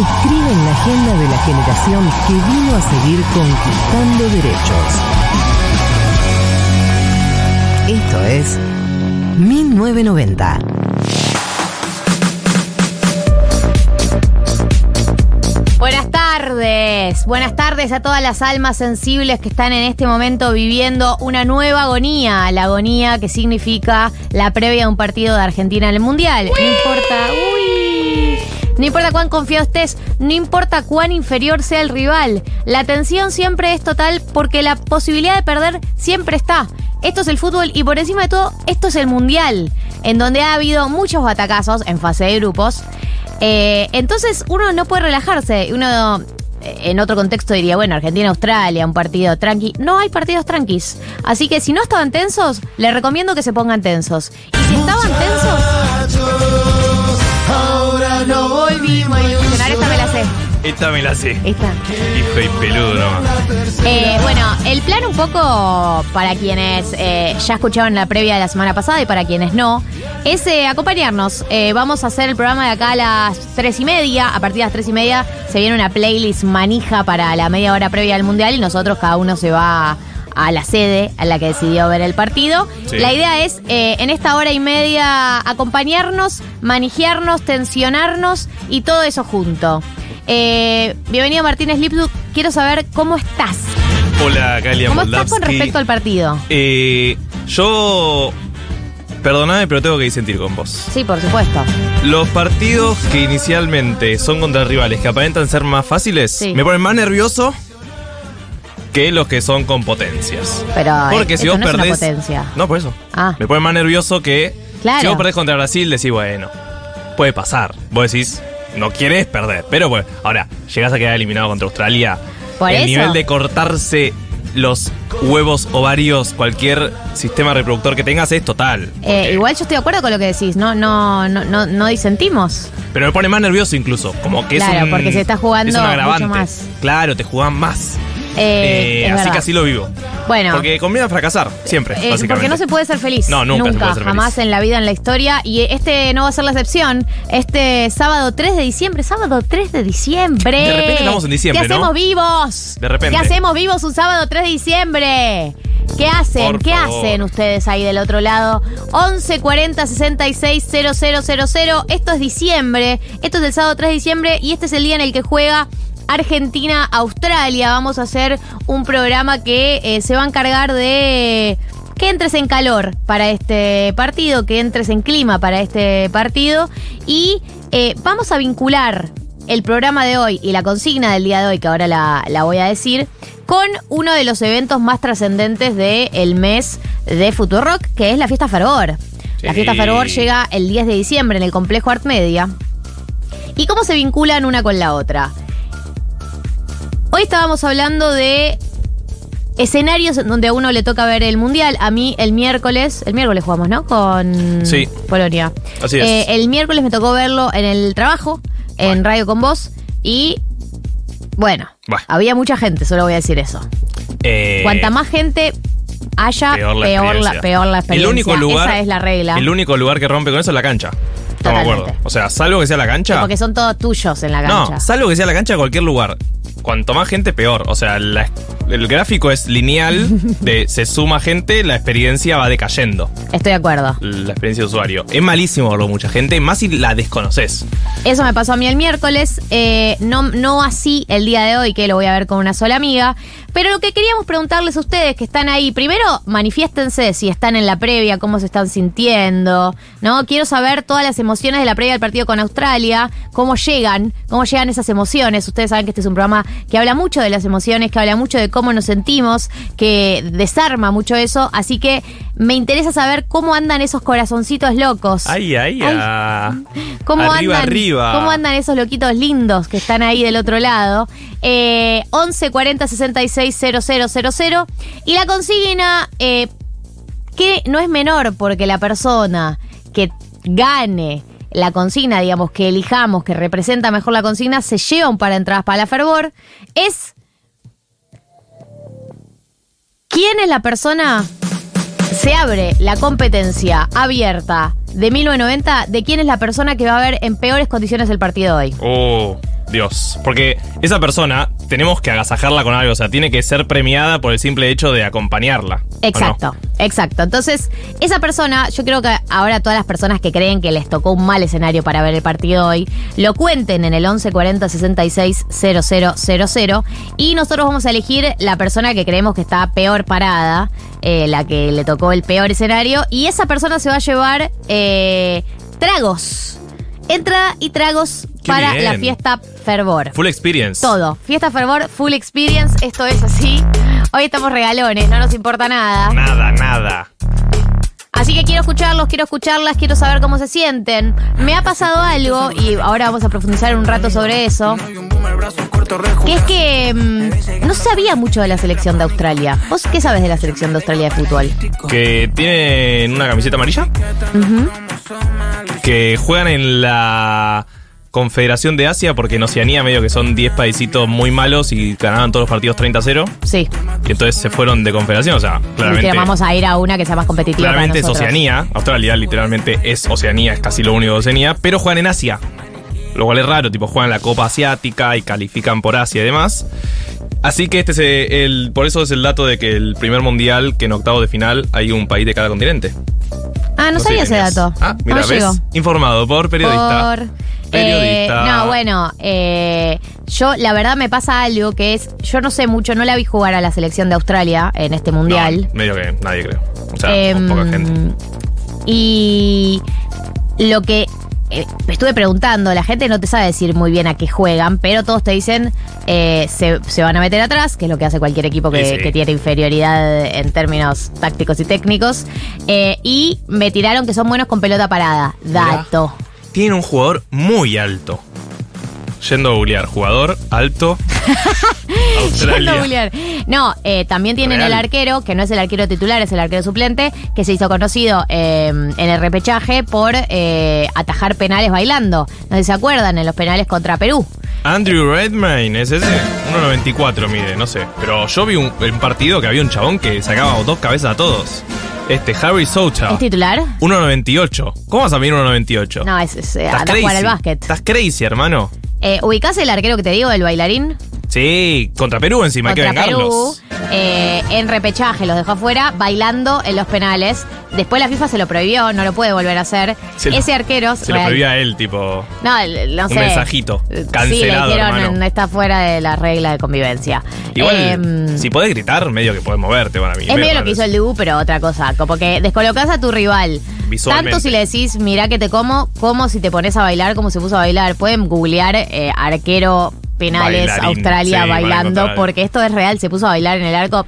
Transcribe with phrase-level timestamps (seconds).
[0.00, 5.16] escriben la agenda de la generación que vino a seguir conquistando derechos.
[7.88, 8.58] Esto es
[9.38, 10.58] 1990.
[15.78, 21.16] Buenas tardes, buenas tardes a todas las almas sensibles que están en este momento viviendo
[21.20, 25.94] una nueva agonía, la agonía que significa la previa de un partido de Argentina en
[25.94, 26.46] el Mundial.
[26.46, 27.75] No importa, uy,
[28.76, 33.74] no importa cuán confiado estés, no importa cuán inferior sea el rival, la tensión siempre
[33.74, 36.68] es total porque la posibilidad de perder siempre está.
[37.02, 39.70] Esto es el fútbol y por encima de todo, esto es el Mundial,
[40.02, 42.82] en donde ha habido muchos batacazos en fase de grupos.
[43.40, 45.70] Eh, entonces uno no puede relajarse.
[45.72, 46.20] Uno
[46.62, 49.72] eh, en otro contexto diría, bueno, Argentina-Australia, un partido tranqui.
[49.78, 50.98] No hay partidos tranquis.
[51.22, 54.32] Así que si no estaban tensos, les recomiendo que se pongan tensos.
[54.52, 56.75] Y si estaban tensos...
[58.24, 60.24] No volvimos a ilusionar, esta me la sé.
[60.62, 61.40] Esta me la sé.
[61.44, 61.70] Esta.
[62.18, 63.22] Hijo y peludo nomás.
[63.84, 68.48] Eh, bueno, el plan un poco para quienes eh, ya escucharon la previa de la
[68.48, 69.84] semana pasada y para quienes no,
[70.24, 71.44] es eh, acompañarnos.
[71.50, 74.34] Eh, vamos a hacer el programa de acá a las tres y media.
[74.34, 77.72] A partir de las tres y media se viene una playlist manija para la media
[77.72, 79.96] hora previa al Mundial y nosotros cada uno se va
[80.36, 82.68] a la sede a la que decidió ver el partido.
[82.86, 82.98] Sí.
[82.98, 89.24] La idea es, eh, en esta hora y media, acompañarnos, manijearnos, tensionarnos y todo eso
[89.24, 89.82] junto.
[90.28, 93.56] Eh, bienvenido Martínez Lipsuk, quiero saber cómo estás.
[94.24, 96.38] Hola, Galia ¿Cómo estás con respecto al partido?
[96.50, 98.32] Eh, yo.
[99.22, 100.68] Perdoname, pero tengo que disentir con vos.
[100.92, 101.60] Sí, por supuesto.
[102.04, 106.54] Los partidos que inicialmente son contra rivales que aparentan ser más fáciles Sí.
[106.54, 107.52] me ponen más nervioso
[108.96, 110.64] que los que son con potencias.
[110.74, 111.98] Pero Porque eh, si esto vos no es una perdés.
[111.98, 112.44] potencia.
[112.56, 112.94] No, por eso.
[113.12, 114.54] Ah, Me pone más nervioso que.
[114.80, 115.00] Claro.
[115.02, 116.48] Si vos perdés contra Brasil, decís, bueno,
[117.18, 117.74] puede pasar.
[117.90, 118.40] Vos decís,
[118.76, 119.66] no quieres perder.
[119.70, 122.16] Pero bueno, ahora, llegás a quedar eliminado contra Australia.
[122.58, 122.86] Por el eso.
[122.86, 124.14] nivel de cortarse
[124.54, 124.90] los
[125.20, 128.84] huevos, ovarios, cualquier sistema reproductor que tengas es total.
[128.84, 131.66] eh, Porque- igual yo estoy de acuerdo con lo que decís, no, no, no, no,
[131.66, 132.70] no disentimos.
[132.94, 134.14] Pero me pone más nervioso incluso.
[134.22, 134.90] Como que Claro, es un.
[134.90, 136.62] porque se está jugando es mucho más.
[136.80, 137.98] Claro, te juegan más.
[138.36, 139.32] Eh, Eh, así verdad.
[139.32, 139.88] que así lo vivo.
[140.28, 140.52] Bueno.
[140.54, 142.28] Porque conviene fracasar, siempre, Eh, básicamente.
[142.34, 143.28] porque no se puede ser feliz.
[143.28, 144.44] No, nunca se puede ser jamás feliz.
[144.46, 145.40] en la vida, en la historia.
[145.44, 147.06] Y este no va a ser la excepción.
[147.30, 150.58] Este sábado 3 de diciembre, sábado 3 de diciembre.
[150.58, 151.74] De repente estamos en diciembre, ¿Qué ¿no?
[151.76, 152.76] hacemos vivos?
[152.80, 153.16] De repente.
[153.16, 155.54] ¿Qué hacemos vivos un sábado 3 de diciembre?
[155.96, 156.52] ¿Qué hacen?
[156.52, 157.04] Por ¿Qué favor.
[157.04, 158.60] hacen ustedes ahí del otro lado?
[158.90, 161.84] 11 40 66 000.
[161.88, 163.00] Esto es diciembre.
[163.22, 164.38] Esto es el sábado 3 de diciembre.
[164.42, 165.68] Y este es el día en el que juega
[166.08, 167.70] Argentina-Australia.
[167.70, 171.58] Vamos a hacer un programa que eh, se va a encargar de
[171.96, 176.68] que entres en calor para este partido, que entres en clima para este partido.
[177.06, 179.10] Y eh, vamos a vincular
[179.46, 182.44] el programa de hoy y la consigna del día de hoy, que ahora la, la
[182.44, 183.06] voy a decir,
[183.46, 188.48] con uno de los eventos más trascendentes del mes de Futurock, que es la Fiesta
[188.48, 188.96] Fervor.
[189.42, 189.54] La.
[189.54, 192.48] Fiesta Fervor llega el 10 de diciembre en el complejo Art Media.
[193.54, 195.32] ¿Y cómo se vinculan una con la otra?
[197.16, 198.58] Hoy estábamos hablando de
[199.56, 201.74] escenarios en donde a uno le toca ver el mundial.
[201.80, 203.86] A mí el miércoles, el miércoles jugamos, ¿no?
[203.86, 204.86] Con Sí.
[205.08, 205.50] Polonia.
[205.82, 206.04] Así es.
[206.06, 208.42] Eh, el miércoles me tocó verlo en el trabajo,
[208.76, 209.70] en Radio con Vos,
[210.02, 210.36] y
[211.38, 212.04] bueno, Bueno.
[212.06, 213.66] había mucha gente, solo voy a decir eso.
[214.22, 215.54] Eh, Cuanta más gente
[216.18, 217.40] haya, peor la peor la, experiencia.
[217.40, 217.94] peor la experiencia.
[217.94, 219.38] El único lugar, Esa es la regla.
[219.38, 220.90] El único lugar que rompe con eso es la cancha.
[221.30, 221.96] Estamos de acuerdo.
[222.02, 223.20] O sea, salvo que sea la cancha.
[223.20, 224.80] Porque son todos tuyos en la No, cancha.
[224.80, 226.18] salvo que sea la cancha, cualquier lugar.
[226.66, 227.62] Cuanto más gente, peor.
[227.68, 228.28] O sea, la-
[228.68, 230.08] el gráfico es lineal,
[230.40, 233.08] de se suma gente, la experiencia va decayendo.
[233.32, 233.96] Estoy de acuerdo.
[234.00, 235.06] La experiencia de usuario.
[235.12, 237.64] Es malísimo verlo mucha gente, más si la desconoces.
[238.04, 241.72] Eso me pasó a mí el miércoles, eh, no, no así el día de hoy,
[241.72, 243.14] que lo voy a ver con una sola amiga.
[243.56, 247.64] Pero lo que queríamos preguntarles a ustedes que están ahí, primero manifiéstense si están en
[247.64, 250.26] la previa, cómo se están sintiendo, ¿no?
[250.26, 254.44] Quiero saber todas las emociones de la previa del partido con Australia, cómo llegan, cómo
[254.44, 255.48] llegan esas emociones.
[255.48, 258.14] Ustedes saben que este es un programa que habla mucho de las emociones, que habla
[258.14, 259.48] mucho de cómo nos sentimos,
[259.78, 262.04] que desarma mucho eso, así que
[262.34, 265.26] me interesa saber cómo andan esos corazoncitos locos.
[265.26, 266.62] Ay, ay, Ay.
[267.06, 268.12] ¿Cómo arriba, andan, arriba.
[268.12, 271.08] ¿Cómo andan esos loquitos lindos que están ahí del otro lado?
[271.40, 274.66] Eh, 11 40 66 000.
[275.04, 276.48] Y la consigna, eh,
[277.36, 279.58] que no es menor porque la persona
[279.92, 280.10] que
[280.44, 285.30] gane la consigna, digamos, que elijamos, que representa mejor la consigna, se lleva un par
[285.30, 286.32] de entradas para la fervor,
[286.74, 287.14] es...
[290.08, 291.24] ¿Quién es la persona?
[292.12, 297.00] Se abre la competencia abierta de 1990 de quién es la persona que va a
[297.00, 298.74] ver en peores condiciones el partido hoy.
[298.80, 299.38] Oh,
[299.70, 300.18] Dios.
[300.24, 302.92] Porque esa persona tenemos que agasajarla con algo.
[302.92, 305.82] O sea, tiene que ser premiada por el simple hecho de acompañarla.
[306.02, 307.22] Exacto, exacto.
[307.22, 307.70] Entonces,
[308.00, 311.26] esa persona, yo creo que ahora todas las personas que creen que les tocó un
[311.26, 316.84] mal escenario para ver el partido hoy, lo cuenten en el 1140 66 000
[317.16, 320.70] y nosotros vamos a elegir la persona que creemos que está peor parada,
[321.02, 324.50] eh, la que le tocó el peor escenario, y esa persona se va a llevar
[324.68, 325.42] eh,
[325.78, 326.58] tragos.
[327.08, 328.84] Entrada y tragos Qué para bien.
[328.84, 330.12] la fiesta Fervor.
[330.12, 330.80] Full experience.
[330.80, 331.16] Todo.
[331.16, 332.74] Fiesta Fervor, full experience.
[332.84, 333.62] Esto es así.
[334.12, 336.12] Hoy estamos regalones, no nos importa nada.
[336.12, 337.08] Nada, nada.
[338.16, 341.14] Así que quiero escucharlos, quiero escucharlas, quiero saber cómo se sienten.
[341.38, 344.76] Me ha pasado algo, y ahora vamos a profundizar un rato sobre eso.
[346.24, 349.58] Que es que mm, no sabía mucho de la selección de Australia.
[349.68, 351.50] ¿Vos qué sabes de la selección de Australia de fútbol?
[351.88, 353.86] Que tienen una camiseta amarilla.
[355.82, 357.66] Que juegan en la
[358.16, 362.32] Confederación de Asia, porque en Oceanía medio que son 10 paisitos muy malos y ganaban
[362.32, 363.28] todos los partidos 30-0.
[363.42, 363.68] Sí.
[364.06, 365.36] Y entonces se fueron de Confederación.
[365.36, 366.12] O sea, claramente.
[366.12, 367.58] Que vamos a ir a una que sea más competitiva.
[367.58, 368.22] para Claramente es nosotros.
[368.22, 368.68] Oceanía.
[368.72, 372.40] Australia literalmente es Oceanía, es casi lo único de Oceanía, pero juegan en Asia.
[373.14, 376.64] Lo cual es raro, tipo juegan la Copa Asiática y califican por Asia y demás.
[377.42, 378.70] Así que este es eh, el.
[378.72, 381.68] Por eso es el dato de que el primer mundial, que en octavo de final
[381.72, 382.94] hay un país de cada continente.
[383.76, 384.72] Ah, no, sé sabía ese dato.
[384.80, 385.44] Ah, No mira, ¿ves?
[385.74, 387.14] Informado por periodista.
[387.14, 388.44] Por, Periodista.
[388.44, 392.66] eh, no, bueno, eh, yo la verdad me pasa algo que es, yo no sé
[392.66, 395.68] mucho, no la vi jugar a la selección de Australia en este mundial.
[395.68, 396.60] No, medio que nadie creo.
[396.92, 398.14] O sea, con poca gente.
[398.86, 399.82] Y
[400.58, 401.06] lo que
[401.50, 404.78] eh, me estuve preguntando, la gente no te sabe decir muy bien a qué juegan,
[404.78, 405.72] pero todos te dicen
[406.06, 408.84] eh, se, se van a meter atrás, que es lo que hace cualquier equipo que,
[408.84, 409.02] Sí, sí.
[409.02, 412.26] que tiene inferioridad en términos tácticos y técnicos.
[412.68, 415.34] Eh, y me tiraron que son buenos con pelota parada.
[415.42, 416.12] Dato.
[416.56, 418.18] Tiene un jugador muy alto.
[419.28, 420.96] Yendo a googlear, jugador alto.
[422.40, 423.12] Yendo a googlear.
[423.46, 424.72] No, eh, también tienen Real.
[424.72, 427.68] el arquero, que no es el arquero titular, es el arquero suplente, que se hizo
[427.68, 432.26] conocido eh, en el repechaje por eh, atajar penales bailando.
[432.48, 434.24] No sé si se acuerdan, en los penales contra Perú.
[434.64, 436.06] Andrew Redmayne, ¿es ese?
[436.06, 437.86] 1.94 mide, no sé.
[438.00, 441.16] Pero yo vi un, un partido que había un chabón que sacaba dos cabezas a
[441.18, 441.62] todos.
[442.08, 443.10] Este, Harry Socha.
[443.10, 443.60] ¿Es titular?
[443.80, 444.72] 1.98.
[444.88, 446.04] ¿Cómo vas a medir 1.98?
[446.04, 447.60] No, es, es eh, a jugar al básquet.
[447.60, 448.70] Estás crazy, hermano.
[449.00, 450.96] Eh, ¿Ubicás el arquero que te digo, el bailarín?
[451.36, 453.62] Sí, contra Perú encima, hay que contra Perú, vengarlos.
[453.92, 457.44] eh, en repechaje, los dejó afuera, bailando en los penales.
[457.76, 459.96] Después la FIFA se lo prohibió, no lo puede volver a hacer.
[460.16, 460.96] Se lo- Ese arquero...
[460.96, 462.24] Se lo prohibía a él, tipo.
[462.42, 462.50] No,
[462.88, 463.14] no Un sé.
[463.16, 463.82] mensajito.
[463.88, 465.18] Sí, le Cancelado, dijeron, hermano.
[465.18, 467.22] no está fuera de la regla de convivencia.
[467.54, 470.24] Igual, Em, si podés gritar, medio que podés moverte, para mí.
[470.26, 471.92] es medio lo que hizo el Dibu, pero otra cosa.
[471.98, 473.60] Como que descolocás a tu rival.
[474.04, 477.30] Tanto si le decís, mirá que te como, como si te pones a bailar como
[477.30, 477.94] se puso a bailar.
[477.96, 482.98] Pueden googlear eh, arquero penales Bailarín, Australia sí, bailando, porque esto es real.
[482.98, 484.06] Se puso a bailar en el arco.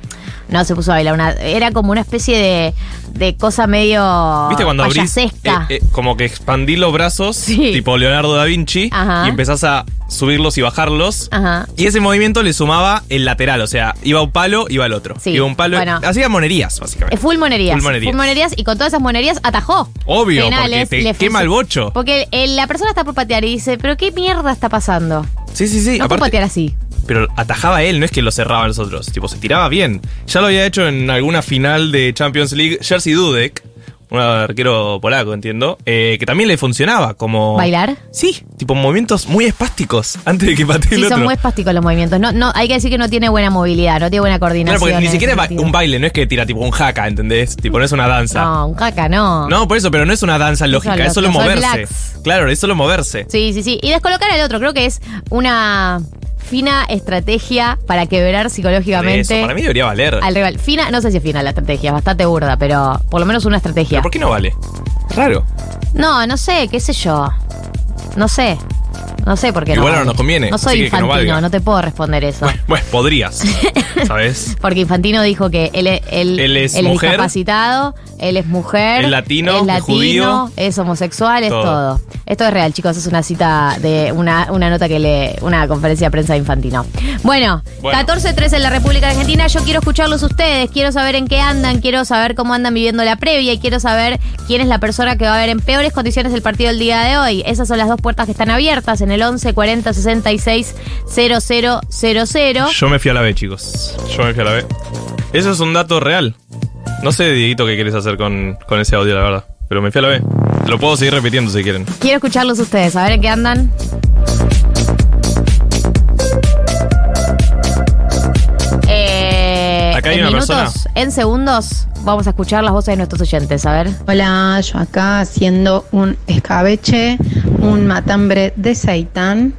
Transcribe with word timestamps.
No 0.49 0.65
se 0.65 0.75
puso 0.75 0.93
a 0.93 0.95
bailar. 0.95 1.13
Una, 1.13 1.33
era 1.33 1.73
como 1.73 1.91
una 1.93 2.01
especie 2.01 2.39
de, 2.39 2.75
de 3.13 3.37
cosa 3.37 3.67
medio 3.67 4.49
¿Viste 4.49 4.65
cuando 4.65 4.83
abrís? 4.83 5.15
eh, 5.19 5.31
eh, 5.69 5.81
como 5.93 6.17
que 6.17 6.25
expandís 6.25 6.79
los 6.79 6.91
brazos, 6.91 7.37
Sí. 7.37 7.73
tipo 7.75 7.99
Leonardo 7.99 8.35
da 8.35 8.45
Vinci, 8.45 8.89
Ajá. 8.91 9.25
y 9.27 9.29
empezás 9.29 9.63
a 9.65 9.85
subirlos 10.09 10.57
y 10.57 10.63
bajarlos. 10.63 11.29
Ajá. 11.33 11.67
Y 11.77 11.87
ese 11.87 12.01
movimiento 12.01 12.43
le 12.43 12.55
sumaba 12.55 13.03
el 13.11 13.27
lateral, 13.27 13.61
o 13.61 13.67
sea, 13.67 13.95
iba 14.03 14.23
un 14.23 14.31
palo, 14.31 14.65
iba 14.71 14.87
el 14.87 14.95
otro. 14.95 15.17
Sí, 15.21 15.33
Iba 15.33 15.45
un 15.45 15.55
palo. 15.55 15.77
bueno. 15.77 16.01
Hacía 16.03 16.31
monerías, 16.31 16.81
básicamente. 16.81 17.17
Eh, 17.17 17.19
Full 17.19 17.37
monerías. 17.37 17.75
Full 17.77 17.85
monerías. 17.85 18.11
Full 18.11 18.17
monerías, 18.17 18.53
y 18.57 18.65
con 18.65 18.79
todas 18.79 18.93
esas 18.95 19.03
monerías 19.03 19.41
atajó. 19.43 19.91
Obvio, 20.07 20.45
Penales, 20.45 20.89
porque 20.89 21.05
te 21.13 21.15
quema 21.15 21.43
el 21.43 21.51
bocho. 21.51 21.91
Porque 21.93 22.27
el- 22.31 22.57
la 22.57 22.67
persona 22.67 22.89
está 22.89 23.05
por 23.05 23.13
patear 23.13 23.45
y 23.45 23.51
dice, 23.51 23.77
pero 23.77 23.99
qué 23.99 24.13
mierda 24.13 24.51
está 24.51 24.71
pasando. 24.71 25.27
Sí, 25.53 25.67
sí, 25.67 25.81
sí. 25.81 25.99
no 25.99 26.09
puedo 26.09 26.21
patear 26.21 26.45
así. 26.45 26.75
Pero 27.07 27.27
atajaba 27.37 27.83
él, 27.83 27.99
no 27.99 28.05
es 28.05 28.11
que 28.11 28.21
lo 28.21 28.31
cerraban 28.31 28.69
los 28.69 28.79
otros. 28.79 29.07
Tipo, 29.07 29.29
se 29.29 29.39
tiraba 29.39 29.69
bien. 29.69 30.01
Ya 30.27 30.41
lo 30.41 30.49
había 30.49 30.67
hecho 30.67 30.87
en 30.87 31.09
alguna 31.11 31.41
final 31.43 31.91
de 31.91 32.13
Champions 32.13 32.53
League 32.53 32.79
Jersey 32.83 33.15
Dudek. 33.15 33.63
Un 34.11 34.19
arquero 34.21 34.99
polaco, 35.01 35.35
entiendo, 35.35 35.79
eh, 35.85 36.17
que 36.19 36.27
también 36.27 36.49
le 36.49 36.57
funcionaba 36.57 37.15
como... 37.15 37.57
¿Bailar? 37.57 37.97
Sí, 38.11 38.43
tipo 38.57 38.75
movimientos 38.75 39.27
muy 39.27 39.45
espásticos 39.45 40.19
antes 40.25 40.49
de 40.49 40.55
que 40.55 40.65
patee 40.67 40.95
el 40.95 40.99
Sí, 41.01 41.05
otro. 41.05 41.17
son 41.17 41.25
muy 41.25 41.35
espásticos 41.35 41.75
los 41.75 41.83
movimientos. 41.83 42.19
No, 42.19 42.33
no, 42.33 42.51
hay 42.55 42.69
que 42.69 42.75
decir 42.75 42.91
que 42.91 42.99
no 42.99 43.09
tiene 43.09 43.29
buena 43.29 43.51
movilidad, 43.51 44.01
no 44.01 44.09
tiene 44.11 44.21
buena 44.21 44.39
coordinación. 44.39 44.79
Claro, 44.79 44.93
porque 44.95 45.07
ni 45.07 45.13
siquiera 45.13 45.45
es 45.45 45.51
un 45.51 45.73
baile, 45.73 45.99
no 45.99 46.07
es 46.07 46.13
que 46.13 46.27
tira 46.27 46.47
tipo 46.47 46.61
un 46.61 46.71
jaca, 46.71 47.07
¿entendés? 47.07 47.57
Tipo, 47.57 47.79
no 47.79 47.85
es 47.85 47.93
una 47.93 48.09
danza. 48.09 48.43
No, 48.43 48.67
un 48.69 48.75
caca, 48.75 49.09
no. 49.09 49.49
No, 49.49 49.69
por 49.69 49.77
eso, 49.77 49.91
pero 49.91 50.07
no 50.07 50.13
es 50.13 50.23
una 50.23 50.39
danza 50.39 50.67
lógica, 50.67 50.95
es 50.97 51.13
solo 51.15 51.31
moverse. 51.31 51.87
Claro, 52.23 52.51
es 52.51 52.59
solo 52.59 52.75
moverse. 52.75 53.27
Sí, 53.29 53.53
sí, 53.53 53.63
sí. 53.63 53.79
Y 53.83 53.91
descolocar 53.91 54.31
al 54.31 54.41
otro, 54.43 54.59
creo 54.59 54.73
que 54.75 54.87
es 54.87 55.01
una 55.31 56.01
fina 56.49 56.85
estrategia 56.89 57.79
para 57.87 58.07
quebrar 58.07 58.51
psicológicamente 58.51 59.21
Eso, 59.35 59.43
para 59.43 59.55
mí 59.55 59.63
debería 59.63 59.85
valer. 59.85 60.15
al 60.23 60.35
rival. 60.35 60.59
Fina, 60.59 60.91
no 60.91 61.01
sé 61.01 61.11
si 61.11 61.19
es 61.19 61.23
fina 61.23 61.43
la 61.43 61.51
estrategia, 61.51 61.91
es 61.91 61.95
bastante 61.95 62.25
burda, 62.27 62.57
pero 62.57 63.01
por 63.11 63.21
lo 63.21 63.27
menos 63.27 63.45
una 63.45 63.59
estrategia. 63.59 63.99
¿Pero 63.99 64.03
por 64.03 64.11
qué 64.11 64.19
no 64.19 64.31
vale? 64.31 64.55
Raro. 65.15 65.45
No, 65.95 66.27
no 66.27 66.37
sé, 66.37 66.69
qué 66.71 66.81
sé 66.81 66.93
yo. 66.93 67.29
No 68.17 68.29
sé. 68.29 68.59
No 69.27 69.37
sé 69.37 69.53
por 69.53 69.65
qué 69.65 69.75
Igual 69.75 69.93
no. 69.93 69.99
no 70.01 70.05
nos 70.07 70.15
conviene, 70.15 70.51
No 70.51 70.57
soy 70.57 70.79
no 70.79 70.85
infantino, 70.87 71.41
no, 71.41 71.51
te 71.51 71.61
puedo 71.61 71.83
responder 71.83 72.25
eso. 72.25 72.47
Bueno, 72.67 72.85
podrías. 72.91 73.43
¿Sabes? 74.07 74.57
Porque 74.61 74.81
Infantino 74.81 75.23
dijo 75.23 75.51
que 75.51 75.71
él, 75.75 75.87
es- 75.87 76.01
él, 76.11 76.39
Él 76.39 76.57
es 76.57 76.75
mujer. 76.83 77.11
discapacitado, 77.11 77.95
él 78.21 78.37
es 78.37 78.47
mujer, 78.47 79.05
Es 79.05 79.11
latino, 79.11 79.59
es, 79.61 79.67
latino, 79.67 79.83
judío. 79.97 80.51
es 80.57 80.79
homosexual, 80.79 81.43
es 81.43 81.51
Todo. 81.51 81.63
todo. 81.63 82.01
Esto 82.25 82.45
es 82.45 82.53
real, 82.53 82.73
chicos, 82.73 82.97
es 82.97 83.07
una 83.07 83.23
cita 83.23 83.77
de 83.81 84.13
una, 84.13 84.49
una 84.51 84.71
nota 84.71 84.89
que 84.89 84.99
le, 84.99 85.37
una 85.43 85.67
conferencia 85.69 86.07
de 86.07 86.11
prensa 86.11 86.33
de 86.35 86.39
Infantino. 86.39 86.87
Bueno, 87.23 87.63
Bueno. 87.83 87.99
14-13 88.07 88.55
en 88.57 88.63
la 88.63 88.71
República 88.71 89.09
Argentina, 89.11 89.47
yo 89.49 89.61
quiero 89.65 89.81
escucharlos 89.81 90.23
ustedes, 90.23 90.71
quiero 90.71 90.93
saber 90.93 91.17
en 91.17 91.27
qué 91.27 91.41
andan, 91.41 91.81
quiero 91.81 92.05
saber 92.05 92.35
cómo 92.35 92.55
andan 92.55 92.73
viviendo 92.75 93.03
la 93.05 93.17
previa 93.17 93.53
y 93.53 93.59
quiero 93.59 93.81
saber 93.81 94.21
quién 94.47 94.61
es 94.61 94.69
la 94.69 94.79
persona 94.79 95.17
que 95.17 95.25
va 95.25 95.35
a 95.35 95.39
ver 95.39 95.49
en 95.49 95.61
peores 95.61 95.93
condiciones 95.93 96.33
el 96.33 96.43
partido 96.43 96.69
del 96.71 96.79
día 96.79 97.01
de 97.03 97.19
hoy. 97.19 97.43
Esas 97.47 97.67
son 97.69 97.79
las 97.79 97.89
dos 97.89 98.01
puertas 98.01 98.27
que 98.27 98.33
están 98.33 98.51
abiertas 98.51 98.78
en 99.01 99.11
el 99.11 99.23
11 99.23 99.53
40 99.55 99.93
66 99.93 100.75
000. 101.07 101.41
Yo 102.73 102.89
me 102.89 102.99
fui 102.99 103.11
a 103.11 103.15
la 103.15 103.21
B, 103.21 103.35
chicos. 103.35 103.97
Yo 104.17 104.25
me 104.25 104.35
fui 104.35 104.43
a 104.43 104.45
la 104.45 104.53
B. 104.53 104.67
Eso 105.33 105.51
es 105.51 105.61
un 105.61 105.73
dato 105.73 106.01
real. 106.01 106.37
No 107.03 107.13
sé, 107.13 107.31
Dieguito, 107.33 107.67
qué 107.67 107.75
quieres 107.75 107.95
hacer 107.95 108.17
con, 108.17 108.57
con 108.67 108.81
ese 108.81 108.97
audio, 108.97 109.15
la 109.15 109.23
verdad. 109.23 109.45
Pero 109.69 109.83
me 109.83 109.91
fui 109.91 109.99
a 109.99 110.03
la 110.03 110.09
B. 110.09 110.23
Lo 110.67 110.79
puedo 110.79 110.97
seguir 110.97 111.15
repitiendo 111.15 111.51
si 111.51 111.63
quieren. 111.63 111.85
Quiero 112.01 112.17
escucharlos 112.17 112.59
ustedes, 112.59 112.97
a 112.97 113.05
ver 113.05 113.13
en 113.13 113.21
qué 113.21 113.29
andan. 113.29 113.73
Acá 119.99 120.11
hay 120.11 120.17
en 120.17 120.21
una 120.23 120.31
minutos, 120.31 120.49
persona. 120.57 120.91
en 120.95 121.13
segundos, 121.13 121.87
vamos 122.03 122.27
a 122.27 122.31
escuchar 122.31 122.63
las 122.65 122.73
voces 122.73 122.93
de 122.93 122.97
nuestros 122.97 123.21
oyentes, 123.23 123.67
a 123.67 123.73
ver. 123.73 123.91
Hola, 124.07 124.61
yo 124.61 124.79
acá 124.79 125.21
haciendo 125.21 125.87
un 125.93 126.17
escabeche, 126.27 127.19
un 127.61 127.87
matambre 127.87 128.53
de 128.57 128.75
seitán 128.75 129.55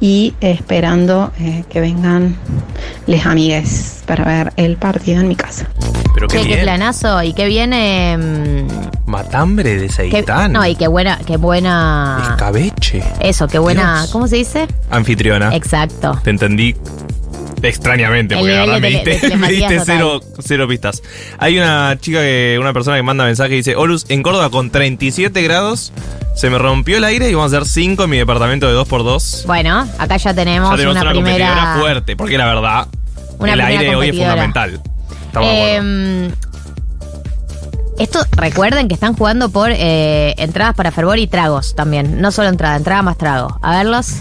y 0.00 0.34
esperando 0.40 1.30
eh, 1.38 1.64
que 1.68 1.80
vengan 1.80 2.34
les 3.06 3.24
amigues 3.26 4.02
para 4.06 4.24
ver 4.24 4.52
el 4.56 4.76
partido 4.76 5.20
en 5.20 5.28
mi 5.28 5.36
casa. 5.36 5.66
Pero 6.14 6.26
qué 6.28 6.38
Che, 6.38 6.42
qué 6.42 6.48
bien. 6.54 6.60
planazo 6.64 7.22
y 7.22 7.32
qué 7.34 7.46
viene. 7.46 8.16
mm, 8.18 9.10
Matambre 9.10 9.76
de 9.78 9.88
seitán. 9.90 10.52
no, 10.52 10.64
y 10.66 10.74
qué 10.74 10.88
buena, 10.88 11.18
qué 11.26 11.36
buena. 11.36 12.18
Escabeche. 12.30 13.02
Eso, 13.20 13.46
qué 13.46 13.58
buena. 13.58 14.00
Dios. 14.00 14.10
¿Cómo 14.10 14.26
se 14.26 14.36
dice? 14.36 14.66
Anfitriona. 14.90 15.54
Exacto. 15.54 16.18
Te 16.24 16.30
entendí 16.30 16.74
extrañamente, 17.68 18.36
porque 18.36 18.52
la 18.52 18.60
verdad 18.60 18.80
me 18.80 18.90
de 18.90 18.98
diste, 19.04 19.36
me 19.36 19.84
cero, 19.84 20.20
cero 20.40 20.68
pistas. 20.68 21.02
Hay 21.38 21.58
una 21.58 21.96
chica 22.00 22.20
que, 22.20 22.58
una 22.60 22.72
persona 22.72 22.96
que 22.96 23.02
manda 23.02 23.24
mensaje 23.24 23.54
y 23.54 23.56
dice, 23.58 23.76
Olus, 23.76 24.06
en 24.08 24.22
Córdoba 24.22 24.50
con 24.50 24.70
37 24.70 25.42
grados, 25.42 25.92
se 26.34 26.50
me 26.50 26.58
rompió 26.58 26.96
el 26.98 27.04
aire 27.04 27.30
y 27.30 27.34
vamos 27.34 27.52
a 27.52 27.56
hacer 27.58 27.68
5 27.68 28.04
en 28.04 28.10
mi 28.10 28.18
departamento 28.18 28.66
de 28.68 28.78
2x2. 28.78 29.46
Bueno, 29.46 29.88
acá 29.98 30.16
ya 30.16 30.34
tenemos, 30.34 30.70
Ya 30.70 30.76
tenemos 30.76 30.96
una, 30.96 31.02
una, 31.02 31.14
competidora 31.14 31.52
primera. 31.52 31.76
fuerte, 31.78 32.16
porque 32.16 32.38
la 32.38 32.46
verdad, 32.46 32.88
Una 33.38 33.52
el 33.52 33.60
primera 33.60 33.80
aire 33.80 33.96
hoy 33.96 34.08
es 34.08 34.16
fundamental. 34.16 34.80
Eh, 35.40 36.30
esto, 37.98 38.20
recuerden 38.32 38.88
que 38.88 38.94
están 38.94 39.14
jugando 39.14 39.50
por 39.50 39.70
eh, 39.70 40.34
entradas 40.38 40.74
para 40.74 40.90
fervor 40.90 41.18
y 41.18 41.26
tragos 41.26 41.74
también. 41.74 42.20
No 42.20 42.32
solo 42.32 42.48
entrada, 42.48 42.76
entrada 42.76 43.02
más 43.02 43.18
trago. 43.18 43.58
A 43.62 43.76
verlos. 43.76 44.14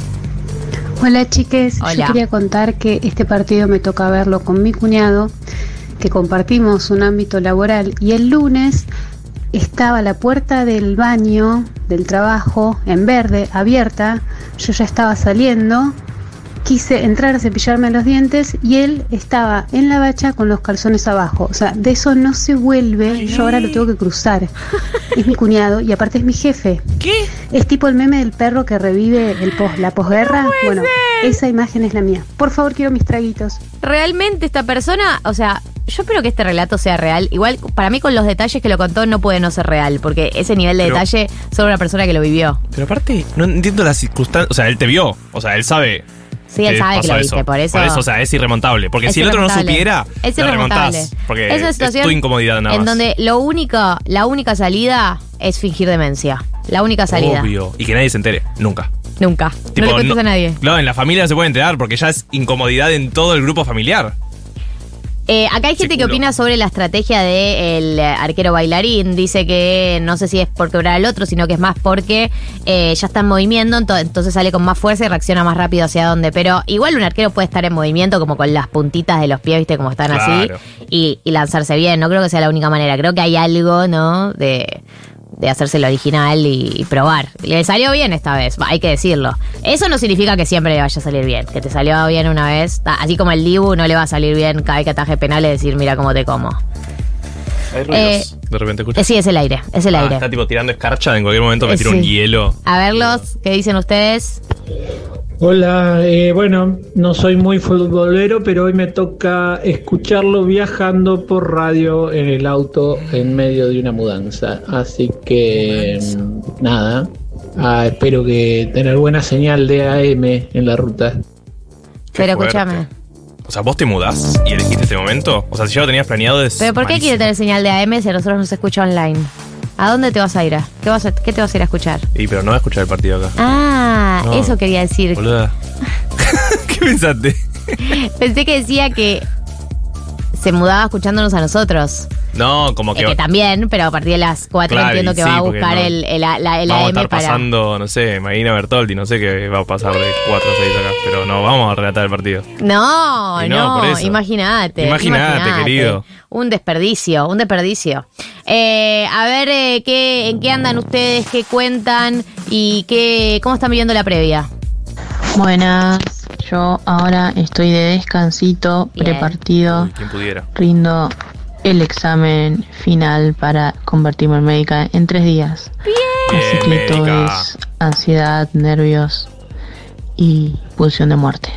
Hola 1.04 1.28
chiques, 1.28 1.82
Hola. 1.82 1.94
yo 1.96 2.06
quería 2.06 2.28
contar 2.28 2.76
que 2.76 3.00
este 3.02 3.26
partido 3.26 3.68
me 3.68 3.80
toca 3.80 4.08
verlo 4.12 4.42
con 4.42 4.62
mi 4.62 4.72
cuñado, 4.72 5.32
que 6.00 6.12
compartimos 6.12 6.92
un 6.92 7.02
ámbito 7.02 7.40
laboral 7.40 7.96
y 8.00 8.12
el 8.12 8.30
lunes 8.30 8.86
estaba 9.52 10.04
la 10.04 10.14
puerta 10.14 10.64
del 10.64 10.96
baño 10.96 11.66
del 11.90 12.06
trabajo 12.06 12.80
en 12.86 13.08
verde, 13.08 13.50
abierta, 13.52 14.22
yo 14.60 14.74
ya 14.74 14.86
estaba 14.86 15.16
saliendo, 15.16 15.92
quise 16.64 17.04
entrar 17.04 17.36
a 17.36 17.40
cepillarme 17.40 17.90
los 17.92 18.06
dientes 18.06 18.58
y 18.64 18.78
él 18.78 19.04
estaba 19.12 19.68
en 19.72 19.90
la 19.90 20.00
bacha 20.00 20.34
con 20.34 20.48
los 20.48 20.60
calzones 20.62 21.08
abajo, 21.08 21.48
o 21.50 21.54
sea, 21.54 21.74
de 21.76 21.92
eso 21.92 22.16
no 22.16 22.34
se 22.34 22.56
vuelve, 22.56 23.26
yo 23.28 23.44
ahora 23.44 23.60
lo 23.60 23.72
tengo 23.72 23.88
que 23.88 23.96
cruzar, 23.96 24.48
es 25.18 25.28
mi 25.28 25.36
cuñado 25.36 25.82
y 25.82 25.92
aparte 25.92 26.20
es 26.20 26.24
mi 26.24 26.34
jefe. 26.34 26.82
¿Qué? 27.00 27.14
Es 27.52 27.68
tipo 27.68 27.88
el 27.88 27.96
meme 27.96 28.20
del 28.20 28.32
perro 28.32 28.66
que 28.66 28.78
revive 28.80 29.32
el 29.42 29.52
pos, 29.58 29.78
la 29.80 29.92
posguerra. 29.92 30.48
bueno, 30.66 30.84
esa 31.24 31.48
imagen 31.48 31.84
es 31.84 31.94
la 31.94 32.02
mía. 32.02 32.24
Por 32.38 32.52
favor, 32.52 32.74
quiero 32.74 32.92
mis 32.92 33.06
traguitos. 33.06 33.58
Realmente 33.82 34.46
esta 34.46 34.64
persona, 34.64 35.20
o 35.24 35.34
sea, 35.34 35.62
yo 35.88 36.04
espero 36.04 36.22
que 36.22 36.30
este 36.30 36.44
relato 36.44 36.78
sea 36.78 36.96
real. 36.96 37.28
Igual, 37.32 37.60
para 37.76 37.90
mí 37.90 38.00
con 38.00 38.16
los 38.16 38.26
detalles 38.26 38.62
que 38.62 38.70
lo 38.70 38.78
contó 38.78 39.06
no 39.06 39.20
puede 39.20 39.40
no 39.40 39.52
ser 39.52 39.66
real, 39.68 40.00
porque 40.02 40.32
ese 40.36 40.56
nivel 40.56 40.78
de 40.78 40.84
Pero- 40.86 40.96
detalle 40.96 41.28
solo 41.54 41.68
una 41.68 41.78
persona 41.78 42.06
que 42.06 42.14
lo 42.14 42.22
vivió. 42.22 42.60
Pero 42.72 42.86
aparte, 42.86 43.26
no 43.36 43.44
entiendo 43.44 43.84
las 43.84 43.98
circunstancias. 43.98 44.48
O 44.50 44.54
sea, 44.54 44.68
él 44.70 44.78
te 44.78 44.86
vio. 44.86 45.18
O 45.34 45.42
sea, 45.42 45.56
él 45.58 45.64
sabe. 45.64 46.04
Sí, 46.54 46.66
él 46.66 46.78
sabe 46.78 47.02
que 47.02 47.08
lo 47.08 47.18
viste, 47.18 47.44
por 47.46 47.60
eso- 47.60 47.78
Por 47.78 47.88
eso, 47.88 48.00
o 48.00 48.04
sea, 48.04 48.22
es 48.22 48.34
irremontable. 48.34 48.90
Porque 48.90 49.08
Es 49.08 49.14
si 49.14 49.22
el 49.22 49.28
otro 49.30 49.42
no 49.42 49.50
supiera, 49.50 50.06
Es 50.22 50.38
lo 50.38 50.44
irremontable. 50.46 50.98
remontás. 50.98 51.26
Porque 51.28 51.48
Es 51.56 51.62
una 51.62 51.70
es 51.88 52.02
tu 52.04 52.10
incomodidad 52.10 52.62
nada 52.62 52.76
En 52.76 52.82
más. 52.82 52.86
donde 52.88 53.16
lo 53.18 53.40
único, 53.40 53.78
la 54.06 54.26
única 54.26 54.56
salida 54.56 55.20
es 55.40 55.60
fingir 55.60 55.88
demencia. 55.88 56.44
La 56.68 56.84
única 56.84 57.08
salida. 57.08 57.42
Obvio. 57.42 57.74
Y 57.78 57.86
que 57.86 57.94
nadie 57.94 58.10
se 58.10 58.18
entere. 58.18 58.42
Nunca. 58.60 58.92
Nunca. 59.20 59.50
Tipo, 59.74 59.82
no 59.82 59.86
le 59.88 59.92
cuentes 59.94 60.16
no- 60.16 60.20
a 60.22 60.24
nadie. 60.24 60.54
Claro, 60.60 60.80
en 60.80 60.86
la 60.86 60.94
familia 60.94 61.24
no 61.24 61.28
se 61.28 61.36
puede 61.36 61.48
enterar 61.48 61.78
porque 61.78 61.96
ya 61.96 62.10
es 62.10 62.26
incomodidad 62.32 62.92
en 62.92 63.12
todo 63.12 63.36
el 63.36 63.42
grupo 63.44 63.66
familiar. 63.66 64.16
Eh, 65.34 65.48
acá 65.54 65.70
hay 65.70 65.78
gente 65.78 65.98
que 65.98 66.04
opina 66.04 66.34
sobre 66.34 66.58
la 66.58 66.66
estrategia 66.66 67.22
del 67.22 67.98
arquero 68.02 68.52
bailarín. 68.52 69.16
Dice 69.16 69.48
que 69.48 70.00
no 70.02 70.18
sé 70.18 70.28
si 70.28 70.42
es 70.42 70.48
por 70.50 70.70
quebrar 70.70 70.96
al 70.96 71.06
otro, 71.06 71.26
sino 71.26 71.48
que 71.48 71.54
es 71.54 71.60
más 71.60 71.76
porque 71.82 72.30
eh, 72.66 72.94
ya 72.94 73.08
está 73.08 73.22
en 73.22 73.28
movimiento, 73.30 73.78
ento- 73.78 73.98
entonces 73.98 74.34
sale 74.34 74.52
con 74.52 74.62
más 74.64 74.78
fuerza 74.78 75.06
y 75.06 75.08
reacciona 75.08 75.46
más 75.46 75.56
rápido 75.56 75.86
hacia 75.86 76.06
dónde. 76.06 76.34
Pero 76.34 76.64
igual 76.66 76.98
un 76.98 77.04
arquero 77.04 77.30
puede 77.30 77.46
estar 77.46 77.64
en 77.64 77.72
movimiento 77.72 78.20
como 78.20 78.36
con 78.36 78.54
las 78.54 78.68
puntitas 78.68 79.22
de 79.22 79.28
los 79.28 79.40
pies, 79.40 79.60
viste, 79.60 79.78
como 79.78 79.90
están 79.92 80.08
Claro. 80.12 80.56
así, 80.56 80.86
y, 80.90 81.20
y 81.24 81.32
lanzarse 81.32 81.78
bien. 81.78 82.02
No 82.02 82.10
creo 82.10 82.22
que 82.22 82.28
sea 82.30 82.42
la 82.42 82.50
única 82.50 82.70
manera. 82.70 82.98
Creo 82.98 83.14
que 83.14 83.22
hay 83.22 83.38
algo, 83.38 83.88
¿no? 83.88 84.34
De, 84.34 84.84
de 85.38 85.50
hacerse 85.50 85.80
lo 85.80 85.88
original 85.88 86.46
y, 86.46 86.72
y 86.76 86.86
probar. 86.86 87.30
Le 87.44 87.64
salió 87.64 87.92
bien 87.92 88.14
esta 88.14 88.36
vez, 88.36 88.56
hay 88.66 88.80
que 88.80 88.90
decirlo. 88.90 89.34
Eso 89.64 89.90
no 89.90 89.98
significa 89.98 90.36
que 90.38 90.46
siempre 90.46 90.74
le 90.76 90.82
vaya 90.82 91.00
a 91.00 91.02
salir 91.04 91.26
bien. 91.26 91.46
Que 91.48 91.62
te 91.62 91.70
salió 91.70 92.06
bien 92.08 92.28
una 92.28 92.48
vez, 92.48 92.82
así 92.86 93.18
como 93.18 93.32
el 93.32 93.44
Dibu 93.44 93.76
no 93.76 93.88
le 93.88 93.96
va 93.96 94.04
a 94.04 94.08
salir 94.08 94.36
bien 94.36 94.62
cada 94.62 94.78
vez 94.80 94.86
que 94.86 94.92
ataje 94.92 95.18
penal 95.18 95.44
y 95.46 95.50
decir, 95.50 95.76
mira 95.76 95.96
cómo 95.96 96.14
te 96.14 96.26
como. 96.26 96.50
Hay 97.74 97.84
ruidos. 97.86 98.38
de 98.50 98.58
repente 98.58 98.82
Eh, 98.82 98.84
escuchas. 98.84 99.08
sí, 99.08 99.16
es 99.18 99.26
el 99.28 99.38
aire, 99.38 99.62
es 99.74 99.86
el 99.86 99.96
Ah, 99.96 100.02
aire. 100.02 100.16
Está 100.16 100.30
tipo 100.30 100.46
tirando 100.46 100.74
escarcha, 100.74 101.16
en 101.18 101.24
cualquier 101.24 101.42
momento 101.42 101.68
me 101.68 101.74
Eh, 101.74 101.78
tira 101.78 101.90
un 101.92 102.02
sí. 102.04 102.10
hielo. 102.10 102.54
A 102.66 102.78
verlos, 102.78 103.38
¿qué 103.42 103.52
dicen 103.52 103.78
ustedes? 103.78 104.42
Hola, 105.44 106.06
eh, 106.06 106.32
bueno, 106.34 106.78
no 106.94 107.16
soy 107.16 107.36
muy 107.36 107.58
futbolero, 107.58 108.44
pero 108.44 108.66
hoy 108.66 108.74
me 108.74 108.86
toca 108.86 109.60
escucharlo 109.64 110.46
viajando 110.46 111.26
por 111.26 111.52
radio 111.52 112.14
en 112.14 112.28
el 112.28 112.46
auto 112.46 113.00
en 113.12 113.36
medio 113.36 113.68
de 113.68 113.80
una 113.80 113.92
mudanza. 113.92 114.62
Así 114.68 115.10
que 115.26 116.00
mm, 116.00 116.64
nada, 116.64 117.10
ah, 117.58 117.88
espero 117.88 118.24
que 118.24 118.70
tener 118.72 118.98
buena 118.98 119.24
señal 119.24 119.68
de 119.68 119.88
AM 119.90 120.24
en 120.24 120.64
la 120.64 120.76
ruta. 120.76 121.20
Pero 122.16 122.36
fuerte. 122.36 122.58
escúchame. 122.58 122.88
O 123.48 123.52
sea, 123.52 123.64
vos 123.64 123.76
te 123.76 123.86
mudás 123.86 124.40
y 124.46 124.54
elegiste 124.54 124.84
este 124.84 124.96
momento. 124.96 125.48
O 125.50 125.58
sea, 125.58 125.66
si 125.66 125.74
ya 125.74 125.82
lo 125.82 125.88
tenías 125.88 126.06
planeado 126.06 126.44
es. 126.44 126.58
¿Pero 126.60 126.76
por 126.76 126.86
qué 126.86 127.00
quiere 127.00 127.18
tener 127.18 127.36
señal 127.36 127.64
de 127.64 127.72
AM 127.72 128.00
si 128.00 128.10
a 128.10 128.14
nosotros 128.14 128.38
nos 128.38 128.52
escucha 128.52 128.84
online? 128.84 129.18
¿A 129.82 129.90
dónde 129.90 130.12
te 130.12 130.20
vas 130.20 130.36
a 130.36 130.44
ir? 130.44 130.54
a? 130.54 130.64
¿Qué, 130.84 130.92
vas 130.92 131.06
a- 131.08 131.12
qué 131.12 131.34
te 131.34 131.42
vas 131.42 131.52
a 131.54 131.58
ir 131.58 131.62
a 131.64 131.66
escuchar? 131.66 132.00
Y 132.14 132.28
pero 132.28 132.44
no 132.44 132.52
va 132.52 132.58
a 132.58 132.60
escuchar 132.60 132.84
el 132.84 132.88
partido 132.88 133.18
acá. 133.18 133.30
Ah, 133.40 134.22
No. 134.26 134.34
eso 134.34 134.56
quería 134.56 134.82
decir. 134.82 135.16
Boluda. 135.16 135.52
¿Qué 136.68 136.76
pensaste? 136.80 137.36
Pensé 138.20 138.46
que 138.46 138.60
decía 138.60 138.92
que 138.92 139.26
se 140.40 140.52
mudaba 140.52 140.84
escuchándonos 140.84 141.34
a 141.34 141.42
nosotros. 141.42 142.08
No, 142.34 142.74
como 142.76 142.94
que. 142.94 143.02
Eh, 143.04 143.06
que 143.08 143.16
también, 143.16 143.68
pero 143.70 143.86
a 143.86 143.92
partir 143.92 144.14
de 144.14 144.18
las 144.20 144.48
4 144.52 144.76
Claro, 144.76 144.90
entiendo 144.90 145.14
que 145.14 145.22
sí, 145.24 145.28
va 145.30 145.38
a 145.38 145.42
buscar 145.42 145.76
no- 145.76 145.82
el, 145.82 146.04
el, 146.06 146.22
la, 146.22 146.38
el 146.38 146.70
Vamos 146.70 146.72
a 146.72 146.76
AM 146.86 146.88
estar 146.90 147.10
para. 147.10 147.22
pasando, 147.28 147.78
no 147.80 147.88
sé, 147.88 148.20
Marina 148.20 148.54
Bertoldi, 148.54 148.96
no 148.96 149.06
sé 149.06 149.20
qué 149.20 149.50
va 149.50 149.60
a 149.60 149.66
pasar 149.66 149.94
de 149.94 150.00
4 150.30 150.50
a 150.50 150.56
6 150.64 150.78
acá. 150.78 150.90
Pero 151.06 151.26
no, 151.26 151.44
vamos 151.44 151.72
a 151.72 151.76
relatar 151.76 152.04
el 152.06 152.10
partido. 152.10 152.42
No, 152.62 153.44
Y 153.46 153.50
no, 153.50 153.76
por 153.80 153.86
no, 153.90 153.98
eso. 153.98 154.08
imagínate. 154.08 154.88
Imagínate, 154.88 155.52
querido. 155.64 156.06
Un 156.30 156.50
desperdicio, 156.50 157.28
un 157.28 157.38
desperdicio. 157.38 158.08
Eh, 158.46 159.06
a 159.12 159.26
ver, 159.26 159.50
eh, 159.50 159.84
¿qué, 159.86 160.30
¿en 160.30 160.40
qué 160.40 160.52
andan 160.52 160.78
ustedes? 160.78 161.28
¿Qué 161.30 161.44
cuentan? 161.44 162.24
¿Y 162.50 162.84
qué, 162.88 163.42
cómo 163.44 163.56
están 163.56 163.70
viviendo 163.72 163.94
la 163.94 164.04
previa? 164.06 164.48
Buenas, 165.38 166.00
yo 166.50 166.80
ahora 166.86 167.34
estoy 167.36 167.72
de 167.72 167.80
descansito, 167.98 168.90
prepartido, 168.98 169.90
Quien 169.96 170.10
pudiera. 170.10 170.44
rindo 170.56 171.10
el 171.64 171.82
examen 171.82 172.66
final 172.72 173.34
para 173.34 173.74
convertirme 173.86 174.38
en 174.38 174.44
médica 174.44 174.90
en 174.94 175.08
tres 175.08 175.24
días. 175.24 175.72
Así 176.30 176.58
que 176.64 176.68
Bien, 176.70 176.88
todo 176.88 177.06
médica. 177.06 177.40
es 177.42 177.58
ansiedad, 177.80 178.50
nervios 178.54 179.28
y 180.16 180.56
pulsión 180.78 181.10
de 181.10 181.16
muerte. 181.16 181.50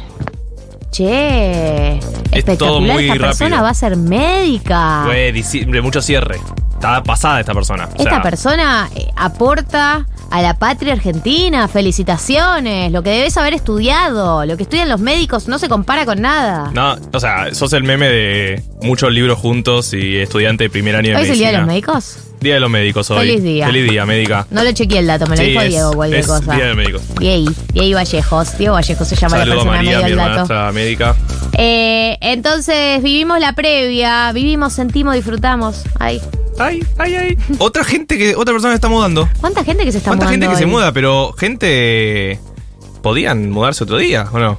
Che, 0.91 1.99
espectacular. 2.31 2.57
todo 2.57 2.81
muy 2.81 3.09
Esta 3.09 3.19
persona 3.27 3.63
va 3.63 3.71
a 3.71 3.75
ser 3.75 3.97
médica. 3.97 5.03
Fue 5.07 5.33
diciembre, 5.33 5.81
mucho 5.83 6.01
cierre. 6.01 6.41
Está 6.85 7.03
pasada 7.03 7.41
esta 7.41 7.55
persona. 7.55 7.89
O 7.97 8.03
Esta 8.03 8.21
persona 8.21 8.91
eh, 8.95 9.07
aporta 9.17 10.07
a 10.31 10.43
la 10.43 10.59
patria 10.59 10.93
argentina. 10.93 11.67
Felicitaciones. 11.67 12.93
Lo 12.93 13.03
que 13.03 13.09
debes 13.09 13.39
haber 13.39 13.55
estudiado. 13.55 14.45
Lo 14.45 14.59
que 14.59 14.65
estudian 14.65 14.91
los 14.91 15.01
médicos 15.01 15.49
no 15.49 15.59
se 15.59 15.71
compara 15.71 16.05
con 16.05 16.21
nada. 16.21 16.71
No, 16.75 16.97
o 17.11 17.21
sea, 17.21 17.55
sos 17.55 17.73
el 17.73 17.85
meme 17.85 18.11
de 18.11 18.63
muchos 18.83 19.11
libros 19.13 19.39
juntos 19.39 19.95
y 19.95 20.19
estudiante 20.19 20.65
de 20.65 20.71
primer 20.71 20.95
año 20.95 21.13
de 21.13 21.17
¿Hoy 21.17 21.23
es 21.23 21.31
el 21.31 21.39
día 21.39 21.53
de 21.53 21.59
los 21.59 21.67
médicos? 21.67 22.19
Día 22.45 22.55
de 22.55 22.61
los 22.61 22.71
médicos 22.71 23.11
hoy. 23.11 23.27
Feliz 23.27 23.43
día. 23.43 23.67
Feliz 23.67 23.91
día, 23.91 24.05
médica. 24.07 24.47
No 24.51 24.63
lo 24.63 24.71
chequeé 24.73 24.99
el 24.99 25.07
dato, 25.07 25.27
me 25.27 25.37
lo 25.37 25.43
Sí, 25.43 25.49
dijo 25.49 25.61
es- 25.63 25.69
Diego 25.71 25.93
cualquier 25.95 26.21
es 26.21 26.27
cosa. 26.27 26.55
Día 26.55 26.67
de 26.67 26.75
médicos. 26.75 27.03
Diego, 27.19 27.51
Diego 27.73 27.95
Vallejos. 27.97 28.59
Diego 28.59 28.75
Vallejos 28.75 29.09
se 29.09 29.17
llama 29.17 29.39
la 29.39 29.43
Saludo 29.45 29.57
persona 29.57 29.77
María, 29.77 29.91
medio 29.93 30.05
mi 30.05 30.11
el 30.13 30.17
dato. 30.19 30.31
hermanastra 30.31 30.73
médica. 30.73 31.17
Eh, 31.57 32.19
entonces 32.21 33.03
vivimos 33.03 33.41
la 33.41 33.55
previa, 33.55 34.31
vivimos, 34.33 34.73
sentimos, 34.75 35.15
disfrutamos. 35.15 35.83
Ay. 35.99 36.21
Ay, 36.59 36.85
ay, 36.99 37.15
ay. 37.17 37.39
Otra 37.59 37.83
gente 37.83 38.19
que, 38.19 38.37
otra 38.37 38.53
persona 38.53 38.73
que 38.73 38.77
está 38.77 38.89
mudando. 38.89 39.29
¿Cuánta 39.41 39.65
gente 39.65 39.85
que 39.85 39.91
se 39.93 39.99
está 39.99 40.11
¿Cuánta 40.11 40.29
gente 40.29 40.47
mudando 40.47 40.59
que 40.59 40.65
se 40.65 40.71
muda? 40.71 40.93
Pero 40.93 41.33
gente. 41.33 42.39
¿Podían 43.03 43.51
mudarse 43.51 43.85
otro 43.85 43.97
día 43.99 44.27
o 44.33 44.39
no? 44.39 44.59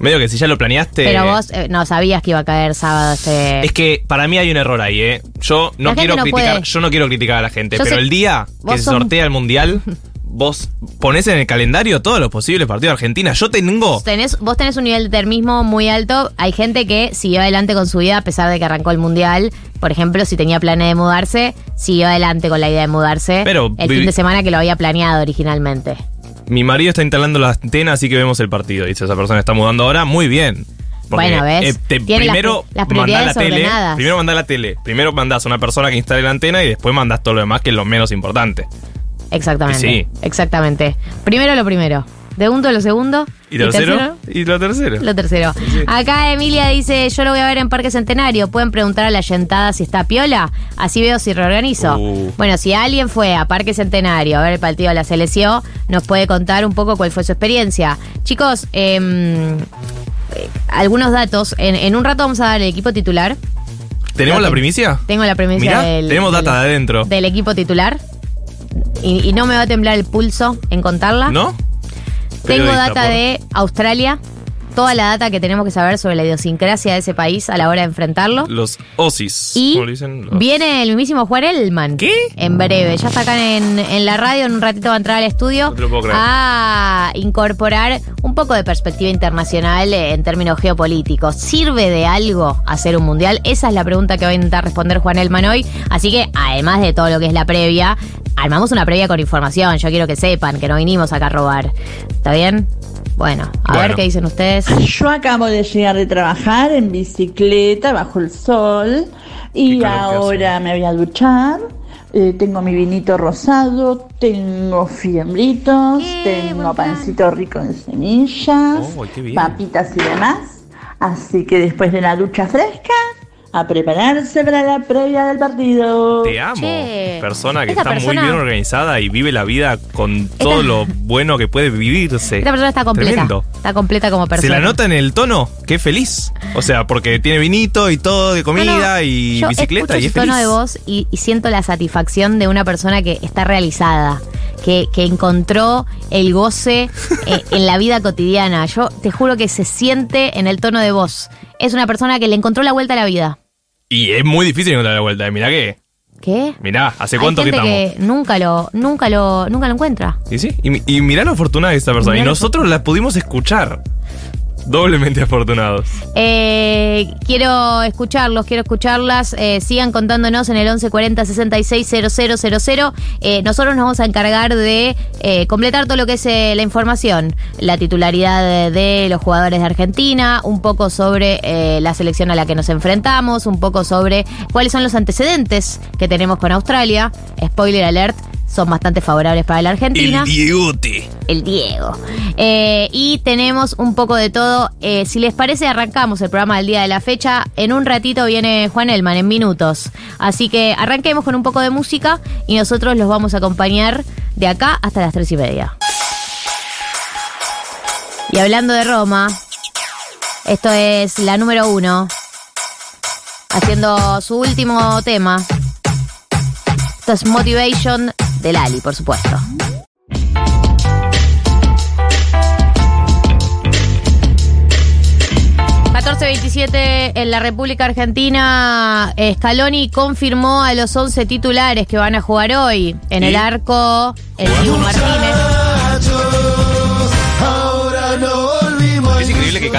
Medio 0.00 0.18
que 0.18 0.28
si 0.28 0.36
ya 0.36 0.46
lo 0.46 0.58
planeaste. 0.58 1.04
Pero 1.04 1.24
vos 1.24 1.50
eh, 1.50 1.68
no 1.70 1.86
sabías 1.86 2.22
que 2.22 2.30
iba 2.30 2.40
a 2.40 2.44
caer 2.44 2.74
sábado 2.74 3.14
este. 3.14 3.64
Es 3.64 3.72
que 3.72 4.04
para 4.06 4.28
mí 4.28 4.38
hay 4.38 4.50
un 4.50 4.56
error 4.56 4.80
ahí, 4.80 5.00
¿eh? 5.00 5.22
Yo 5.40 5.72
no 5.78 5.90
La 5.90 5.90
gente 5.90 6.00
quiero 6.02 6.16
no 6.16 6.22
criticar, 6.22 6.52
puede. 6.56 6.64
yo 6.64 6.80
no 6.80 6.90
quiero 6.90 7.06
criticar 7.08 7.36
a 7.38 7.42
la 7.42 7.50
gente, 7.50 7.76
Yo 7.78 7.84
pero 7.84 7.96
sé- 7.96 8.02
el 8.02 8.08
día 8.10 8.46
que 8.66 8.78
se 8.78 8.84
sos- 8.84 8.92
sortea 8.94 9.24
el 9.24 9.30
mundial, 9.30 9.80
vos 10.22 10.68
ponés 11.00 11.26
en 11.28 11.38
el 11.38 11.46
calendario 11.46 12.02
todos 12.02 12.20
los 12.20 12.28
posibles 12.28 12.66
partidos 12.68 12.90
de 12.90 12.92
Argentina. 12.94 13.32
Yo 13.32 13.50
tengo. 13.50 14.02
Tenés, 14.02 14.38
vos 14.38 14.56
tenés 14.56 14.76
un 14.76 14.84
nivel 14.84 15.04
de 15.04 15.08
termismo 15.10 15.64
muy 15.64 15.88
alto. 15.88 16.30
Hay 16.36 16.52
gente 16.52 16.86
que 16.86 17.14
siguió 17.14 17.40
adelante 17.40 17.72
con 17.72 17.86
su 17.86 17.98
vida 17.98 18.18
a 18.18 18.22
pesar 18.22 18.50
de 18.50 18.58
que 18.58 18.64
arrancó 18.66 18.90
el 18.90 18.98
mundial. 18.98 19.50
Por 19.80 19.92
ejemplo, 19.92 20.24
si 20.26 20.36
tenía 20.36 20.58
planes 20.60 20.88
de 20.88 20.94
mudarse, 20.94 21.54
siguió 21.76 22.06
adelante 22.08 22.48
con 22.48 22.60
la 22.60 22.68
idea 22.68 22.82
de 22.82 22.88
mudarse. 22.88 23.42
Pero 23.44 23.74
el 23.78 23.88
vivi- 23.88 23.96
fin 23.98 24.06
de 24.06 24.12
semana 24.12 24.42
que 24.42 24.50
lo 24.50 24.58
había 24.58 24.76
planeado 24.76 25.22
originalmente. 25.22 25.96
Mi 26.48 26.62
marido 26.64 26.90
está 26.90 27.02
instalando 27.02 27.38
la 27.38 27.50
antena, 27.50 27.92
así 27.92 28.08
que 28.08 28.16
vemos 28.16 28.38
el 28.40 28.48
partido. 28.48 28.86
Dice, 28.86 29.04
esa 29.04 29.16
persona 29.16 29.40
está 29.40 29.52
mudando 29.52 29.84
ahora, 29.84 30.04
muy 30.04 30.28
bien. 30.28 30.64
Porque, 31.08 31.28
Bueno, 31.30 31.44
¿ves? 31.44 31.76
eh, 31.76 31.78
te- 31.86 32.00
Tiene 32.00 32.24
las 32.26 32.34
primero 32.34 32.62
pri- 32.62 32.74
las 32.74 32.88
mandá 32.88 33.22
la 33.26 33.34
tele. 33.34 33.68
Primero 33.94 34.16
mandá 34.16 34.34
la 34.34 34.44
tele. 34.44 34.76
Primero 34.84 35.12
mandás 35.12 35.44
a 35.46 35.48
una 35.48 35.58
persona 35.58 35.90
que 35.90 35.96
instale 35.96 36.22
la 36.22 36.30
antena 36.30 36.62
y 36.64 36.68
después 36.68 36.94
mandás 36.94 37.22
todo 37.22 37.34
lo 37.34 37.40
demás, 37.40 37.60
que 37.62 37.70
es 37.70 37.76
lo 37.76 37.84
menos 37.84 38.10
importante. 38.12 38.66
Exactamente. 39.30 39.80
Sí. 39.80 40.06
Exactamente. 40.22 40.96
Primero 41.24 41.54
lo 41.54 41.64
primero. 41.64 42.04
Segundo 42.36 42.70
lo 42.70 42.80
segundo. 42.80 43.24
¿Y 43.50 43.58
tercero? 43.58 44.16
¿Y 44.28 44.44
lo 44.44 44.58
tercero? 44.58 44.96
Lo 45.00 45.14
tercero. 45.14 45.52
Acá 45.86 46.32
Emilia 46.32 46.68
dice, 46.68 47.08
yo 47.08 47.24
lo 47.24 47.30
voy 47.30 47.38
a 47.40 47.46
ver 47.46 47.58
en 47.58 47.68
Parque 47.68 47.90
Centenario. 47.90 48.48
¿Pueden 48.48 48.70
preguntar 48.72 49.06
a 49.06 49.10
la 49.10 49.20
yentada 49.20 49.72
si 49.72 49.82
está 49.84 50.04
piola? 50.04 50.52
Así 50.76 51.00
veo 51.00 51.18
si 51.18 51.32
reorganizo. 51.32 51.96
Uh. 51.96 52.32
Bueno, 52.36 52.58
si 52.58 52.74
alguien 52.74 53.08
fue 53.08 53.34
a 53.34 53.46
Parque 53.46 53.72
Centenario 53.72 54.38
a 54.38 54.42
ver 54.42 54.54
el 54.54 54.58
partido 54.58 54.90
de 54.90 54.94
la 54.96 55.04
selección, 55.04 55.62
nos 55.88 56.02
puede 56.06 56.26
contar 56.26 56.66
un 56.66 56.74
poco 56.74 56.96
cuál 56.96 57.10
fue 57.10 57.24
su 57.24 57.32
experiencia. 57.32 57.96
Chicos, 58.24 58.66
em, 58.72 59.56
eh, 59.58 60.48
algunos 60.68 61.12
datos. 61.12 61.54
En, 61.56 61.74
en 61.74 61.96
un 61.96 62.04
rato 62.04 62.24
vamos 62.24 62.40
a 62.40 62.46
dar 62.46 62.60
el 62.60 62.68
equipo 62.68 62.92
titular. 62.92 63.36
¿Tenemos 64.14 64.42
la 64.42 64.50
primicia? 64.50 64.98
Tengo 65.06 65.24
la 65.24 65.34
primicia 65.34 65.70
Mirá, 65.70 65.82
del, 65.82 66.08
tenemos 66.08 66.32
del- 66.32 66.44
data 66.44 66.60
de 66.62 66.68
adentro. 66.70 67.04
del 67.04 67.24
equipo 67.24 67.54
titular. 67.54 67.98
Y, 69.02 69.28
y 69.28 69.32
no 69.32 69.46
me 69.46 69.54
va 69.54 69.62
a 69.62 69.66
temblar 69.66 69.98
el 69.98 70.04
pulso 70.04 70.58
en 70.70 70.82
contarla. 70.82 71.30
¿No? 71.30 71.54
Tengo 72.46 72.72
data 72.72 73.02
por- 73.02 73.10
de 73.10 73.40
Australia, 73.54 74.18
toda 74.76 74.94
la 74.94 75.06
data 75.06 75.30
que 75.32 75.40
tenemos 75.40 75.64
que 75.64 75.72
saber 75.72 75.98
sobre 75.98 76.14
la 76.14 76.22
idiosincrasia 76.24 76.92
de 76.92 76.98
ese 77.00 77.14
país 77.14 77.50
a 77.50 77.56
la 77.56 77.68
hora 77.68 77.80
de 77.80 77.86
enfrentarlo. 77.88 78.44
Los 78.46 78.78
OSIS. 78.96 79.52
Y 79.56 79.80
viene 80.32 80.82
el 80.82 80.88
mismísimo 80.90 81.26
Juan 81.26 81.42
Elman. 81.44 81.96
¿Qué? 81.96 82.12
En 82.36 82.58
breve. 82.58 82.96
Ya 82.96 83.08
está 83.08 83.20
acá 83.22 83.56
en, 83.56 83.78
en 83.78 84.04
la 84.04 84.16
radio, 84.18 84.44
en 84.44 84.52
un 84.52 84.60
ratito 84.60 84.88
va 84.88 84.94
a 84.94 84.98
entrar 84.98 85.16
al 85.16 85.24
estudio 85.24 85.70
No 85.70 85.74
te 85.74 85.80
lo 85.80 85.88
puedo 85.88 86.02
creer. 86.02 86.16
a 86.20 87.10
incorporar 87.14 88.00
un 88.22 88.34
poco 88.34 88.52
de 88.54 88.62
perspectiva 88.64 89.10
internacional 89.10 89.92
eh, 89.92 90.12
en 90.12 90.22
términos 90.22 90.60
geopolíticos. 90.60 91.36
¿Sirve 91.36 91.88
de 91.88 92.04
algo 92.06 92.62
hacer 92.66 92.96
un 92.98 93.04
mundial? 93.04 93.40
Esa 93.44 93.68
es 93.68 93.74
la 93.74 93.82
pregunta 93.82 94.18
que 94.18 94.26
va 94.26 94.32
a 94.32 94.34
intentar 94.34 94.62
responder 94.62 94.98
Juan 94.98 95.16
Elman 95.16 95.46
hoy. 95.46 95.66
Así 95.88 96.10
que, 96.10 96.28
además 96.34 96.82
de 96.82 96.92
todo 96.92 97.08
lo 97.08 97.18
que 97.18 97.26
es 97.26 97.32
la 97.32 97.46
previa, 97.46 97.96
armamos 98.36 98.72
una 98.72 98.84
previa 98.84 99.08
con 99.08 99.18
información. 99.20 99.78
Yo 99.78 99.88
quiero 99.88 100.06
que 100.06 100.16
sepan 100.16 100.60
que 100.60 100.68
no 100.68 100.76
vinimos 100.76 101.14
acá 101.14 101.26
a 101.26 101.30
robar. 101.30 101.72
¿Está 102.10 102.32
bien? 102.32 102.68
Bueno, 103.16 103.50
a 103.64 103.78
ver 103.78 103.94
qué 103.94 104.02
dicen 104.02 104.24
ustedes. 104.24 104.66
Yo 104.78 105.08
acabo 105.08 105.46
de 105.46 105.62
llegar 105.62 105.96
de 105.96 106.06
trabajar 106.06 106.72
en 106.72 106.92
bicicleta 106.92 107.92
bajo 107.92 108.20
el 108.20 108.30
sol 108.30 109.06
y 109.54 109.82
ahora 109.84 110.60
me 110.60 110.72
voy 110.72 110.84
a 110.84 110.92
duchar. 110.92 111.60
Eh, 112.12 112.34
tengo 112.38 112.62
mi 112.62 112.74
vinito 112.74 113.16
rosado, 113.18 114.08
tengo 114.18 114.86
fiembritos, 114.86 116.02
tengo 116.24 116.72
pancito 116.72 117.30
rico 117.30 117.58
en 117.58 117.74
semillas, 117.74 118.94
Oh, 118.96 119.04
papitas 119.34 119.90
y 119.96 120.00
demás. 120.02 120.62
Así 120.98 121.44
que 121.44 121.58
después 121.58 121.92
de 121.92 122.00
la 122.00 122.16
ducha 122.16 122.46
fresca, 122.46 122.94
a 123.60 123.66
prepararse 123.66 124.44
para 124.44 124.62
la 124.62 124.78
previa 124.80 125.26
del 125.26 125.38
partido. 125.38 126.22
Te 126.22 126.40
amo. 126.40 126.60
Che, 126.60 127.18
persona 127.20 127.64
que 127.64 127.70
esta 127.72 127.82
está 127.82 127.90
persona- 127.92 128.20
muy 128.20 128.28
bien 128.30 128.40
organizada 128.40 129.00
y 129.00 129.08
vive 129.08 129.32
la 129.32 129.44
vida 129.44 129.78
con 129.92 130.28
todo 130.28 130.62
lo 130.64 130.86
bueno 130.86 131.38
que 131.38 131.48
puede 131.48 131.70
vivirse. 131.70 132.38
Esta 132.38 132.50
persona 132.50 132.68
está 132.68 132.84
completa. 132.84 133.10
Tremendo. 133.12 133.44
Está 133.54 133.72
completa 133.74 134.10
como 134.10 134.24
Se 134.24 134.30
persona. 134.30 134.54
la 134.58 134.60
nota 134.60 134.84
en 134.84 134.92
el 134.92 135.12
tono, 135.12 135.48
qué 135.66 135.78
feliz. 135.78 136.32
O 136.54 136.62
sea, 136.62 136.86
porque 136.86 137.18
tiene 137.18 137.38
vinito 137.38 137.90
y 137.90 137.96
todo 137.98 138.34
de 138.34 138.42
comida 138.44 139.02
y 139.02 139.40
Yo 139.40 139.48
bicicleta 139.48 139.96
escucho 139.96 139.98
y 140.02 140.06
es 140.06 140.12
su 140.12 140.20
tono 140.20 140.32
feliz. 140.34 140.46
de 140.46 140.46
voz 140.52 140.78
y, 140.86 141.06
y 141.10 141.16
siento 141.16 141.48
la 141.50 141.62
satisfacción 141.62 142.38
de 142.38 142.48
una 142.48 142.64
persona 142.64 143.02
que 143.02 143.18
está 143.22 143.44
realizada, 143.44 144.20
que, 144.64 144.86
que 144.92 145.04
encontró 145.04 145.86
el 146.10 146.32
goce 146.32 146.88
eh, 147.26 147.42
en 147.50 147.66
la 147.66 147.78
vida 147.78 148.00
cotidiana. 148.00 148.66
Yo 148.66 148.88
te 148.88 149.10
juro 149.10 149.36
que 149.36 149.48
se 149.48 149.64
siente 149.64 150.38
en 150.38 150.46
el 150.46 150.60
tono 150.60 150.80
de 150.80 150.92
voz. 150.92 151.28
Es 151.58 151.72
una 151.74 151.86
persona 151.86 152.18
que 152.18 152.28
le 152.28 152.34
encontró 152.36 152.62
la 152.62 152.72
vuelta 152.72 152.92
a 152.94 152.96
la 152.96 153.04
vida. 153.06 153.38
Y 153.88 154.10
es 154.12 154.24
muy 154.24 154.46
difícil 154.46 154.72
encontrar 154.72 154.94
la 154.94 155.00
vuelta. 155.00 155.30
Mirá 155.30 155.48
que. 155.48 155.78
¿Qué? 156.20 156.54
Mirá, 156.60 156.94
¿hace 156.98 157.16
Hay 157.16 157.20
cuánto 157.20 157.44
que 157.44 157.52
gente 157.52 157.84
estamos? 157.84 157.98
que 157.98 158.06
nunca 158.06 158.38
lo, 158.38 158.70
nunca 158.72 159.08
lo, 159.10 159.48
nunca 159.50 159.68
lo 159.68 159.74
encuentra. 159.74 160.18
Y 160.30 160.38
sí, 160.38 160.54
y, 160.62 160.96
y 160.96 161.00
mirá 161.02 161.24
lo 161.24 161.32
afortunada 161.32 161.72
de 161.72 161.78
esta 161.78 161.92
persona. 161.92 162.14
Mirá 162.14 162.22
Y 162.22 162.24
lo 162.24 162.30
nosotros 162.30 162.66
la 162.68 162.82
pudimos 162.82 163.16
escuchar. 163.16 163.82
Doblemente 164.70 165.22
afortunados. 165.22 165.86
Eh, 166.14 167.12
quiero 167.24 167.82
escucharlos, 167.82 168.46
quiero 168.46 168.62
escucharlas. 168.62 169.34
Eh, 169.38 169.60
sigan 169.60 169.92
contándonos 169.92 170.48
en 170.48 170.56
el 170.56 170.64
1140 170.64 171.24
66 171.24 171.86
000. 171.88 172.92
Eh, 173.20 173.42
nosotros 173.42 173.76
nos 173.76 173.84
vamos 173.84 174.00
a 174.00 174.04
encargar 174.04 174.54
de 174.54 174.96
eh, 175.20 175.46
completar 175.46 175.84
todo 175.86 175.96
lo 175.96 176.06
que 176.06 176.14
es 176.14 176.26
eh, 176.26 176.54
la 176.56 176.62
información. 176.62 177.34
La 177.58 177.78
titularidad 177.78 178.42
de, 178.42 178.70
de 178.70 179.08
los 179.08 179.22
jugadores 179.22 179.60
de 179.60 179.66
Argentina, 179.66 180.40
un 180.44 180.60
poco 180.60 180.90
sobre 180.90 181.40
eh, 181.42 181.80
la 181.80 181.94
selección 181.94 182.30
a 182.30 182.34
la 182.34 182.46
que 182.46 182.54
nos 182.54 182.68
enfrentamos, 182.68 183.46
un 183.46 183.60
poco 183.60 183.84
sobre 183.84 184.24
cuáles 184.52 184.72
son 184.72 184.82
los 184.82 184.94
antecedentes 184.94 185.80
que 185.98 186.08
tenemos 186.08 186.38
con 186.38 186.52
Australia. 186.52 187.12
Spoiler 187.44 187.84
alert. 187.84 188.16
Son 188.48 188.70
bastante 188.70 189.00
favorables 189.00 189.44
para 189.44 189.60
la 189.60 189.70
Argentina 189.70 190.20
El 190.20 190.24
Diegote. 190.30 191.10
el 191.26 191.42
Diego. 191.42 191.92
Eh, 192.36 192.88
y 192.92 193.18
tenemos 193.18 193.74
un 193.76 193.94
poco 193.96 194.14
de 194.14 194.30
todo. 194.30 194.55
Eh, 194.80 195.06
si 195.06 195.18
les 195.18 195.34
parece, 195.34 195.66
arrancamos 195.66 196.20
el 196.20 196.30
programa 196.30 196.56
del 196.58 196.66
día 196.66 196.82
de 196.82 196.88
la 196.88 197.00
fecha. 197.00 197.44
En 197.56 197.72
un 197.72 197.86
ratito 197.86 198.26
viene 198.26 198.68
Juan 198.72 198.90
Elman, 198.90 199.16
en 199.16 199.28
minutos. 199.28 199.90
Así 200.18 200.48
que 200.48 200.74
arranquemos 200.78 201.24
con 201.24 201.34
un 201.34 201.42
poco 201.42 201.60
de 201.60 201.70
música 201.70 202.20
y 202.46 202.56
nosotros 202.56 202.96
los 202.96 203.08
vamos 203.08 203.34
a 203.34 203.38
acompañar 203.38 204.04
de 204.34 204.46
acá 204.46 204.78
hasta 204.82 205.00
las 205.00 205.12
tres 205.12 205.30
y 205.32 205.36
media. 205.36 205.76
Y 208.32 208.38
hablando 208.38 208.72
de 208.72 208.84
Roma, 208.84 209.28
esto 210.44 210.70
es 210.70 211.18
la 211.18 211.36
número 211.36 211.68
uno. 211.68 212.08
haciendo 213.50 214.20
su 214.20 214.36
último 214.38 215.00
tema. 215.02 215.42
Esto 216.98 217.12
es 217.12 217.24
Motivation 217.26 218.12
de 218.40 218.52
Lali, 218.52 218.80
por 218.80 218.94
supuesto. 218.94 219.38
...14.27 226.18 227.12
en 227.14 227.30
la 227.30 227.40
República 227.40 227.84
Argentina... 227.84 229.14
...Scaloni 229.34 229.90
confirmó 229.90 230.62
a 230.62 230.72
los 230.72 230.96
11 230.96 231.26
titulares 231.26 231.86
que 231.86 231.98
van 231.98 232.14
a 232.14 232.22
jugar 232.22 232.52
hoy... 232.52 232.96
...en 233.10 233.22
el 233.22 233.36
arco... 233.36 234.14
...el 234.38 234.50
Dibu 234.62 234.78
Martínez... 234.78 235.65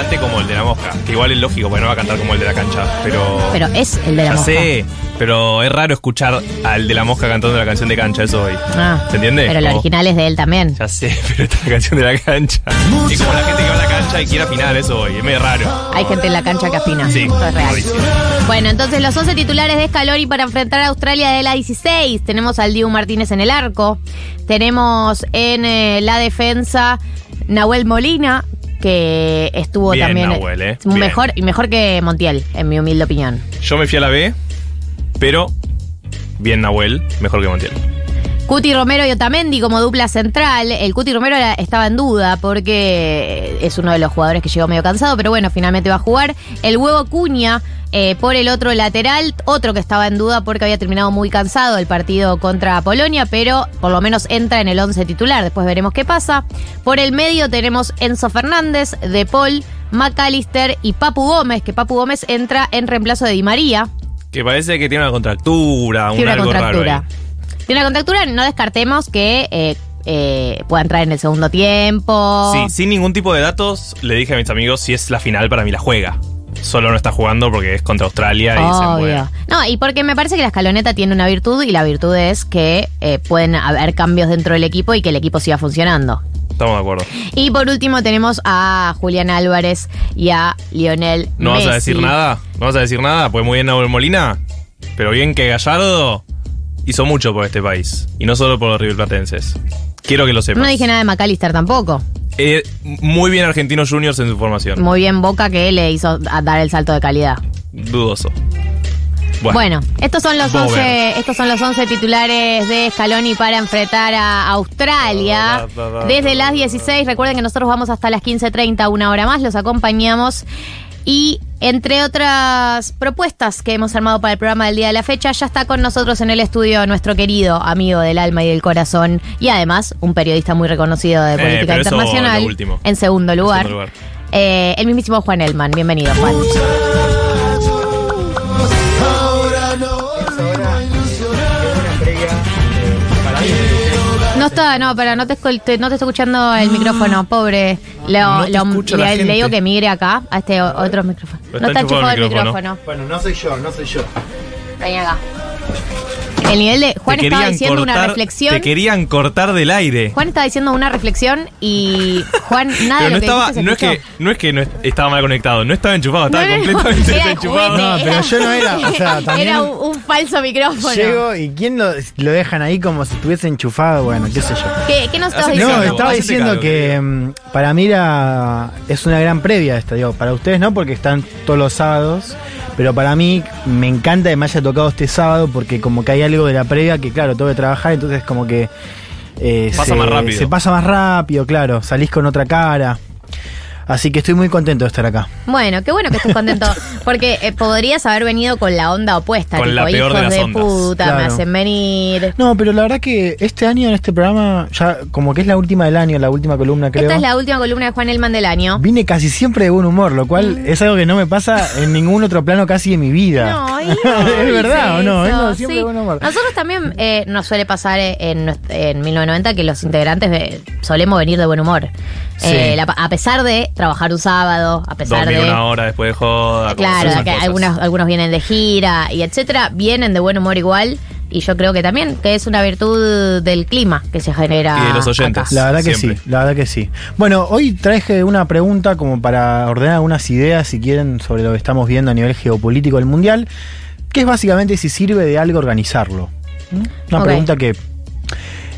cante 0.02 0.18
como 0.18 0.40
el 0.40 0.46
de 0.46 0.54
la 0.54 0.64
mosca. 0.64 0.94
Que 1.06 1.12
igual 1.12 1.32
es 1.32 1.38
lógico, 1.38 1.68
porque 1.68 1.80
no 1.80 1.86
va 1.88 1.92
a 1.94 1.96
cantar 1.96 2.18
como 2.18 2.34
el 2.34 2.40
de 2.40 2.46
la 2.46 2.54
cancha. 2.54 2.84
Pero. 3.04 3.48
Pero 3.52 3.66
es 3.74 3.96
el 4.06 4.16
de 4.16 4.22
la 4.22 4.24
ya 4.24 4.32
mosca. 4.32 4.44
sé, 4.44 4.84
pero 5.18 5.62
es 5.62 5.70
raro 5.72 5.94
escuchar 5.94 6.40
al 6.64 6.88
de 6.88 6.94
la 6.94 7.04
mosca 7.04 7.28
cantando 7.28 7.56
la 7.56 7.64
canción 7.64 7.88
de 7.88 7.96
cancha, 7.96 8.22
eso 8.22 8.42
hoy. 8.44 8.52
Ah, 8.76 9.04
¿Se 9.10 9.16
entiende? 9.16 9.46
Pero 9.46 9.58
el 9.58 9.64
Como- 9.66 9.76
original 9.78 10.06
es 10.06 10.16
de 10.16 10.26
él 10.26 10.36
también. 10.36 10.76
Ya 10.76 10.88
sé, 10.88 11.16
pero 11.28 11.44
esta 11.44 11.56
es 11.56 11.64
la 11.64 11.70
canción 11.70 12.00
de 12.00 12.12
la 12.12 12.18
cancha. 12.18 12.60
Es 13.10 13.18
como 13.20 13.32
la 13.32 13.42
gente 13.44 13.62
que 13.62 13.68
va 13.68 13.74
a 13.74 13.78
la 13.78 13.86
cancha 13.88 14.20
y 14.22 14.26
quiere 14.26 14.44
afinar 14.44 14.76
eso 14.76 15.00
hoy. 15.00 15.16
Es 15.16 15.24
medio 15.24 15.38
raro. 15.40 15.90
Hay 15.94 16.04
gente 16.04 16.26
en 16.26 16.32
la 16.32 16.42
cancha 16.42 16.70
que 16.70 16.76
afina. 16.76 17.10
Sí, 17.10 17.22
Esto 17.22 17.46
es 17.46 17.54
real. 17.54 17.76
Bueno, 18.46 18.70
entonces 18.70 19.02
los 19.02 19.14
11 19.16 19.34
titulares 19.34 19.76
de 19.76 19.88
Scaloni 19.88 20.26
para 20.26 20.44
enfrentar 20.44 20.80
a 20.80 20.86
Australia 20.88 21.30
de 21.32 21.42
la 21.42 21.52
16. 21.54 22.24
Tenemos 22.24 22.58
al 22.58 22.72
Dibu 22.72 22.88
Martínez 22.88 23.30
en 23.30 23.40
el 23.40 23.50
arco. 23.50 23.98
Tenemos 24.46 25.26
en 25.32 25.64
eh, 25.66 26.00
la 26.02 26.18
defensa 26.18 26.98
Nahuel 27.46 27.84
Molina, 27.84 28.44
que 28.78 29.50
estuvo 29.54 29.92
Bien, 29.92 30.08
también 30.08 30.30
Nahuel, 30.30 30.62
eh. 30.62 30.78
mejor 30.84 31.32
y 31.34 31.42
mejor 31.42 31.68
que 31.68 32.00
Montiel, 32.02 32.44
en 32.54 32.68
mi 32.68 32.78
humilde 32.78 33.04
opinión. 33.04 33.40
Yo 33.60 33.76
me 33.76 33.86
fui 33.86 33.98
a 33.98 34.00
la 34.00 34.08
B, 34.08 34.34
pero 35.18 35.46
bien 36.38 36.60
Nahuel, 36.60 37.02
mejor 37.20 37.42
que 37.42 37.48
Montiel. 37.48 37.97
Cuti 38.48 38.72
Romero 38.72 39.06
y 39.06 39.10
Otamendi 39.10 39.60
como 39.60 39.78
dupla 39.78 40.08
central. 40.08 40.72
El 40.72 40.94
Cuti 40.94 41.12
Romero 41.12 41.36
estaba 41.58 41.86
en 41.86 41.96
duda 41.96 42.38
porque 42.38 43.58
es 43.60 43.76
uno 43.76 43.92
de 43.92 43.98
los 43.98 44.10
jugadores 44.10 44.42
que 44.42 44.48
llegó 44.48 44.66
medio 44.66 44.82
cansado, 44.82 45.18
pero 45.18 45.28
bueno, 45.28 45.50
finalmente 45.50 45.90
va 45.90 45.96
a 45.96 45.98
jugar. 45.98 46.34
El 46.62 46.78
huevo 46.78 47.04
Cuña 47.04 47.60
eh, 47.92 48.16
por 48.18 48.36
el 48.36 48.48
otro 48.48 48.72
lateral, 48.72 49.34
otro 49.44 49.74
que 49.74 49.80
estaba 49.80 50.06
en 50.06 50.16
duda 50.16 50.40
porque 50.40 50.64
había 50.64 50.78
terminado 50.78 51.10
muy 51.10 51.28
cansado 51.28 51.76
el 51.76 51.86
partido 51.86 52.38
contra 52.38 52.80
Polonia, 52.80 53.26
pero 53.26 53.66
por 53.82 53.92
lo 53.92 54.00
menos 54.00 54.24
entra 54.30 54.62
en 54.62 54.68
el 54.68 54.78
11 54.80 55.04
titular. 55.04 55.44
Después 55.44 55.66
veremos 55.66 55.92
qué 55.92 56.06
pasa. 56.06 56.46
Por 56.84 56.98
el 56.98 57.12
medio 57.12 57.50
tenemos 57.50 57.92
Enzo 58.00 58.30
Fernández, 58.30 58.92
De 59.00 59.26
Paul, 59.26 59.62
McAllister 59.90 60.78
y 60.80 60.94
Papu 60.94 61.20
Gómez, 61.26 61.62
que 61.62 61.74
Papu 61.74 61.96
Gómez 61.96 62.24
entra 62.28 62.66
en 62.72 62.86
reemplazo 62.86 63.26
de 63.26 63.32
Di 63.32 63.42
María. 63.42 63.88
Que 64.32 64.42
parece 64.42 64.78
que 64.78 64.88
tiene 64.88 65.04
una 65.04 65.12
contractura, 65.12 66.12
un 66.12 66.16
Tiene 66.16 66.32
una 66.32 66.40
algo 66.40 66.50
raro 66.50 66.64
contractura. 66.78 67.04
ahí. 67.06 67.27
Tiene 67.68 67.82
una 67.82 67.88
contractura, 67.88 68.24
no 68.24 68.44
descartemos 68.44 69.10
que 69.10 69.46
eh, 69.50 69.76
eh, 70.06 70.64
pueda 70.68 70.80
entrar 70.80 71.02
en 71.02 71.12
el 71.12 71.18
segundo 71.18 71.50
tiempo. 71.50 72.50
Sí, 72.54 72.70
sin 72.70 72.88
ningún 72.88 73.12
tipo 73.12 73.34
de 73.34 73.42
datos, 73.42 73.94
le 74.00 74.14
dije 74.14 74.32
a 74.32 74.38
mis 74.38 74.48
amigos 74.48 74.80
si 74.80 74.94
es 74.94 75.10
la 75.10 75.20
final 75.20 75.50
para 75.50 75.64
mí 75.64 75.70
la 75.70 75.78
juega. 75.78 76.18
Solo 76.62 76.88
no 76.88 76.96
está 76.96 77.12
jugando 77.12 77.52
porque 77.52 77.74
es 77.74 77.82
contra 77.82 78.06
Australia 78.06 78.54
y 78.54 78.56
se. 78.56 78.84
Obvio. 78.86 79.30
No, 79.48 79.66
y 79.66 79.76
porque 79.76 80.02
me 80.02 80.16
parece 80.16 80.36
que 80.36 80.40
la 80.40 80.48
escaloneta 80.48 80.94
tiene 80.94 81.12
una 81.12 81.26
virtud 81.26 81.62
y 81.62 81.70
la 81.70 81.84
virtud 81.84 82.16
es 82.16 82.46
que 82.46 82.88
eh, 83.02 83.18
pueden 83.18 83.54
haber 83.54 83.94
cambios 83.94 84.30
dentro 84.30 84.54
del 84.54 84.64
equipo 84.64 84.94
y 84.94 85.02
que 85.02 85.10
el 85.10 85.16
equipo 85.16 85.38
siga 85.38 85.58
funcionando. 85.58 86.22
Estamos 86.50 86.72
de 86.72 86.80
acuerdo. 86.80 87.04
Y 87.34 87.50
por 87.50 87.68
último 87.68 88.02
tenemos 88.02 88.40
a 88.44 88.94
Julián 88.98 89.28
Álvarez 89.28 89.90
y 90.16 90.30
a 90.30 90.56
Lionel 90.70 91.28
¿No 91.36 91.52
Messi. 91.52 91.66
vas 91.66 91.72
a 91.72 91.74
decir 91.74 92.00
nada? 92.00 92.38
¿No 92.58 92.64
vas 92.64 92.76
a 92.76 92.80
decir 92.80 93.02
nada? 93.02 93.28
Pues 93.28 93.44
muy 93.44 93.56
bien 93.56 93.66
Nahuel 93.66 93.90
Molina, 93.90 94.38
pero 94.96 95.10
bien 95.10 95.34
que 95.34 95.48
Gallardo 95.48 96.24
hizo 96.88 97.04
mucho 97.04 97.32
por 97.32 97.44
este 97.44 97.62
país. 97.62 98.08
Y 98.18 98.26
no 98.26 98.34
solo 98.34 98.58
por 98.58 98.70
los 98.70 98.80
riverplatenses. 98.80 99.54
Quiero 100.02 100.24
que 100.26 100.32
lo 100.32 100.42
sepas. 100.42 100.62
No 100.62 100.68
dije 100.68 100.86
nada 100.86 101.00
de 101.00 101.04
McAllister 101.04 101.52
tampoco. 101.52 102.02
Eh, 102.38 102.62
muy 102.82 103.30
bien 103.30 103.44
Argentinos 103.44 103.90
Juniors 103.90 104.18
en 104.20 104.28
su 104.28 104.38
formación. 104.38 104.80
Muy 104.80 105.00
bien 105.00 105.20
Boca 105.20 105.50
que 105.50 105.70
le 105.72 105.90
hizo 105.92 106.18
a- 106.30 106.42
dar 106.42 106.60
el 106.60 106.70
salto 106.70 106.92
de 106.92 107.00
calidad. 107.00 107.36
Dudoso. 107.72 108.30
Bueno, 109.40 109.78
estos 110.00 110.22
son 110.22 110.36
los 110.36 110.52
vamos 110.52 110.72
a 110.72 110.74
11, 110.80 111.18
estos 111.20 111.36
son 111.36 111.48
los 111.48 111.60
11 111.62 111.86
titulares 111.86 112.68
de 112.68 112.90
Scaloni 112.92 113.34
para 113.36 113.58
enfrentar 113.58 114.12
a 114.14 114.48
Australia. 114.50 115.66
Desde 116.08 116.34
las 116.34 116.52
16, 116.52 117.06
recuerden 117.06 117.36
que 117.36 117.42
nosotros 117.42 117.68
vamos 117.68 117.88
hasta 117.88 118.10
las 118.10 118.20
15:30, 118.22 118.88
una 118.88 119.10
hora 119.10 119.26
más, 119.26 119.40
los 119.40 119.54
acompañamos 119.54 120.44
y 121.04 121.40
entre 121.60 122.04
otras 122.04 122.92
propuestas 122.92 123.62
que 123.62 123.74
hemos 123.74 123.94
armado 123.96 124.20
para 124.20 124.32
el 124.32 124.38
programa 124.38 124.66
del 124.66 124.76
día 124.76 124.86
de 124.88 124.92
la 124.92 125.02
fecha, 125.02 125.32
ya 125.32 125.46
está 125.46 125.64
con 125.64 125.82
nosotros 125.82 126.20
en 126.20 126.30
el 126.30 126.38
estudio 126.40 126.86
nuestro 126.86 127.16
querido 127.16 127.60
amigo 127.62 127.98
del 128.00 128.18
alma 128.18 128.44
y 128.44 128.48
del 128.48 128.62
corazón 128.62 129.20
y 129.40 129.48
además 129.48 129.94
un 130.00 130.14
periodista 130.14 130.54
muy 130.54 130.68
reconocido 130.68 131.24
de 131.24 131.34
Eh, 131.34 131.38
política 131.38 131.76
internacional. 131.78 132.56
En 132.84 132.96
segundo 132.96 133.34
lugar, 133.34 133.62
segundo 133.66 133.86
lugar. 133.86 133.92
eh, 134.32 134.74
el 134.78 134.86
mismísimo 134.86 135.20
Juan 135.22 135.40
Elman. 135.40 135.70
Bienvenido, 135.72 136.14
Juan. 136.14 136.34
No 144.58 144.64
está, 144.64 144.78
no, 144.80 144.96
pero 144.96 145.14
no 145.14 145.24
te, 145.26 145.36
te- 145.36 145.78
no 145.78 145.88
te 145.88 145.94
está 145.94 146.04
escuchando 146.04 146.52
el 146.56 146.70
micrófono, 146.70 147.22
pobre. 147.24 147.78
Lo- 148.08 148.38
No 148.40 148.44
te 148.44 148.50
lo- 148.50 148.64
le, 148.64 148.96
la 148.96 149.14
le 149.14 149.32
digo 149.34 149.48
que 149.48 149.60
migre 149.60 149.86
acá, 149.86 150.22
a 150.30 150.38
este 150.38 150.60
o- 150.60 150.76
otro 150.82 151.04
micrófono. 151.04 151.40
Pero 151.52 151.60
No 151.60 151.68
está 151.68 151.80
está 151.80 151.94
enchufado 151.94 152.10
el 152.10 152.22
micrófono. 152.24 152.52
micrófono. 152.52 152.78
Bueno, 152.84 153.04
no 153.04 153.20
soy 153.22 153.34
yo, 153.34 153.56
no 153.58 153.70
soy 153.70 153.84
yo. 153.84 154.02
Ven 154.80 154.98
acá. 154.98 155.16
El 156.52 156.58
nivel 156.58 156.80
de. 156.80 156.94
Juan 157.02 157.20
estaba 157.20 157.48
diciendo 157.48 157.82
una 157.82 158.06
reflexión. 158.06 158.54
Te 158.54 158.60
querían 158.60 159.06
cortar 159.06 159.52
del 159.52 159.70
aire. 159.70 160.10
Juan 160.14 160.28
estaba 160.28 160.44
diciendo 160.44 160.72
una 160.72 160.88
reflexión 160.88 161.48
y 161.60 162.24
Juan, 162.44 162.68
nada 162.88 163.00
Pero 163.00 163.04
de 163.04 163.10
no 163.10 163.14
lo 163.14 163.20
que 163.20 163.26
estaba, 163.26 163.52
se 163.52 163.62
no 163.62 163.72
es 163.72 163.78
que, 163.78 164.00
no 164.18 164.30
es 164.30 164.38
que 164.38 164.52
no 164.52 164.62
est- 164.62 164.72
estaba 164.82 165.10
mal 165.10 165.20
conectado, 165.22 165.64
no 165.64 165.74
estaba 165.74 165.94
enchufado, 165.94 166.26
estaba 166.26 166.44
No, 166.46 166.54
completamente 166.56 167.12
desenchufado. 167.12 167.70
juguete, 167.70 167.82
No, 167.82 167.96
pero 167.98 168.10
era- 168.12 168.20
yo 168.22 168.38
no 168.40 168.52
era, 168.52 168.76
o 168.78 168.92
sea, 168.92 169.20
también- 169.24 169.48
Era 169.48 169.62
un, 169.62 169.88
un 169.88 170.00
falso 170.00 170.40
micrófono. 170.42 170.94
Llego 170.94 171.34
y 171.34 171.50
¿quién 171.50 171.78
lo, 171.78 171.92
lo 172.16 172.30
dejan 172.32 172.62
ahí 172.62 172.80
como 172.80 173.04
si 173.04 173.14
estuviese 173.14 173.48
enchufado? 173.48 174.04
Bueno, 174.04 174.26
qué 174.32 174.40
sé 174.40 174.54
yo. 174.54 174.62
¿Qué, 174.86 175.08
qué 175.12 175.18
nos 175.18 175.28
estabas 175.28 175.52
diciendo? 175.52 175.76
No, 175.76 175.82
estaba 175.82 176.10
Hacete 176.10 176.22
diciendo 176.22 176.46
cargo, 176.48 176.60
que 176.62 177.00
mm, 177.00 177.32
para 177.52 177.74
mí 177.74 177.86
era, 177.86 178.70
es 178.88 179.06
una 179.06 179.20
gran 179.20 179.40
previa 179.40 179.76
esta, 179.76 179.94
digo, 179.94 180.12
para 180.12 180.32
ustedes 180.32 180.58
no, 180.60 180.72
porque 180.72 180.92
están 180.92 181.22
todos 181.46 181.58
los 181.58 181.72
sábados, 181.72 182.36
pero 182.78 182.94
para 182.94 183.16
mí 183.16 183.42
me 183.66 183.88
encanta 183.88 184.30
que 184.30 184.36
me 184.36 184.44
haya 184.46 184.62
tocado 184.62 184.88
este 184.88 185.08
sábado 185.08 185.48
porque 185.52 185.80
como 185.80 186.04
que 186.04 186.12
hay 186.12 186.22
algo 186.22 186.46
de 186.46 186.52
la 186.52 186.62
previa 186.62 186.96
que 186.96 187.10
claro, 187.10 187.34
tengo 187.34 187.50
que 187.50 187.56
trabajar, 187.56 187.94
entonces 187.94 188.22
como 188.22 188.46
que 188.46 188.68
eh, 189.40 189.72
Pasa 189.76 189.92
se, 189.92 189.94
más 189.96 190.08
rápido. 190.08 190.38
se 190.38 190.46
pasa 190.46 190.70
más 190.70 190.84
rápido, 190.84 191.44
claro, 191.44 191.82
salís 191.82 192.08
con 192.08 192.24
otra 192.24 192.46
cara. 192.46 192.96
Así 193.88 194.10
que 194.12 194.18
estoy 194.20 194.34
muy 194.34 194.48
contento 194.48 194.84
de 194.84 194.88
estar 194.88 195.04
acá. 195.06 195.28
Bueno, 195.46 195.82
qué 195.82 195.90
bueno 195.92 196.10
que 196.10 196.18
estés 196.18 196.34
contento. 196.34 196.66
Porque 197.04 197.38
eh, 197.42 197.52
podrías 197.52 198.04
haber 198.04 198.22
venido 198.24 198.58
con 198.58 198.76
la 198.76 198.92
onda 198.92 199.16
opuesta. 199.16 199.56
Con 199.56 199.66
tipo, 199.66 199.74
la 199.76 199.86
peor 199.86 200.12
de 200.12 200.18
hijos 200.18 200.22
las 200.22 200.34
de 200.34 200.40
ondas. 200.44 200.62
puta, 200.62 201.14
me 201.16 201.22
hacen 201.24 201.52
venir. 201.52 202.34
No, 202.36 202.54
pero 202.56 202.72
la 202.74 202.82
verdad 202.82 203.00
que 203.00 203.36
este 203.40 203.66
año 203.66 203.88
en 203.88 203.94
este 203.94 204.12
programa, 204.12 204.68
ya 204.72 204.98
como 205.10 205.32
que 205.32 205.40
es 205.40 205.46
la 205.46 205.56
última 205.56 205.86
del 205.86 205.96
año, 205.96 206.18
la 206.18 206.28
última 206.30 206.58
columna 206.58 206.90
creo. 206.90 207.04
Esta 207.04 207.16
es 207.16 207.22
la 207.22 207.34
última 207.36 207.56
columna 207.58 207.86
de 207.86 207.92
Juan 207.92 208.08
Elman 208.10 208.32
del 208.32 208.44
año. 208.44 208.78
Vine 208.78 209.06
casi 209.06 209.30
siempre 209.30 209.64
de 209.64 209.70
buen 209.70 209.86
humor, 209.86 210.12
lo 210.12 210.26
cual 210.28 210.58
es 210.66 210.82
algo 210.82 210.94
que 210.96 211.06
no 211.06 211.16
me 211.16 211.26
pasa 211.26 211.66
en 211.82 211.92
ningún 211.94 212.22
otro 212.24 212.44
plano 212.44 212.66
casi 212.66 212.90
de 212.90 212.98
mi 212.98 213.10
vida. 213.10 213.50
No, 213.50 213.80
y 213.80 213.90
¿Es 213.90 214.52
verdad 214.52 215.00
o 215.00 215.02
no? 215.02 215.24
eso, 215.26 215.36
Vengo 215.38 215.54
siempre 215.54 215.74
sí. 215.74 215.78
de 215.78 215.84
buen 215.84 215.96
humor. 215.96 216.18
Nosotros 216.20 216.52
también 216.54 216.92
eh, 216.98 217.24
nos 217.26 217.46
suele 217.46 217.64
pasar 217.64 217.98
eh, 217.98 218.16
en, 218.20 218.46
nuest- 218.48 218.68
en 218.68 219.00
1990 219.00 219.54
que 219.54 219.64
los 219.64 219.82
integrantes 219.82 220.30
eh, 220.30 220.60
solemos 220.82 221.18
venir 221.18 221.38
de 221.38 221.46
buen 221.46 221.60
humor. 221.60 221.88
Sí. 222.36 222.48
Eh, 222.52 222.74
la- 222.76 222.82
a 222.84 223.08
pesar 223.08 223.42
de 223.42 223.70
trabajar 223.78 224.12
un 224.12 224.18
sábado, 224.18 224.82
a 224.88 224.94
pesar 224.96 225.20
Dormir 225.20 225.38
de. 225.38 225.44
una 225.44 225.64
hora 225.64 225.84
después 225.84 226.10
de 226.10 226.14
joda. 226.14 226.74
Claro, 226.74 227.10
que 227.10 227.30
cosas. 227.30 227.44
algunos, 227.44 227.78
algunos 227.78 228.06
vienen 228.08 228.32
de 228.32 228.40
gira 228.40 229.10
y 229.12 229.22
etcétera, 229.22 229.70
vienen 229.72 230.12
de 230.12 230.20
buen 230.20 230.36
humor 230.36 230.58
igual. 230.58 230.98
Y 231.30 231.40
yo 231.40 231.56
creo 231.56 231.72
que 231.74 231.82
también, 231.82 232.16
que 232.16 232.34
es 232.34 232.46
una 232.46 232.62
virtud 232.62 233.42
del 233.42 233.66
clima 233.66 234.02
que 234.10 234.20
se 234.20 234.34
genera. 234.34 234.96
acá. 234.96 235.44
La 235.50 235.66
verdad 235.66 235.84
que 235.84 235.94
sí, 235.94 236.14
la 236.26 236.38
verdad 236.38 236.56
que 236.56 236.66
sí. 236.66 236.90
Bueno, 237.18 237.46
hoy 237.50 237.72
traje 237.72 238.24
una 238.24 238.46
pregunta 238.46 238.96
como 238.96 239.20
para 239.20 239.68
ordenar 239.68 239.96
algunas 239.96 240.28
ideas, 240.30 240.66
si 240.66 240.80
quieren, 240.80 241.20
sobre 241.20 241.42
lo 241.42 241.52
que 241.52 241.58
estamos 241.58 241.86
viendo 241.86 242.10
a 242.10 242.14
nivel 242.14 242.34
geopolítico 242.34 242.96
del 242.96 243.06
mundial, 243.06 243.46
que 244.10 244.20
es 244.20 244.26
básicamente 244.26 244.76
si 244.76 244.88
sirve 244.88 245.24
de 245.24 245.38
algo 245.38 245.58
organizarlo. 245.58 246.30
¿Mm? 246.70 247.14
Una 247.14 247.22
pregunta 247.22 247.56
que 247.56 247.76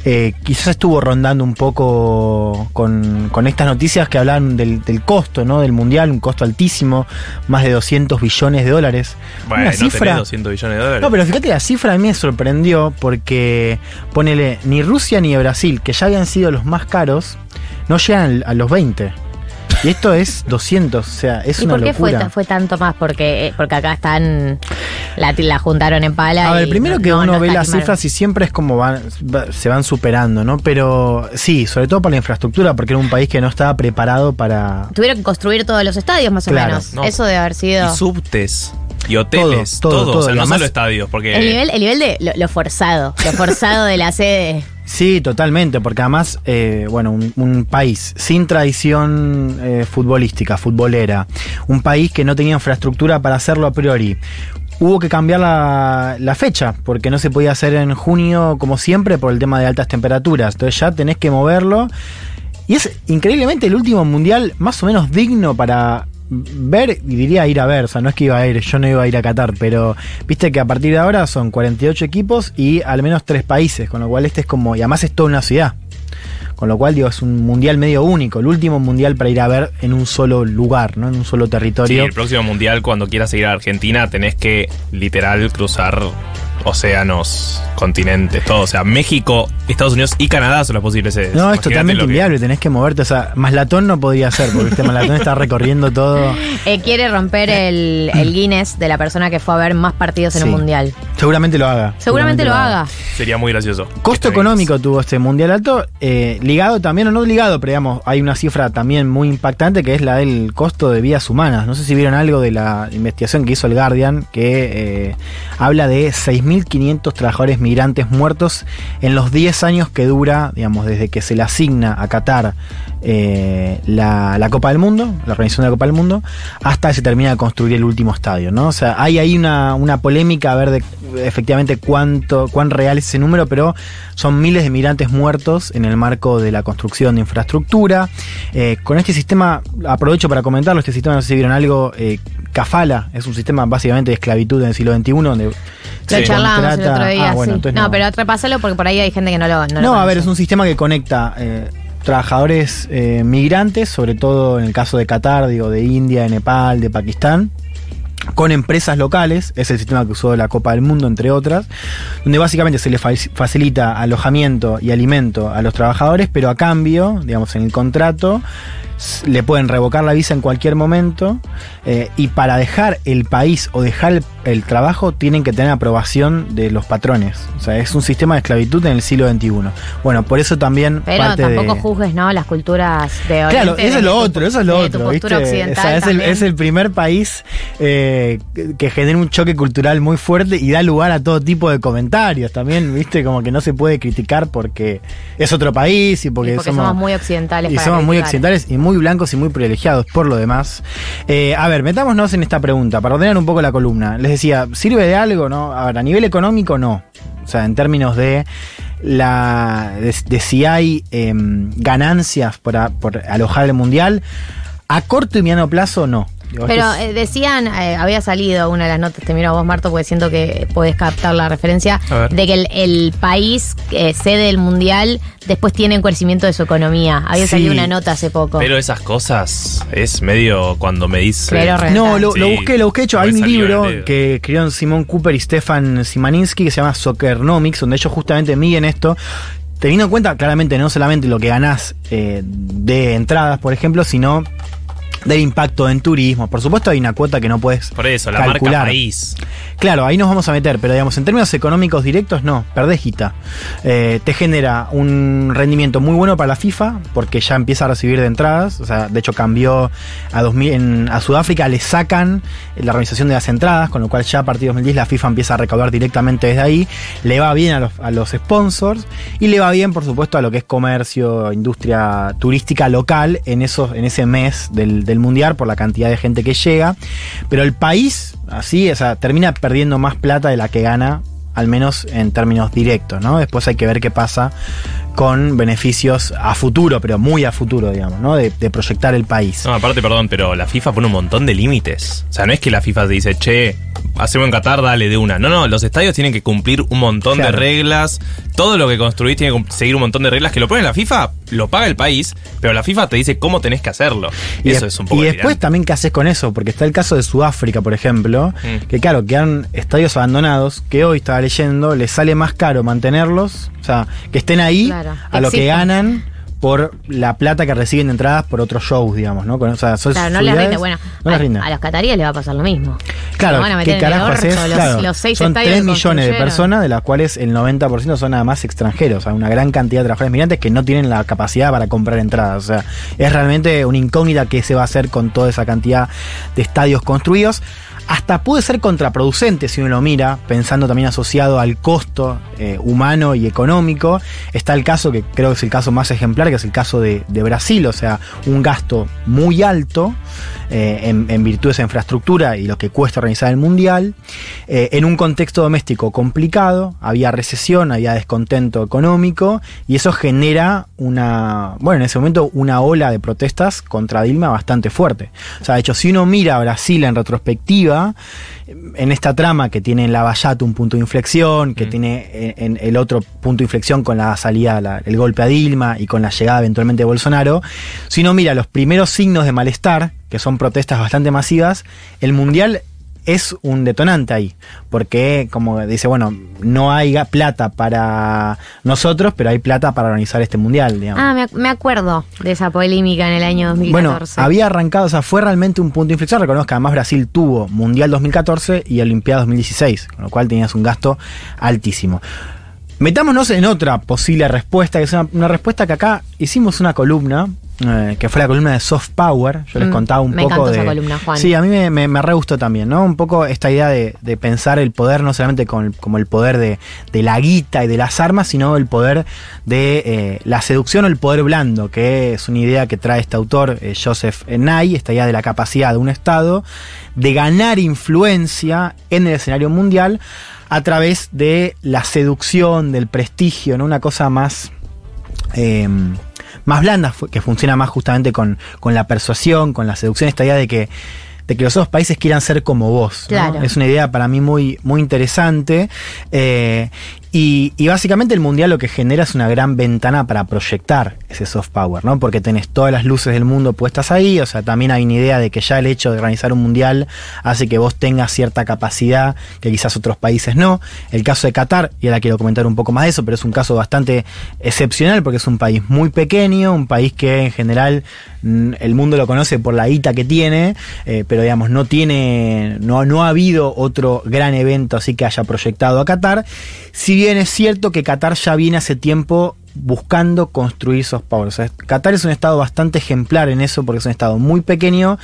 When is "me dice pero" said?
231.09-231.91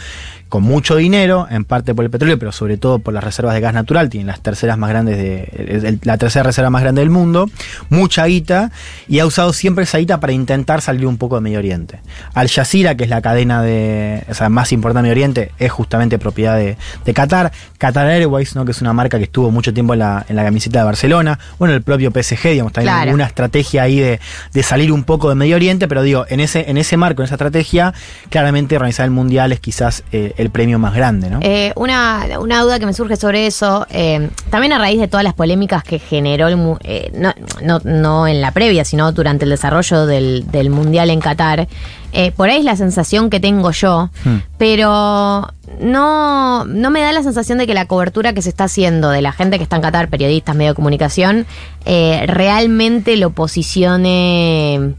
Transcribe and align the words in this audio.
con 0.56 0.62
mucho 0.62 0.96
dinero, 0.96 1.46
en 1.50 1.66
parte 1.66 1.94
por 1.94 2.02
el 2.06 2.10
petróleo, 2.10 2.38
pero 2.38 2.50
sobre 2.50 2.78
todo 2.78 2.98
por 2.98 3.12
las 3.12 3.22
reservas 3.22 3.52
de 3.52 3.60
gas 3.60 3.74
natural, 3.74 4.08
tienen 4.08 4.26
las 4.26 4.40
terceras 4.40 4.78
más 4.78 4.88
grandes 4.88 5.18
de, 5.18 5.98
la 6.02 6.16
tercera 6.16 6.44
reserva 6.44 6.70
más 6.70 6.80
grande 6.80 7.02
del 7.02 7.10
mundo, 7.10 7.50
mucha 7.90 8.24
guita, 8.24 8.72
y 9.06 9.18
ha 9.18 9.26
usado 9.26 9.52
siempre 9.52 9.84
esa 9.84 9.98
guita 9.98 10.18
para 10.18 10.32
intentar 10.32 10.80
salir 10.80 11.06
un 11.06 11.18
poco 11.18 11.34
de 11.34 11.42
Medio 11.42 11.58
Oriente. 11.58 12.00
Al 12.32 12.48
Jazeera, 12.48 12.94
que 12.94 13.04
es 13.04 13.10
la 13.10 13.20
cadena 13.20 13.60
de, 13.60 14.24
o 14.30 14.32
sea, 14.32 14.48
más 14.48 14.72
importante 14.72 15.00
de 15.00 15.02
Medio 15.02 15.12
Oriente, 15.12 15.52
es 15.58 15.70
justamente 15.70 16.18
propiedad 16.18 16.56
de, 16.56 16.78
de 17.04 17.12
Qatar. 17.12 17.52
Qatar 17.76 18.06
Airways, 18.06 18.56
¿no? 18.56 18.64
que 18.64 18.70
es 18.70 18.80
una 18.80 18.94
marca 18.94 19.18
que 19.18 19.24
estuvo 19.24 19.50
mucho 19.50 19.74
tiempo 19.74 19.92
en 19.92 19.98
la, 19.98 20.24
en 20.26 20.36
la 20.36 20.44
camiseta 20.44 20.78
de 20.78 20.84
Barcelona. 20.86 21.38
Bueno, 21.58 21.74
el 21.74 21.82
propio 21.82 22.10
PSG, 22.10 22.48
digamos, 22.48 22.72
también 22.72 22.94
Claro. 22.94 23.12
una 23.12 23.26
estrategia 23.26 23.82
ahí 23.82 24.00
de, 24.00 24.20
de 24.54 24.62
salir 24.62 24.90
un 24.90 25.04
poco 25.04 25.28
de 25.28 25.34
Medio 25.34 25.56
Oriente, 25.56 25.86
pero 25.86 26.02
digo, 26.02 26.24
en 26.30 26.40
ese, 26.40 26.70
en 26.70 26.78
ese 26.78 26.96
marco, 26.96 27.20
en 27.20 27.26
esa 27.26 27.34
estrategia, 27.34 27.92
claramente 28.30 28.74
organizar 28.74 29.04
el 29.04 29.10
Mundial 29.10 29.52
es 29.52 29.60
quizás 29.60 30.04
eh, 30.12 30.32
el 30.36 30.45
premio 30.50 30.78
más 30.78 30.94
grande, 30.94 31.30
¿no? 31.30 31.38
Eh, 31.42 31.72
una, 31.76 32.26
una 32.40 32.60
duda 32.62 32.78
que 32.78 32.86
me 32.86 32.92
surge 32.92 33.16
sobre 33.16 33.46
eso, 33.46 33.86
eh, 33.90 34.30
también 34.50 34.72
a 34.72 34.78
raíz 34.78 35.00
de 35.00 35.08
todas 35.08 35.24
las 35.24 35.34
polémicas 35.34 35.82
que 35.84 35.98
generó, 35.98 36.48
el, 36.48 36.58
eh, 36.84 37.10
no, 37.14 37.34
no, 37.62 37.80
no 37.84 38.26
en 38.26 38.40
la 38.40 38.50
previa, 38.52 38.84
sino 38.84 39.12
durante 39.12 39.44
el 39.44 39.50
desarrollo 39.50 40.06
del, 40.06 40.44
del 40.50 40.70
Mundial 40.70 41.10
en 41.10 41.20
Qatar, 41.20 41.68
eh, 42.12 42.32
por 42.32 42.48
ahí 42.48 42.58
es 42.58 42.64
la 42.64 42.76
sensación 42.76 43.30
que 43.30 43.40
tengo 43.40 43.70
yo, 43.72 44.10
Hmm. 44.24 44.38
pero 44.56 45.48
no, 45.80 46.64
no 46.64 46.90
me 46.90 47.00
da 47.00 47.12
la 47.12 47.22
sensación 47.22 47.58
de 47.58 47.66
que 47.66 47.74
la 47.74 47.86
cobertura 47.86 48.32
que 48.32 48.42
se 48.42 48.48
está 48.48 48.64
haciendo 48.64 49.10
de 49.10 49.20
la 49.20 49.32
gente 49.32 49.58
que 49.58 49.62
está 49.64 49.76
en 49.76 49.82
Qatar, 49.82 50.08
periodistas, 50.08 50.54
medio 50.56 50.70
de 50.70 50.74
comunicación, 50.76 51.46
realmente 51.84 53.16
lo 53.16 53.30
posicione 53.30 54.94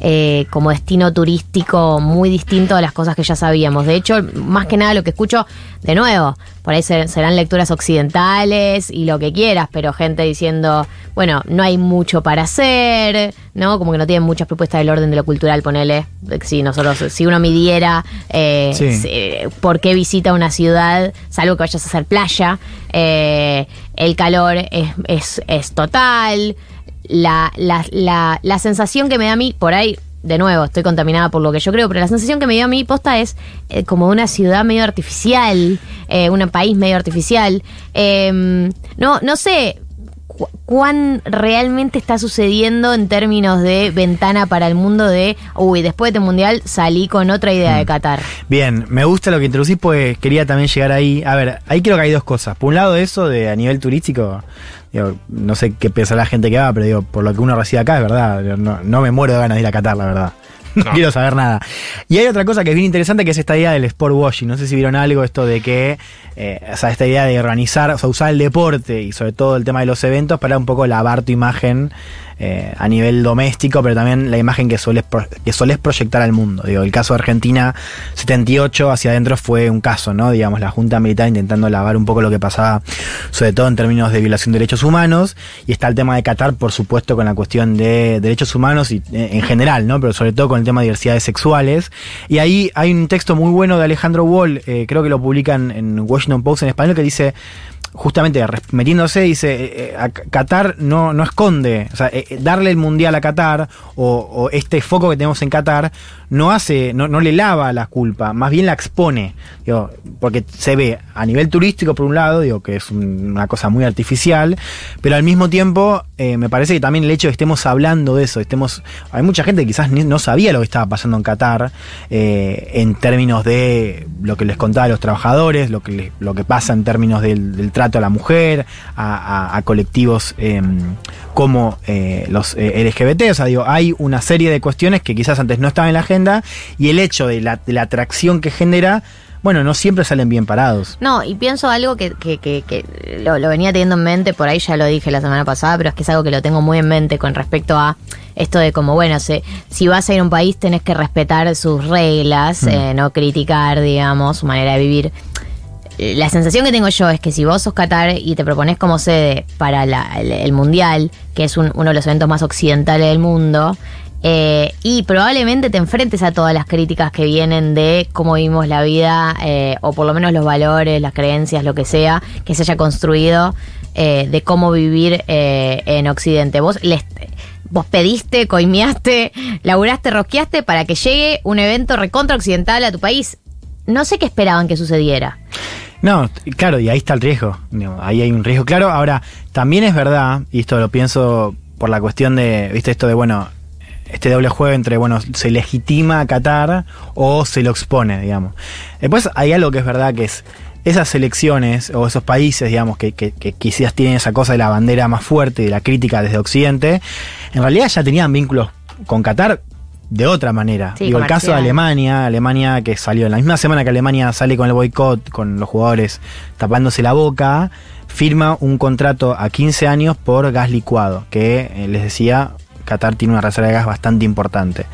eh, 0.00 0.46
como 0.50 0.70
destino 0.70 1.12
turístico 1.12 2.00
muy 2.00 2.30
distinto 2.30 2.74
a 2.74 2.80
las 2.80 2.92
cosas 2.92 3.14
que 3.14 3.22
ya 3.22 3.36
sabíamos. 3.36 3.86
De 3.86 3.94
hecho, 3.94 4.16
más 4.34 4.66
que 4.66 4.76
nada 4.76 4.94
lo 4.94 5.02
que 5.04 5.10
escucho, 5.10 5.46
de 5.82 5.94
nuevo, 5.94 6.36
por 6.62 6.74
ahí 6.74 6.82
ser- 6.82 7.08
serán 7.08 7.36
lecturas 7.36 7.70
occidentales 7.70 8.90
y 8.90 9.04
lo 9.04 9.18
que 9.18 9.32
quieras, 9.32 9.68
pero 9.72 9.92
gente 9.92 10.22
diciendo, 10.22 10.86
bueno, 11.14 11.42
no 11.48 11.62
hay 11.62 11.78
mucho 11.78 12.22
para 12.22 12.42
hacer, 12.42 13.34
¿no? 13.54 13.78
Como 13.78 13.92
que 13.92 13.98
no 13.98 14.06
tienen 14.06 14.22
muchas 14.22 14.46
propuestas 14.46 14.78
del 14.80 14.90
orden 14.90 15.10
de 15.10 15.16
lo 15.16 15.24
cultural, 15.24 15.62
ponele. 15.62 16.06
Si 16.42 16.62
nosotros, 16.62 16.98
si 17.12 17.26
uno 17.26 17.38
midiera 17.40 18.04
eh, 18.30 18.72
Sí. 18.74 19.50
por 19.60 19.80
qué 19.80 19.94
visita 19.94 20.32
una 20.32 20.50
ciudad, 20.50 21.12
salvo 21.28 21.56
que 21.56 21.60
vayas 21.62 21.82
a 21.84 21.88
hacer 21.88 22.04
playa, 22.04 22.58
eh, 22.92 23.66
el 23.96 24.16
calor 24.16 24.56
es, 24.70 24.88
es, 25.06 25.42
es 25.46 25.72
total, 25.72 26.56
la, 27.10 27.52
la, 27.56 27.84
la, 27.90 28.38
la 28.42 28.58
sensación 28.58 29.08
que 29.08 29.18
me 29.18 29.26
da 29.26 29.32
a 29.32 29.36
mí, 29.36 29.54
por 29.58 29.74
ahí, 29.74 29.98
de 30.22 30.38
nuevo, 30.38 30.64
estoy 30.64 30.82
contaminada 30.82 31.30
por 31.30 31.42
lo 31.42 31.50
que 31.52 31.60
yo 31.60 31.72
creo, 31.72 31.88
pero 31.88 32.00
la 32.00 32.08
sensación 32.08 32.40
que 32.40 32.46
me 32.46 32.54
dio 32.54 32.66
a 32.66 32.68
mí 32.68 32.84
posta 32.84 33.18
es 33.18 33.36
eh, 33.68 33.84
como 33.84 34.08
una 34.08 34.26
ciudad 34.26 34.64
medio 34.64 34.84
artificial, 34.84 35.78
eh, 36.08 36.30
un 36.30 36.48
país 36.50 36.76
medio 36.76 36.96
artificial. 36.96 37.62
Eh, 37.94 38.70
no, 38.96 39.20
no 39.20 39.36
sé 39.36 39.80
cu- 40.40 40.48
cuán 40.64 41.20
realmente 41.24 41.98
está 41.98 42.18
sucediendo 42.18 42.94
en 42.94 43.08
términos 43.08 43.60
de 43.62 43.90
ventana 43.90 44.46
para 44.46 44.66
el 44.66 44.74
mundo 44.74 45.06
de, 45.06 45.36
uy, 45.54 45.82
después 45.82 46.12
de 46.12 46.18
este 46.18 46.24
mundial 46.24 46.62
salí 46.64 47.08
con 47.08 47.30
otra 47.30 47.52
idea 47.52 47.76
de 47.76 47.84
Qatar. 47.86 48.20
Bien, 48.48 48.86
me 48.88 49.04
gusta 49.04 49.30
lo 49.30 49.38
que 49.38 49.44
introducís, 49.44 49.76
pues 49.80 50.16
quería 50.18 50.46
también 50.46 50.68
llegar 50.68 50.92
ahí. 50.92 51.22
A 51.24 51.34
ver, 51.36 51.58
ahí 51.66 51.82
creo 51.82 51.96
que 51.96 52.02
hay 52.02 52.10
dos 52.10 52.24
cosas. 52.24 52.56
Por 52.56 52.68
un 52.68 52.74
lado, 52.76 52.96
eso 52.96 53.28
de 53.28 53.50
a 53.50 53.56
nivel 53.56 53.78
turístico, 53.80 54.42
digo, 54.92 55.14
no 55.28 55.54
sé 55.54 55.74
qué 55.78 55.90
piensa 55.90 56.14
la 56.16 56.26
gente 56.26 56.50
que 56.50 56.58
va, 56.58 56.72
pero 56.72 56.86
digo, 56.86 57.02
por 57.02 57.22
lo 57.24 57.32
que 57.34 57.40
uno 57.40 57.54
recibe 57.56 57.80
acá, 57.80 57.96
es 57.96 58.02
verdad. 58.02 58.42
No, 58.56 58.80
no 58.82 59.00
me 59.02 59.10
muero 59.10 59.34
de 59.34 59.40
ganas 59.40 59.56
de 59.56 59.60
ir 59.60 59.66
a 59.66 59.72
Qatar, 59.72 59.96
la 59.96 60.06
verdad. 60.06 60.32
No, 60.74 60.84
quiero 60.94 61.10
saber 61.10 61.34
nada. 61.34 61.60
Y 62.08 62.18
hay 62.18 62.26
otra 62.26 62.44
cosa 62.44 62.64
que 62.64 62.70
es 62.70 62.74
bien 62.74 62.86
interesante, 62.86 63.24
que 63.24 63.30
es 63.32 63.38
esta 63.38 63.56
idea 63.56 63.72
del 63.72 63.84
sport 63.84 64.14
washing. 64.14 64.48
No 64.48 64.56
sé 64.56 64.66
si 64.66 64.74
vieron 64.74 64.96
algo, 64.96 65.24
esto 65.24 65.46
de 65.46 65.60
que, 65.60 65.98
eh, 66.36 66.60
o 66.72 66.76
sea, 66.76 66.90
esta 66.90 67.06
idea 67.06 67.24
de 67.24 67.38
organizar, 67.38 67.90
o 67.90 67.98
sea, 67.98 68.08
usar 68.08 68.30
el 68.30 68.38
deporte 68.38 69.02
y 69.02 69.12
sobre 69.12 69.32
todo 69.32 69.56
el 69.56 69.64
tema 69.64 69.80
de 69.80 69.86
los 69.86 70.02
eventos 70.04 70.38
para 70.40 70.58
un 70.58 70.66
poco 70.66 70.86
lavar 70.86 71.22
tu 71.22 71.32
imagen 71.32 71.92
eh, 72.42 72.72
a 72.76 72.88
nivel 72.88 73.22
doméstico, 73.22 73.82
pero 73.82 73.94
también 73.94 74.30
la 74.30 74.38
imagen 74.38 74.68
que 74.68 74.78
pro- 75.08 75.26
que 75.44 75.52
solés 75.52 75.76
proyectar 75.78 76.22
al 76.22 76.32
mundo. 76.32 76.62
Digo, 76.66 76.82
el 76.82 76.90
caso 76.90 77.12
de 77.14 77.18
Argentina 77.18 77.74
78 78.14 78.90
hacia 78.90 79.10
adentro 79.10 79.36
fue 79.36 79.68
un 79.68 79.80
caso, 79.80 80.14
¿no? 80.14 80.30
Digamos, 80.30 80.58
la 80.58 80.70
Junta 80.70 81.00
Militar 81.00 81.28
intentando 81.28 81.68
lavar 81.68 81.96
un 81.96 82.04
poco 82.06 82.22
lo 82.22 82.30
que 82.30 82.38
pasaba, 82.38 82.82
sobre 83.30 83.52
todo 83.52 83.68
en 83.68 83.76
términos 83.76 84.10
de 84.12 84.20
violación 84.20 84.52
de 84.52 84.58
derechos 84.58 84.82
humanos, 84.82 85.36
y 85.66 85.72
está 85.72 85.88
el 85.88 85.94
tema 85.94 86.16
de 86.16 86.22
Qatar, 86.22 86.54
por 86.54 86.72
supuesto, 86.72 87.14
con 87.14 87.26
la 87.26 87.34
cuestión 87.34 87.76
de 87.76 88.20
derechos 88.20 88.54
humanos 88.54 88.90
y 88.90 89.02
eh, 89.12 89.28
en 89.32 89.42
general, 89.42 89.86
¿no? 89.86 90.00
Pero 90.00 90.12
sobre 90.12 90.32
todo 90.32 90.48
con 90.48 90.58
el 90.60 90.64
tema 90.64 90.80
de 90.80 90.86
diversidades 90.86 91.22
sexuales. 91.22 91.92
Y 92.28 92.38
ahí 92.38 92.70
hay 92.74 92.92
un 92.92 93.06
texto 93.08 93.36
muy 93.36 93.50
bueno 93.52 93.78
de 93.78 93.84
Alejandro 93.84 94.24
Wall, 94.24 94.62
eh, 94.66 94.86
creo 94.88 95.02
que 95.02 95.08
lo 95.10 95.20
publican 95.20 95.70
en 95.70 96.00
Washington 96.00 96.42
Post 96.42 96.62
en 96.62 96.70
español, 96.70 96.94
que 96.96 97.02
dice 97.02 97.34
justamente 97.92 98.44
metiéndose, 98.72 99.20
dice, 99.22 99.52
eh, 99.64 99.72
eh, 99.92 99.96
a 99.98 100.08
Qatar 100.10 100.76
no, 100.78 101.12
no 101.12 101.22
esconde, 101.24 101.88
o 101.92 101.96
sea, 101.96 102.06
eh, 102.08 102.24
eh, 102.30 102.38
darle 102.40 102.70
el 102.70 102.76
mundial 102.76 103.14
a 103.14 103.20
Qatar 103.20 103.68
o, 103.96 104.48
este 104.52 104.80
foco 104.80 105.10
que 105.10 105.16
tenemos 105.16 105.42
en 105.42 105.50
Qatar 105.50 105.90
no 106.30 106.52
hace, 106.52 106.92
no, 106.94 107.08
no 107.08 107.20
le 107.20 107.32
lava 107.32 107.72
la 107.72 107.86
culpa, 107.86 108.32
más 108.32 108.50
bien 108.52 108.66
la 108.66 108.72
expone, 108.72 109.34
digo, 109.66 109.90
porque 110.20 110.44
se 110.56 110.76
ve 110.76 110.98
a 111.14 111.26
nivel 111.26 111.48
turístico 111.48 111.94
por 111.96 112.06
un 112.06 112.14
lado, 112.14 112.40
digo, 112.40 112.60
que 112.60 112.76
es 112.76 112.90
un- 112.92 113.32
una 113.32 113.48
cosa 113.48 113.68
muy 113.68 113.82
artificial, 113.84 114.56
pero 115.00 115.16
al 115.16 115.24
mismo 115.24 115.50
tiempo 115.50 116.04
me 116.18 116.50
parece 116.50 116.74
que 116.74 116.80
también 116.80 117.04
el 117.04 117.10
hecho 117.10 117.28
de 117.28 117.30
que 117.30 117.34
estemos 117.34 117.64
hablando 117.64 118.14
de 118.14 118.24
eso, 118.24 118.40
estemos, 118.40 118.82
hay 119.10 119.22
mucha 119.22 119.42
gente 119.42 119.62
que 119.62 119.66
quizás 119.68 119.90
no 119.90 120.18
sabía 120.18 120.52
lo 120.52 120.60
que 120.60 120.64
estaba 120.64 120.84
pasando 120.86 121.16
en 121.16 121.22
Qatar 121.22 121.72
en 122.10 122.94
términos 122.94 123.42
de 123.44 124.06
lo 124.22 124.36
que 124.36 124.44
les 124.44 124.56
contaba 124.58 124.84
a 124.84 124.88
los 124.88 125.00
trabajadores, 125.00 125.70
lo 125.70 125.80
que, 125.80 125.92
le- 125.92 126.12
lo 126.20 126.34
que 126.34 126.44
pasa 126.44 126.72
en 126.74 126.84
términos 126.84 127.22
del, 127.22 127.56
del 127.56 127.72
trato 127.80 127.96
a 127.96 128.00
la 128.02 128.10
mujer, 128.10 128.66
a, 128.94 129.14
a- 129.54 129.56
a 129.56 129.62
colectivos 129.62 130.34
eh, 130.36 130.60
como 131.32 131.78
eh, 131.86 132.26
los 132.28 132.54
eh, 132.58 132.84
LGBT, 132.84 133.30
o 133.30 133.34
sea, 133.34 133.46
digo, 133.46 133.64
hay 133.66 133.94
una 133.96 134.20
serie 134.20 134.50
de 134.50 134.60
cuestiones 134.60 135.00
que 135.00 135.14
quizás 135.14 135.38
antes 135.38 135.58
no 135.58 135.68
estaban 135.68 135.88
en 135.88 135.94
la 135.94 136.00
agenda 136.00 136.44
y 136.78 136.90
el 136.90 136.98
hecho 136.98 137.26
de 137.26 137.40
la, 137.40 137.56
de 137.56 137.72
la 137.72 137.82
atracción 137.82 138.42
que 138.42 138.50
genera, 138.50 139.02
bueno, 139.42 139.64
no 139.64 139.72
siempre 139.72 140.04
salen 140.04 140.28
bien 140.28 140.44
parados. 140.44 140.98
No, 141.00 141.24
y 141.24 141.34
pienso 141.36 141.70
algo 141.70 141.96
que, 141.96 142.10
que, 142.10 142.36
que, 142.36 142.62
que 142.66 142.84
lo, 143.24 143.38
lo 143.38 143.48
venía 143.48 143.72
teniendo 143.72 143.94
en 143.94 144.04
mente, 144.04 144.34
por 144.34 144.46
ahí 144.48 144.58
ya 144.58 144.76
lo 144.76 144.84
dije 144.84 145.10
la 145.10 145.22
semana 145.22 145.46
pasada, 145.46 145.78
pero 145.78 145.88
es 145.88 145.94
que 145.94 146.02
es 146.02 146.08
algo 146.10 146.22
que 146.22 146.30
lo 146.30 146.42
tengo 146.42 146.60
muy 146.60 146.76
en 146.76 146.88
mente 146.88 147.16
con 147.18 147.34
respecto 147.34 147.78
a 147.78 147.96
esto 148.36 148.58
de 148.58 148.72
como, 148.72 148.92
bueno, 148.92 149.18
se- 149.20 149.42
si 149.70 149.88
vas 149.88 150.10
a 150.10 150.12
ir 150.14 150.20
a 150.20 150.22
un 150.22 150.28
país 150.30 150.58
tenés 150.58 150.82
que 150.82 150.92
respetar 150.92 151.56
sus 151.56 151.86
reglas, 151.86 152.64
Mm. 152.64 152.68
eh, 152.68 152.92
no 152.94 153.10
criticar, 153.14 153.80
digamos, 153.80 154.36
su 154.38 154.46
manera 154.46 154.74
de 154.74 154.80
vivir. 154.80 155.12
Eh, 156.00 156.14
La 156.16 156.30
sensación 156.30 156.64
que 156.64 156.72
tengo 156.72 156.88
yo 156.88 157.10
es 157.10 157.20
que 157.20 157.30
si 157.30 157.44
vos 157.44 157.60
sos 157.60 157.74
Qatar 157.74 158.16
y 158.16 158.34
te 158.34 158.42
propones 158.42 158.78
como 158.78 158.98
sede 158.98 159.44
para 159.58 159.84
el, 160.18 160.52
Mundial, 160.52 161.10
que 161.34 161.44
es 161.44 161.58
un- 161.58 161.70
uno 161.74 161.90
de 161.90 161.94
los 161.94 162.06
eventos 162.06 162.26
más 162.26 162.40
occidentales 162.42 163.08
del 163.08 163.18
mundo, 163.18 163.76
eh, 164.22 164.72
y 164.82 165.02
probablemente 165.02 165.68
te 165.68 165.76
enfrentes 165.76 166.22
a 166.22 166.32
todas 166.32 166.54
las 166.54 166.64
críticas 166.64 167.12
que 167.12 167.24
vienen 167.24 167.74
de 167.74 168.08
cómo 168.14 168.34
vivimos 168.34 168.66
la 168.66 168.82
vida, 168.82 169.36
eh, 169.44 169.76
o 169.82 169.92
por 169.92 170.06
lo 170.06 170.14
menos 170.14 170.32
los 170.32 170.42
valores, 170.44 171.02
las 171.02 171.12
creencias, 171.12 171.64
lo 171.64 171.74
que 171.74 171.84
sea, 171.84 172.22
que 172.46 172.54
se 172.54 172.62
haya 172.62 172.76
construido 172.76 173.54
de 173.94 174.42
cómo 174.42 174.70
vivir 174.70 175.24
en 175.26 176.06
Occidente. 176.08 176.60
Vos 176.60 176.78
les, 176.82 177.04
vos 177.68 177.84
pediste, 177.84 178.46
coimeaste, 178.46 179.32
laburaste, 179.62 180.10
rosqueaste 180.10 180.62
para 180.62 180.86
que 180.86 180.94
llegue 180.94 181.40
un 181.44 181.58
evento 181.58 181.96
recontra 181.96 182.36
occidental 182.36 182.82
a 182.84 182.92
tu 182.92 182.98
país. 183.00 183.36
No 183.86 184.06
sé 184.06 184.18
qué 184.18 184.24
esperaban 184.26 184.68
que 184.68 184.76
sucediera. 184.78 185.38
No, 186.02 186.30
claro, 186.56 186.80
y 186.80 186.88
ahí 186.88 186.98
está 186.98 187.14
el 187.14 187.20
riesgo. 187.20 187.58
Ahí 188.00 188.22
hay 188.22 188.32
un 188.32 188.44
riesgo. 188.44 188.64
Claro, 188.64 188.90
ahora, 188.90 189.22
también 189.52 189.84
es 189.84 189.94
verdad, 189.94 190.42
y 190.50 190.60
esto 190.60 190.78
lo 190.78 190.88
pienso 190.88 191.54
por 191.78 191.90
la 191.90 192.00
cuestión 192.00 192.36
de, 192.36 192.70
viste, 192.72 192.90
esto 192.90 193.06
de, 193.06 193.14
bueno, 193.14 193.48
este 194.10 194.30
doble 194.30 194.48
juego 194.48 194.74
entre, 194.74 194.96
bueno, 194.96 195.20
se 195.20 195.50
legitima 195.50 196.20
a 196.20 196.26
Qatar 196.26 196.84
o 197.14 197.44
se 197.44 197.62
lo 197.62 197.70
expone, 197.70 198.20
digamos. 198.20 198.54
Después 199.00 199.28
hay 199.34 199.52
algo 199.52 199.70
que 199.70 199.78
es 199.78 199.84
verdad 199.84 200.14
que 200.14 200.24
es 200.24 200.44
esas 200.84 201.14
elecciones 201.14 201.90
o 201.90 202.06
esos 202.06 202.22
países, 202.22 202.70
digamos, 202.70 202.96
que, 202.96 203.12
que, 203.12 203.32
que 203.32 203.52
quizás 203.52 203.92
tienen 203.92 204.16
esa 204.16 204.32
cosa 204.32 204.52
de 204.52 204.58
la 204.58 204.70
bandera 204.70 205.08
más 205.08 205.22
fuerte 205.22 205.62
y 205.62 205.64
de 205.66 205.70
la 205.70 205.82
crítica 205.82 206.22
desde 206.22 206.38
Occidente, 206.38 207.02
en 207.52 207.62
realidad 207.62 207.88
ya 207.88 208.02
tenían 208.02 208.32
vínculos 208.32 208.70
con 209.06 209.22
Qatar 209.22 209.60
de 210.10 210.26
otra 210.26 210.52
manera. 210.52 210.94
Sí, 210.98 211.06
Digo, 211.06 211.18
el 211.18 211.26
caso 211.26 211.52
de. 211.52 211.54
Alemania, 211.54 212.26
Alemania 212.26 212.82
que 212.82 212.96
salió 212.96 213.26
en 213.26 213.32
la 213.32 213.38
misma 213.38 213.56
semana 213.56 213.84
que 213.84 213.90
Alemania 213.90 214.32
sale 214.32 214.56
con 214.56 214.66
el 214.66 214.72
boicot, 214.72 215.30
con 215.30 215.58
los 215.58 215.68
jugadores 215.68 216.20
tapándose 216.58 217.02
la 217.02 217.12
boca, 217.12 217.70
firma 218.08 218.56
un 218.60 218.76
contrato 218.76 219.36
a 219.38 219.48
15 219.48 219.86
años 219.86 220.16
por 220.16 220.50
gas 220.52 220.70
licuado, 220.70 221.24
que 221.30 221.70
eh, 221.74 221.88
les 221.88 222.02
decía, 222.02 222.52
Qatar 222.84 223.16
tiene 223.16 223.32
una 223.34 223.40
reserva 223.40 223.68
de 223.68 223.74
gas 223.74 223.86
bastante 223.86 224.24
importante. 224.24 224.86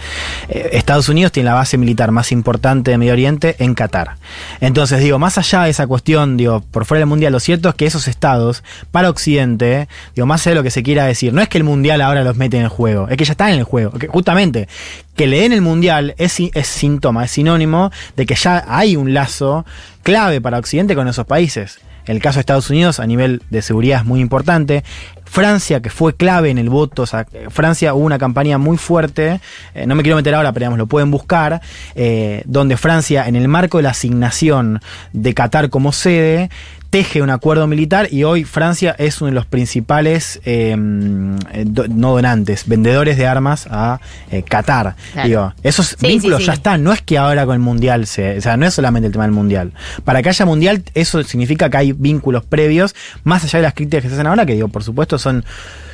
Eh, 0.48 0.70
Estados 0.72 1.08
Unidos 1.08 1.32
tiene 1.32 1.48
la 1.48 1.54
base 1.54 1.78
militar 1.78 2.10
más 2.12 2.32
importante 2.32 2.90
de 2.90 2.98
Medio 2.98 3.12
Oriente 3.12 3.56
en 3.58 3.74
Qatar. 3.74 4.16
Entonces, 4.60 5.00
digo, 5.00 5.18
más 5.18 5.38
allá 5.38 5.62
de 5.62 5.70
esa 5.70 5.86
cuestión, 5.86 6.36
digo, 6.36 6.60
por 6.70 6.84
fuera 6.84 7.00
del 7.00 7.08
Mundial, 7.08 7.32
lo 7.32 7.40
cierto 7.40 7.68
es 7.68 7.74
que 7.74 7.86
esos 7.86 8.08
estados, 8.08 8.62
para 8.90 9.10
Occidente, 9.10 9.88
digo, 10.14 10.26
más 10.26 10.46
allá 10.46 10.52
de 10.52 10.56
lo 10.56 10.62
que 10.62 10.70
se 10.70 10.82
quiera 10.82 11.04
decir, 11.04 11.32
no 11.32 11.40
es 11.40 11.48
que 11.48 11.58
el 11.58 11.64
Mundial 11.64 12.00
ahora 12.00 12.22
los 12.24 12.36
mete 12.36 12.56
en 12.56 12.64
el 12.64 12.68
juego, 12.68 13.08
es 13.08 13.16
que 13.16 13.24
ya 13.24 13.32
están 13.32 13.50
en 13.50 13.58
el 13.58 13.64
juego. 13.64 13.92
Que 13.92 14.08
justamente, 14.08 14.68
que 15.14 15.26
le 15.26 15.40
den 15.40 15.52
el 15.52 15.62
Mundial 15.62 16.14
es, 16.18 16.38
es 16.38 16.66
síntoma, 16.66 17.24
es 17.24 17.30
sinónimo 17.30 17.90
de 18.16 18.26
que 18.26 18.34
ya 18.34 18.64
hay 18.68 18.96
un 18.96 19.14
lazo 19.14 19.64
clave 20.02 20.40
para 20.40 20.58
Occidente 20.58 20.94
con 20.94 21.08
esos 21.08 21.26
países. 21.26 21.78
El 22.06 22.20
caso 22.20 22.36
de 22.36 22.40
Estados 22.40 22.70
Unidos 22.70 23.00
a 23.00 23.06
nivel 23.06 23.42
de 23.50 23.62
seguridad 23.62 24.00
es 24.00 24.04
muy 24.04 24.20
importante. 24.20 24.84
Francia, 25.24 25.80
que 25.82 25.90
fue 25.90 26.14
clave 26.14 26.50
en 26.50 26.58
el 26.58 26.70
voto, 26.70 27.02
o 27.02 27.06
sea, 27.06 27.26
Francia 27.50 27.94
hubo 27.94 28.04
una 28.04 28.18
campaña 28.18 28.58
muy 28.58 28.76
fuerte, 28.76 29.40
eh, 29.74 29.86
no 29.86 29.94
me 29.96 30.02
quiero 30.02 30.16
meter 30.16 30.34
ahora, 30.34 30.52
pero 30.52 30.64
digamos, 30.64 30.78
lo 30.78 30.86
pueden 30.86 31.10
buscar, 31.10 31.60
eh, 31.94 32.42
donde 32.46 32.76
Francia, 32.76 33.26
en 33.26 33.34
el 33.34 33.48
marco 33.48 33.78
de 33.78 33.82
la 33.82 33.90
asignación 33.90 34.80
de 35.12 35.34
Qatar 35.34 35.68
como 35.68 35.92
sede, 35.92 36.48
teje 36.96 37.20
un 37.20 37.28
acuerdo 37.28 37.66
militar 37.66 38.08
y 38.10 38.24
hoy 38.24 38.44
Francia 38.44 38.96
es 38.98 39.20
uno 39.20 39.28
de 39.28 39.34
los 39.34 39.44
principales, 39.44 40.40
eh, 40.46 40.74
do- 41.66 41.88
no 41.88 42.12
donantes, 42.12 42.66
vendedores 42.66 43.18
de 43.18 43.26
armas 43.26 43.66
a 43.70 44.00
eh, 44.30 44.42
Qatar. 44.42 44.96
Claro. 45.12 45.28
Digo, 45.28 45.52
esos 45.62 45.88
Sí, 46.00 46.06
vínculos 46.06 46.38
sí, 46.38 46.44
sí. 46.44 46.46
ya 46.46 46.54
están, 46.54 46.82
no 46.82 46.94
es 46.94 47.02
que 47.02 47.18
ahora 47.18 47.44
con 47.44 47.52
el 47.52 47.60
Mundial 47.60 48.06
se, 48.06 48.38
o 48.38 48.40
sea, 48.40 48.56
no 48.56 48.64
es 48.64 48.72
solamente 48.72 49.08
el 49.08 49.12
tema 49.12 49.24
del 49.24 49.32
Mundial. 49.32 49.72
Para 50.04 50.22
que 50.22 50.30
haya 50.30 50.46
Mundial, 50.46 50.82
eso 50.94 51.22
significa 51.22 51.68
que 51.68 51.76
hay 51.76 51.92
vínculos 51.92 52.44
previos, 52.46 52.94
más 53.24 53.44
allá 53.44 53.58
de 53.58 53.62
las 53.64 53.74
críticas 53.74 54.02
que 54.04 54.08
se 54.08 54.14
hacen 54.14 54.26
ahora, 54.26 54.46
que 54.46 54.54
digo, 54.54 54.68
por 54.68 54.82
supuesto, 54.82 55.18
son, 55.18 55.44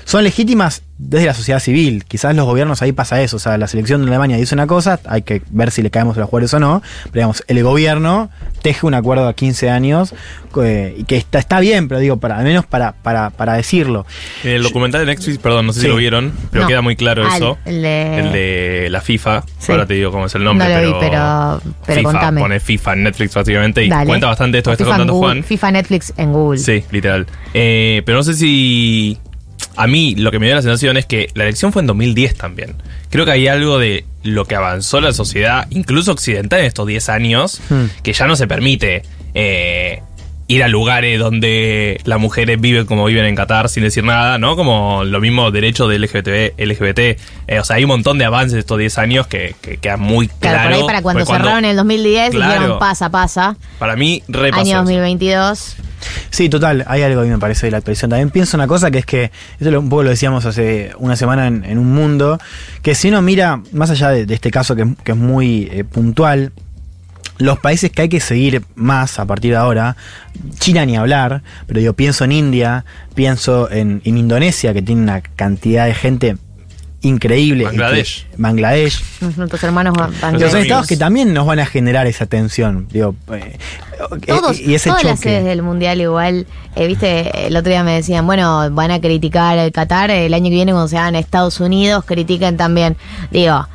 son 0.05 0.25
legítimas 0.25 0.83
desde 0.99 1.27
la 1.27 1.35
sociedad 1.35 1.59
civil. 1.59 2.05
Quizás 2.07 2.35
los 2.37 2.45
gobiernos 2.47 2.81
ahí 2.83 2.93
pasa 2.93 3.21
eso, 3.23 3.37
o 3.37 3.41
sea, 3.41 3.59
la 3.59 3.67
selección 3.67 4.03
de 4.03 4.09
Alemania 4.09 4.37
dice 4.37 4.55
una 4.55 4.67
cosa, 4.69 5.01
hay 5.07 5.23
que 5.23 5.43
ver 5.51 5.71
si 5.73 5.83
le 5.83 5.91
caemos 5.91 6.17
a 6.17 6.21
los 6.21 6.29
jugadores 6.29 6.55
o 6.55 6.61
no, 6.61 6.81
pero 7.05 7.15
digamos, 7.15 7.43
el 7.49 7.63
gobierno 7.65 8.31
teje 8.63 8.87
un 8.87 8.95
acuerdo 8.95 9.27
a 9.27 9.35
15 9.35 9.69
años, 9.71 10.15
eh, 10.63 10.95
y 10.99 11.05
que 11.05 11.17
está, 11.17 11.41
está 11.41 11.59
bien, 11.59 11.89
pero 11.89 11.99
digo, 12.01 12.19
para, 12.19 12.39
al 12.39 12.45
menos 12.45 12.67
para, 12.67 12.93
para, 12.93 13.31
para 13.31 13.55
decirlo. 13.55 14.07
En 14.45 14.51
el 14.53 14.63
documental 14.63 15.01
de 15.05 15.07
Netflix, 15.13 15.39
perdón, 15.39 15.67
no 15.67 15.73
sé 15.73 15.81
Sí. 15.81 15.87
si 15.87 15.89
lo 15.91 15.97
vieron, 15.97 16.33
pero 16.53 16.63
No. 16.65 16.69
queda 16.69 16.83
muy 16.83 16.95
claro 16.95 17.25
Ah, 17.29 17.37
eso. 17.37 17.59
el 17.65 17.83
de- 17.83 18.19
El 18.21 18.33
de 18.33 18.89
la 18.91 19.01
FIFA. 19.01 19.43
Sí. 19.59 19.73
Ahora 19.73 19.87
te 19.87 19.95
digo 19.95 20.13
cómo 20.13 20.27
es 20.27 20.35
el 20.37 20.45
nombre, 20.45 20.69
No 20.69 20.75
lo 20.75 20.87
vi, 20.87 20.93
pero. 21.01 21.61
pero- 21.63 21.75
pero 21.87 21.99
FIFA, 21.99 22.13
contame. 22.13 22.41
Pone 22.43 22.61
FIFA 22.61 22.93
en 22.93 23.03
Netflix 23.03 23.35
básicamente 23.35 23.85
y 23.85 23.89
Dale. 23.89 24.07
cuenta 24.07 24.27
bastante 24.29 24.59
esto 24.59 24.71
que 24.71 24.75
está 24.75 24.85
contando 24.85 25.15
Google- 25.15 25.29
Juan. 25.35 25.45
FIFA 25.45 25.71
Netflix 25.73 26.13
en 26.17 26.33
Google. 26.33 26.59
Sí, 26.61 26.85
literal. 26.93 27.27
Eh, 27.55 28.03
pero 28.07 28.19
no 28.19 28.23
sé 28.25 28.35
si. 28.35 29.19
A 29.77 29.87
mí 29.87 30.15
lo 30.17 30.31
que 30.31 30.39
me 30.39 30.47
dio 30.47 30.55
la 30.55 30.63
sensación 30.63 30.97
es 30.97 31.07
que 31.07 31.29
la 31.35 31.45
elección 31.45 31.73
fue 31.73 31.81
en 31.83 31.87
2010 31.87 32.37
también. 32.37 32.75
Creo 33.11 33.25
que 33.25 33.31
hay 33.33 33.49
algo 33.49 33.79
de 33.79 34.05
lo 34.23 34.45
que 34.45 34.55
avanzó 34.55 35.01
la 35.01 35.13
sociedad, 35.13 35.67
incluso 35.71 36.13
occidental, 36.13 36.61
en 36.61 36.67
estos 36.67 36.87
10 36.87 37.09
años, 37.09 37.61
Hmm. 37.69 37.87
que 38.03 38.13
ya 38.13 38.27
no 38.27 38.37
se 38.37 38.47
permite 38.47 39.03
eh, 39.35 40.03
ir 40.49 40.63
a 40.65 40.69
lugares 40.69 41.19
donde 41.19 42.01
las 42.05 42.19
mujeres 42.21 42.61
viven 42.61 42.85
como 42.85 43.07
viven 43.07 43.25
en 43.25 43.35
Qatar 43.35 43.69
sin 43.69 43.85
decir 43.85 44.05
nada, 44.05 44.39
¿no? 44.39 44.57
Como 44.57 45.05
lo 45.05 45.21
mismo 45.21 45.51
derecho 45.51 45.89
de 45.89 45.99
LGBT. 45.99 46.59
LGBT 46.61 46.99
eh, 47.47 47.59
o 47.61 47.65
sea, 47.65 47.77
hay 47.77 47.85
un 47.85 47.89
montón 47.89 48.19
de 48.19 48.25
avances 48.25 48.59
estos 48.59 48.79
10 48.79 48.99
años 48.99 49.27
que, 49.27 49.55
que 49.63 49.79
quedan 49.79 50.01
muy 50.01 50.29
Claro, 50.29 50.41
claro. 50.41 50.69
por 50.71 50.75
ahí 50.75 50.87
para 50.87 51.03
cuando 51.03 51.25
cerraron 51.27 51.59
en 51.65 51.71
el 51.71 51.77
2010 51.77 52.31
Claro. 52.33 52.53
dijeron 52.55 52.79
pasa, 52.79 53.09
pasa. 53.11 53.57
Para 53.79 53.97
mí, 53.97 54.23
repasó. 54.29 54.61
Año 54.63 54.71
eso. 54.71 54.79
2022. 54.85 55.77
Sí, 56.31 56.49
total, 56.49 56.85
hay 56.89 57.03
algo 57.03 57.21
a 57.21 57.25
mí 57.25 57.31
me 57.31 57.39
parece 57.39 57.67
de 57.67 57.71
la 57.71 57.79
actualización. 57.79 58.11
También 58.11 58.31
pienso 58.31 58.57
una 58.57 58.67
cosa 58.67 58.91
que 58.91 58.99
es 58.99 59.07
que, 59.07 59.31
esto 59.59 59.71
lo- 59.71 59.81
un 59.81 59.89
poco 59.89 60.03
lo 60.03 60.11
decíamos 60.11 60.45
hace 60.45 60.91
una 60.99 61.15
semana 61.15 61.47
en, 61.47 61.65
en 61.65 61.79
un 61.79 61.93
mundo, 61.95 62.39
que 62.83 62.95
si 62.97 63.09
uno 63.09 63.23
mira, 63.23 63.61
más 63.73 63.91
allá 63.91 64.09
de, 64.11 64.27
de 64.27 64.35
este 64.35 64.51
caso 64.51 64.75
que, 64.75 64.85
que 65.05 65.13
es 65.13 65.19
muy 65.19 65.69
eh, 65.71 65.85
puntual, 65.85 66.51
los 67.43 67.59
países 67.59 67.91
que 67.91 68.03
hay 68.03 68.09
que 68.09 68.21
seguir 68.21 68.63
más 68.75 69.19
a 69.19 69.27
partir 69.27 69.51
de 69.53 69.57
ahora, 69.59 69.97
China 70.59 70.85
ni 70.87 70.97
hablar, 70.97 71.43
pero 71.67 71.81
yo 71.81 71.93
pienso 71.95 72.25
en 72.25 72.33
India, 72.33 72.85
pienso 73.15 73.71
en, 73.71 74.01
en 74.05 74.17
Indonesia, 74.19 74.73
que 74.73 74.83
tiene 74.83 75.03
una 75.03 75.21
cantidad 75.21 75.87
de 75.87 75.95
gente 75.95 76.37
increíble. 77.05 77.65
Bangladesh. 77.65 78.27
Que- 78.31 78.37
Bangladesh. 78.37 79.03
Nuestros 79.37 79.63
hermanos 79.65 79.95
van- 79.97 80.13
van- 80.21 80.39
Los 80.41 80.55
estados 80.55 80.87
que 80.87 80.97
también 80.97 81.35
nos 81.35 81.47
van 81.47 81.59
a 81.59 81.67
generar 81.67 82.07
esa 82.07 82.27
tensión. 82.27 82.87
Digo, 82.93 83.17
eh, 83.33 83.59
Todos, 84.27 84.61
y 84.61 84.75
ese 84.75 84.91
todas 84.91 85.03
las 85.05 85.17
choque. 85.17 85.29
sedes 85.31 85.45
del 85.45 85.63
mundial 85.63 86.01
igual, 86.01 86.47
eh, 86.77 86.87
viste, 86.87 87.47
el 87.49 87.57
otro 87.57 87.71
día 87.71 87.83
me 87.83 87.95
decían, 87.95 88.25
bueno, 88.27 88.71
van 88.71 88.91
a 88.93 89.01
criticar 89.01 89.59
el 89.59 89.73
Qatar, 89.73 90.11
el 90.13 90.33
año 90.33 90.45
que 90.45 90.51
viene 90.55 90.73
cuando 90.73 90.89
se 90.89 90.97
hagan 90.99 91.17
a 91.17 91.19
Estados 91.19 91.59
Unidos, 91.61 92.05
critiquen 92.05 92.57
también. 92.57 92.97
Digo, 93.33 93.67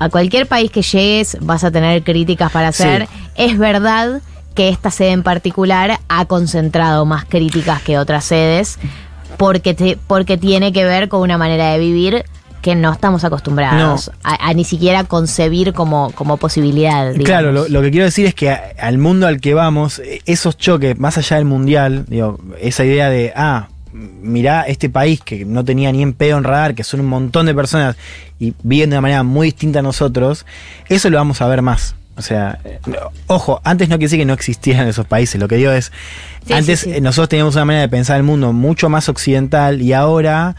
a 0.00 0.08
cualquier 0.08 0.46
país 0.48 0.70
que 0.72 0.82
llegues 0.82 1.36
vas 1.40 1.62
a 1.62 1.70
tener 1.70 2.02
críticas 2.02 2.50
para 2.50 2.68
hacer. 2.68 3.06
Es 3.36 3.56
verdad 3.56 4.20
que 4.54 4.68
esta 4.68 4.90
sede 4.90 5.12
en 5.12 5.22
particular 5.22 6.00
ha 6.08 6.24
concentrado 6.24 7.06
más 7.06 7.24
críticas 7.24 7.80
que 7.82 7.98
otras 7.98 8.24
sedes 8.24 8.78
porque, 9.36 9.74
te- 9.74 9.96
porque 10.08 10.36
tiene 10.36 10.72
que 10.72 10.84
ver 10.84 11.08
con 11.08 11.20
una 11.20 11.38
manera 11.38 11.70
de 11.72 11.78
vivir 11.78 12.24
que 12.60 12.74
no 12.74 12.92
estamos 12.92 13.24
acostumbrados 13.24 14.10
a, 14.22 14.48
a 14.50 14.52
ni 14.52 14.64
siquiera 14.64 15.04
concebir 15.04 15.72
como, 15.72 16.10
como 16.12 16.36
posibilidad. 16.36 17.06
digamos. 17.12 17.24
Claro, 17.24 17.52
lo, 17.52 17.68
lo 17.68 17.80
que 17.80 17.90
quiero 17.90 18.04
decir 18.04 18.26
es 18.26 18.34
que 18.34 18.50
a- 18.50 18.72
al 18.78 18.98
mundo 18.98 19.26
al 19.26 19.40
que 19.40 19.54
vamos, 19.54 19.98
eh, 20.00 20.20
esos 20.26 20.58
choques, 20.58 20.98
más 20.98 21.16
allá 21.16 21.36
del 21.36 21.46
mundial, 21.46 22.04
digo, 22.08 22.38
esa 22.60 22.84
idea 22.84 23.08
de, 23.08 23.32
ah, 23.34 23.68
mirá 23.92 24.62
este 24.62 24.88
país 24.88 25.20
que 25.20 25.44
no 25.44 25.64
tenía 25.64 25.90
ni 25.92 26.02
en 26.02 26.12
pedo 26.12 26.38
en 26.38 26.44
radar, 26.44 26.74
que 26.74 26.84
son 26.84 27.00
un 27.00 27.06
montón 27.06 27.46
de 27.46 27.54
personas 27.54 27.96
y 28.38 28.54
viven 28.62 28.90
de 28.90 28.96
una 28.96 29.00
manera 29.02 29.22
muy 29.22 29.48
distinta 29.48 29.80
a 29.80 29.82
nosotros, 29.82 30.46
eso 30.88 31.10
lo 31.10 31.18
vamos 31.18 31.40
a 31.40 31.48
ver 31.48 31.62
más. 31.62 31.94
O 32.16 32.22
sea, 32.22 32.58
eh, 32.64 32.78
ojo, 33.28 33.60
antes 33.64 33.88
no 33.88 33.94
quiere 33.96 34.06
decir 34.06 34.18
que 34.18 34.24
no 34.26 34.34
existieran 34.34 34.86
esos 34.88 35.06
países, 35.06 35.40
lo 35.40 35.48
que 35.48 35.56
digo 35.56 35.72
es, 35.72 35.90
Sí, 36.46 36.52
antes 36.52 36.80
sí, 36.80 36.90
sí. 36.90 36.96
eh, 36.96 37.00
nosotros 37.00 37.28
teníamos 37.28 37.54
una 37.54 37.64
manera 37.64 37.82
de 37.82 37.88
pensar 37.88 38.16
el 38.16 38.22
mundo 38.22 38.52
mucho 38.52 38.88
más 38.88 39.08
occidental 39.08 39.80
y 39.82 39.92
ahora 39.92 40.56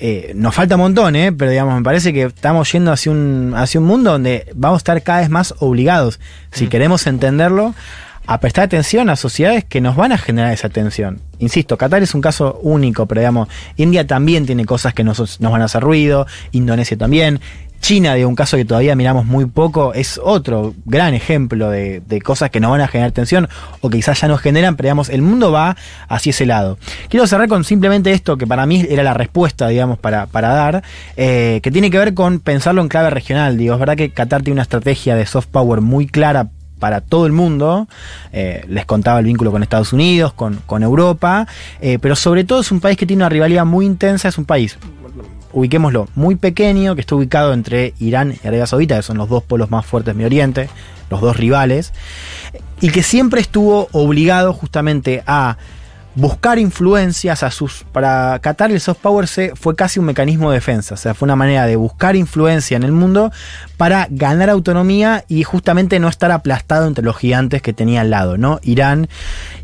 eh, 0.00 0.32
nos 0.36 0.54
falta 0.54 0.76
un 0.76 0.82
montón, 0.82 1.16
¿eh? 1.16 1.32
pero 1.32 1.50
digamos, 1.50 1.74
me 1.74 1.82
parece 1.82 2.12
que 2.12 2.22
estamos 2.24 2.70
yendo 2.70 2.92
hacia 2.92 3.10
un, 3.10 3.52
hacia 3.56 3.80
un 3.80 3.86
mundo 3.86 4.12
donde 4.12 4.46
vamos 4.54 4.76
a 4.76 4.78
estar 4.78 5.02
cada 5.02 5.20
vez 5.20 5.28
más 5.28 5.54
obligados, 5.58 6.20
si 6.52 6.68
queremos 6.68 7.06
entenderlo, 7.06 7.74
a 8.28 8.40
prestar 8.40 8.64
atención 8.64 9.08
a 9.08 9.16
sociedades 9.16 9.64
que 9.64 9.80
nos 9.80 9.96
van 9.96 10.12
a 10.12 10.18
generar 10.18 10.52
esa 10.52 10.66
atención. 10.66 11.18
Insisto, 11.38 11.78
Qatar 11.78 12.02
es 12.02 12.14
un 12.14 12.20
caso 12.20 12.60
único, 12.62 13.06
pero 13.06 13.22
digamos, 13.22 13.48
India 13.76 14.06
también 14.06 14.44
tiene 14.44 14.66
cosas 14.66 14.92
que 14.92 15.02
nos, 15.02 15.40
nos 15.40 15.50
van 15.50 15.62
a 15.62 15.64
hacer 15.64 15.82
ruido, 15.82 16.26
Indonesia 16.52 16.96
también. 16.98 17.40
China, 17.80 18.14
de 18.14 18.26
un 18.26 18.34
caso 18.34 18.58
que 18.58 18.66
todavía 18.66 18.94
miramos 18.96 19.24
muy 19.24 19.46
poco, 19.46 19.94
es 19.94 20.20
otro 20.22 20.74
gran 20.84 21.14
ejemplo 21.14 21.70
de, 21.70 22.00
de 22.00 22.20
cosas 22.20 22.50
que 22.50 22.60
nos 22.60 22.70
van 22.70 22.82
a 22.82 22.88
generar 22.88 23.12
tensión 23.12 23.48
o 23.80 23.88
que 23.88 23.96
quizás 23.96 24.20
ya 24.20 24.28
nos 24.28 24.40
generan, 24.42 24.76
pero 24.76 24.88
digamos, 24.88 25.08
el 25.08 25.22
mundo 25.22 25.50
va 25.50 25.76
hacia 26.08 26.30
ese 26.30 26.44
lado. 26.44 26.76
Quiero 27.08 27.26
cerrar 27.26 27.48
con 27.48 27.64
simplemente 27.64 28.12
esto, 28.12 28.36
que 28.36 28.46
para 28.46 28.66
mí 28.66 28.84
era 28.90 29.02
la 29.02 29.14
respuesta, 29.14 29.68
digamos, 29.68 29.98
para, 29.98 30.26
para 30.26 30.48
dar, 30.48 30.82
eh, 31.16 31.60
que 31.62 31.70
tiene 31.70 31.90
que 31.90 31.96
ver 31.96 32.12
con 32.12 32.40
pensarlo 32.40 32.82
en 32.82 32.88
clave 32.88 33.08
regional. 33.08 33.56
Digo, 33.56 33.72
es 33.72 33.80
verdad 33.80 33.96
que 33.96 34.10
Qatar 34.10 34.42
tiene 34.42 34.56
una 34.56 34.62
estrategia 34.62 35.14
de 35.14 35.24
soft 35.24 35.46
power 35.46 35.80
muy 35.80 36.06
clara 36.08 36.48
para 36.78 37.00
todo 37.00 37.26
el 37.26 37.32
mundo. 37.32 37.88
Eh, 38.32 38.64
les 38.68 38.86
contaba 38.86 39.18
el 39.18 39.26
vínculo 39.26 39.50
con 39.50 39.62
Estados 39.62 39.92
Unidos, 39.92 40.32
con, 40.32 40.82
Europa, 40.82 41.46
eh, 41.80 41.98
pero 42.00 42.14
sobre 42.16 42.44
todo 42.44 42.60
es 42.60 42.70
un 42.70 42.80
país 42.80 42.96
que 42.96 43.06
tiene 43.06 43.22
una 43.22 43.28
rivalidad 43.28 43.64
muy 43.64 43.84
intensa, 43.86 44.28
es 44.28 44.38
un 44.38 44.44
país 44.44 44.78
ubiquémoslo, 45.52 46.08
muy 46.14 46.36
pequeño, 46.36 46.94
que 46.94 47.00
está 47.00 47.14
ubicado 47.14 47.52
entre 47.52 47.94
Irán 47.98 48.34
y 48.42 48.46
Arabia 48.46 48.66
Saudita, 48.66 48.96
que 48.96 49.02
son 49.02 49.18
los 49.18 49.28
dos 49.28 49.42
polos 49.42 49.70
más 49.70 49.86
fuertes 49.86 50.16
de 50.16 50.24
Oriente, 50.24 50.68
los 51.10 51.20
dos 51.20 51.36
rivales, 51.36 51.92
y 52.80 52.90
que 52.90 53.02
siempre 53.02 53.40
estuvo 53.40 53.88
obligado 53.92 54.52
justamente 54.52 55.22
a 55.26 55.56
buscar 56.18 56.58
influencias 56.58 57.42
a 57.44 57.50
sus. 57.50 57.84
Para 57.92 58.38
Qatar 58.40 58.72
el 58.72 58.80
soft 58.80 58.98
power 58.98 59.28
se, 59.28 59.54
fue 59.54 59.76
casi 59.76 60.00
un 60.00 60.06
mecanismo 60.06 60.50
de 60.50 60.56
defensa, 60.56 60.94
o 60.94 60.96
sea, 60.96 61.14
fue 61.14 61.26
una 61.26 61.36
manera 61.36 61.64
de 61.66 61.76
buscar 61.76 62.16
influencia 62.16 62.76
en 62.76 62.82
el 62.82 62.90
mundo 62.92 63.30
para 63.76 64.08
ganar 64.10 64.50
autonomía 64.50 65.24
y 65.28 65.44
justamente 65.44 66.00
no 66.00 66.08
estar 66.08 66.32
aplastado 66.32 66.88
entre 66.88 67.04
los 67.04 67.16
gigantes 67.16 67.62
que 67.62 67.72
tenía 67.72 68.00
al 68.00 68.10
lado, 68.10 68.36
¿no? 68.36 68.58
Irán 68.64 69.08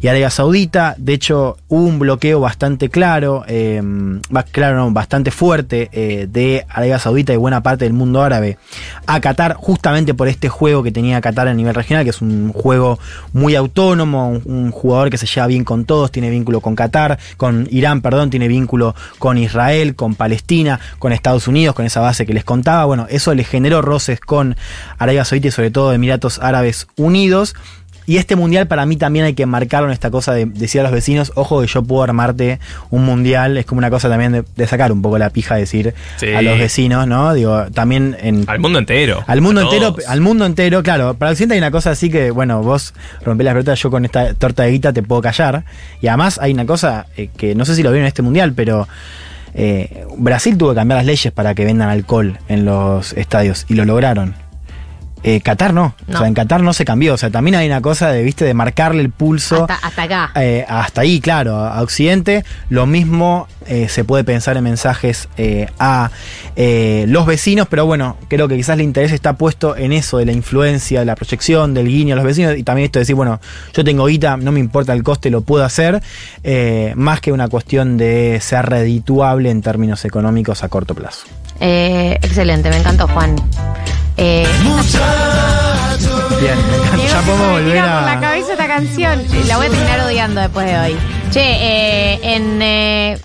y 0.00 0.06
Arabia 0.06 0.30
Saudita, 0.30 0.94
de 0.96 1.14
hecho, 1.14 1.56
hubo 1.68 1.82
un 1.82 1.98
bloqueo 1.98 2.38
bastante 2.38 2.88
claro, 2.88 3.44
va- 3.48 4.42
claro, 4.44 4.88
bastante 4.92 5.32
fuerte 5.32 5.88
eh, 5.92 6.28
de 6.30 6.64
Arabia 6.68 7.00
Saudita 7.00 7.32
y 7.32 7.36
buena 7.36 7.62
parte 7.62 7.84
del 7.84 7.94
mundo 7.94 8.22
árabe 8.22 8.58
a 9.06 9.20
Qatar, 9.20 9.54
justamente 9.54 10.14
por 10.14 10.28
este 10.28 10.48
juego 10.48 10.84
que 10.84 10.92
tenía 10.92 11.20
Qatar 11.20 11.48
a 11.48 11.54
nivel 11.54 11.74
regional, 11.74 12.04
que 12.04 12.10
es 12.10 12.22
un 12.22 12.52
juego 12.52 13.00
muy 13.32 13.56
autónomo, 13.56 14.28
un, 14.28 14.42
un 14.44 14.70
jugador 14.70 15.10
que 15.10 15.18
se 15.18 15.26
lleva 15.26 15.48
bien 15.48 15.64
con 15.64 15.84
todos, 15.84 16.12
tiene 16.12 16.30
vínculo 16.44 16.60
con 16.60 16.76
Qatar, 16.76 17.18
con 17.38 17.66
Irán, 17.70 18.02
perdón, 18.02 18.28
tiene 18.28 18.48
vínculo 18.48 18.94
con 19.18 19.38
Israel, 19.38 19.96
con 19.96 20.14
Palestina, 20.14 20.78
con 20.98 21.12
Estados 21.12 21.48
Unidos, 21.48 21.74
con 21.74 21.86
esa 21.86 22.00
base 22.00 22.26
que 22.26 22.34
les 22.34 22.44
contaba. 22.44 22.84
Bueno, 22.84 23.06
eso 23.08 23.34
le 23.34 23.44
generó 23.44 23.80
roces 23.80 24.20
con 24.20 24.56
Arabia 24.98 25.24
Saudita 25.24 25.48
y 25.48 25.52
sobre 25.52 25.70
todo 25.70 25.92
Emiratos 25.94 26.38
Árabes 26.40 26.86
Unidos. 26.96 27.54
Y 28.06 28.18
este 28.18 28.36
mundial 28.36 28.66
para 28.66 28.84
mí 28.86 28.96
también 28.96 29.24
hay 29.24 29.34
que 29.34 29.46
marcarlo 29.46 29.88
en 29.88 29.92
esta 29.92 30.10
cosa 30.10 30.32
de 30.34 30.44
decir 30.46 30.80
a 30.80 30.84
los 30.84 30.92
vecinos, 30.92 31.32
ojo 31.36 31.60
que 31.62 31.66
yo 31.66 31.82
puedo 31.82 32.02
armarte 32.02 32.60
un 32.90 33.04
mundial, 33.04 33.56
es 33.56 33.64
como 33.66 33.78
una 33.78 33.88
cosa 33.90 34.08
también 34.08 34.32
de, 34.32 34.44
de 34.56 34.66
sacar 34.66 34.92
un 34.92 35.00
poco 35.02 35.16
la 35.18 35.30
pija, 35.30 35.54
decir 35.56 35.94
Sí. 36.16 36.32
a 36.32 36.42
los 36.42 36.58
vecinos, 36.58 37.06
¿no? 37.06 37.32
Digo, 37.32 37.64
también 37.72 38.16
en... 38.20 38.44
Al 38.46 38.58
mundo 38.60 38.78
entero. 38.78 39.24
Al 39.26 39.40
mundo 39.40 39.62
entero, 39.62 39.96
al 40.06 40.20
mundo 40.20 40.44
entero, 40.46 40.82
claro. 40.82 41.14
Para 41.14 41.30
Occidente 41.32 41.54
hay 41.54 41.58
una 41.60 41.70
cosa 41.70 41.92
así 41.92 42.10
que, 42.10 42.30
bueno, 42.30 42.62
vos 42.62 42.92
rompés 43.24 43.44
las 43.46 43.54
pelotas, 43.54 43.80
yo 43.80 43.90
con 43.90 44.04
esta 44.04 44.34
torta 44.34 44.64
de 44.64 44.70
guita 44.72 44.92
te 44.92 45.02
puedo 45.02 45.22
callar. 45.22 45.64
Y 46.02 46.08
además 46.08 46.38
hay 46.42 46.52
una 46.52 46.66
cosa 46.66 47.06
eh, 47.16 47.30
que 47.36 47.54
no 47.54 47.64
sé 47.64 47.74
si 47.74 47.82
lo 47.82 47.90
vieron 47.90 48.04
en 48.04 48.08
este 48.08 48.22
mundial, 48.22 48.52
pero 48.54 48.86
eh, 49.54 50.04
Brasil 50.18 50.58
tuvo 50.58 50.70
que 50.70 50.76
cambiar 50.76 50.98
las 50.98 51.06
leyes 51.06 51.32
para 51.32 51.54
que 51.54 51.64
vendan 51.64 51.88
alcohol 51.88 52.38
en 52.48 52.64
los 52.64 53.12
estadios 53.14 53.64
y 53.68 53.74
lo 53.74 53.84
lograron. 53.84 54.34
Eh, 55.26 55.40
Qatar 55.40 55.72
no. 55.72 55.94
No. 56.06 56.14
O 56.14 56.18
sea, 56.18 56.28
en 56.28 56.34
Qatar 56.34 56.62
no 56.62 56.74
se 56.74 56.84
cambió. 56.84 57.14
O 57.14 57.16
sea, 57.16 57.30
también 57.30 57.54
hay 57.54 57.66
una 57.66 57.80
cosa 57.80 58.10
de, 58.10 58.22
viste, 58.22 58.44
de 58.44 58.52
marcarle 58.52 59.00
el 59.00 59.10
pulso. 59.10 59.62
Hasta, 59.62 59.86
hasta 59.86 60.02
acá. 60.02 60.30
Eh, 60.34 60.66
hasta 60.68 61.00
ahí, 61.00 61.18
claro, 61.20 61.56
a 61.56 61.80
Occidente. 61.80 62.44
Lo 62.68 62.86
mismo 62.86 63.48
eh, 63.66 63.88
se 63.88 64.04
puede 64.04 64.22
pensar 64.22 64.58
en 64.58 64.64
mensajes 64.64 65.30
eh, 65.38 65.66
a 65.78 66.10
los 66.56 67.26
vecinos, 67.26 67.66
pero 67.70 67.86
bueno, 67.86 68.18
creo 68.28 68.48
que 68.48 68.56
quizás 68.56 68.74
el 68.74 68.82
interés 68.82 69.12
está 69.12 69.32
puesto 69.32 69.76
en 69.76 69.92
eso 69.92 70.18
de 70.18 70.26
la 70.26 70.32
influencia, 70.32 71.00
de 71.00 71.06
la 71.06 71.14
proyección, 71.14 71.72
del 71.72 71.88
guiño 71.88 72.12
a 72.12 72.16
los 72.16 72.24
vecinos 72.24 72.56
y 72.56 72.62
también 72.62 72.84
esto 72.86 72.98
de 72.98 73.02
decir, 73.02 73.14
bueno, 73.14 73.40
yo 73.72 73.82
tengo 73.82 74.06
guita, 74.06 74.36
no 74.36 74.52
me 74.52 74.60
importa 74.60 74.92
el 74.92 75.02
coste, 75.02 75.30
lo 75.30 75.40
puedo 75.40 75.64
hacer, 75.64 76.02
más 76.94 77.20
que 77.20 77.32
una 77.32 77.48
cuestión 77.48 77.96
de 77.96 78.38
ser 78.40 78.66
redituable 78.66 79.50
en 79.50 79.62
términos 79.62 80.04
económicos 80.04 80.62
a 80.62 80.68
corto 80.68 80.94
plazo. 80.94 81.26
Excelente, 81.60 82.70
me 82.70 82.76
encantó, 82.76 83.08
Juan. 83.08 83.36
Eh, 84.16 84.46
Bien, 86.40 86.58
ya 87.08 87.22
me 87.22 87.32
volver 87.52 87.72
tira 87.72 87.94
por 87.94 88.02
la 88.04 88.12
a. 88.12 88.20
cabeza 88.20 88.52
esta 88.52 88.66
canción. 88.66 89.22
La 89.46 89.56
voy 89.56 89.66
a 89.66 89.70
terminar 89.70 90.00
odiando 90.00 90.40
después 90.40 90.66
de 90.66 90.78
hoy. 90.78 90.96
Che, 91.30 91.40
eh, 91.40 92.20
en 92.34 92.62
eh, 92.62 93.18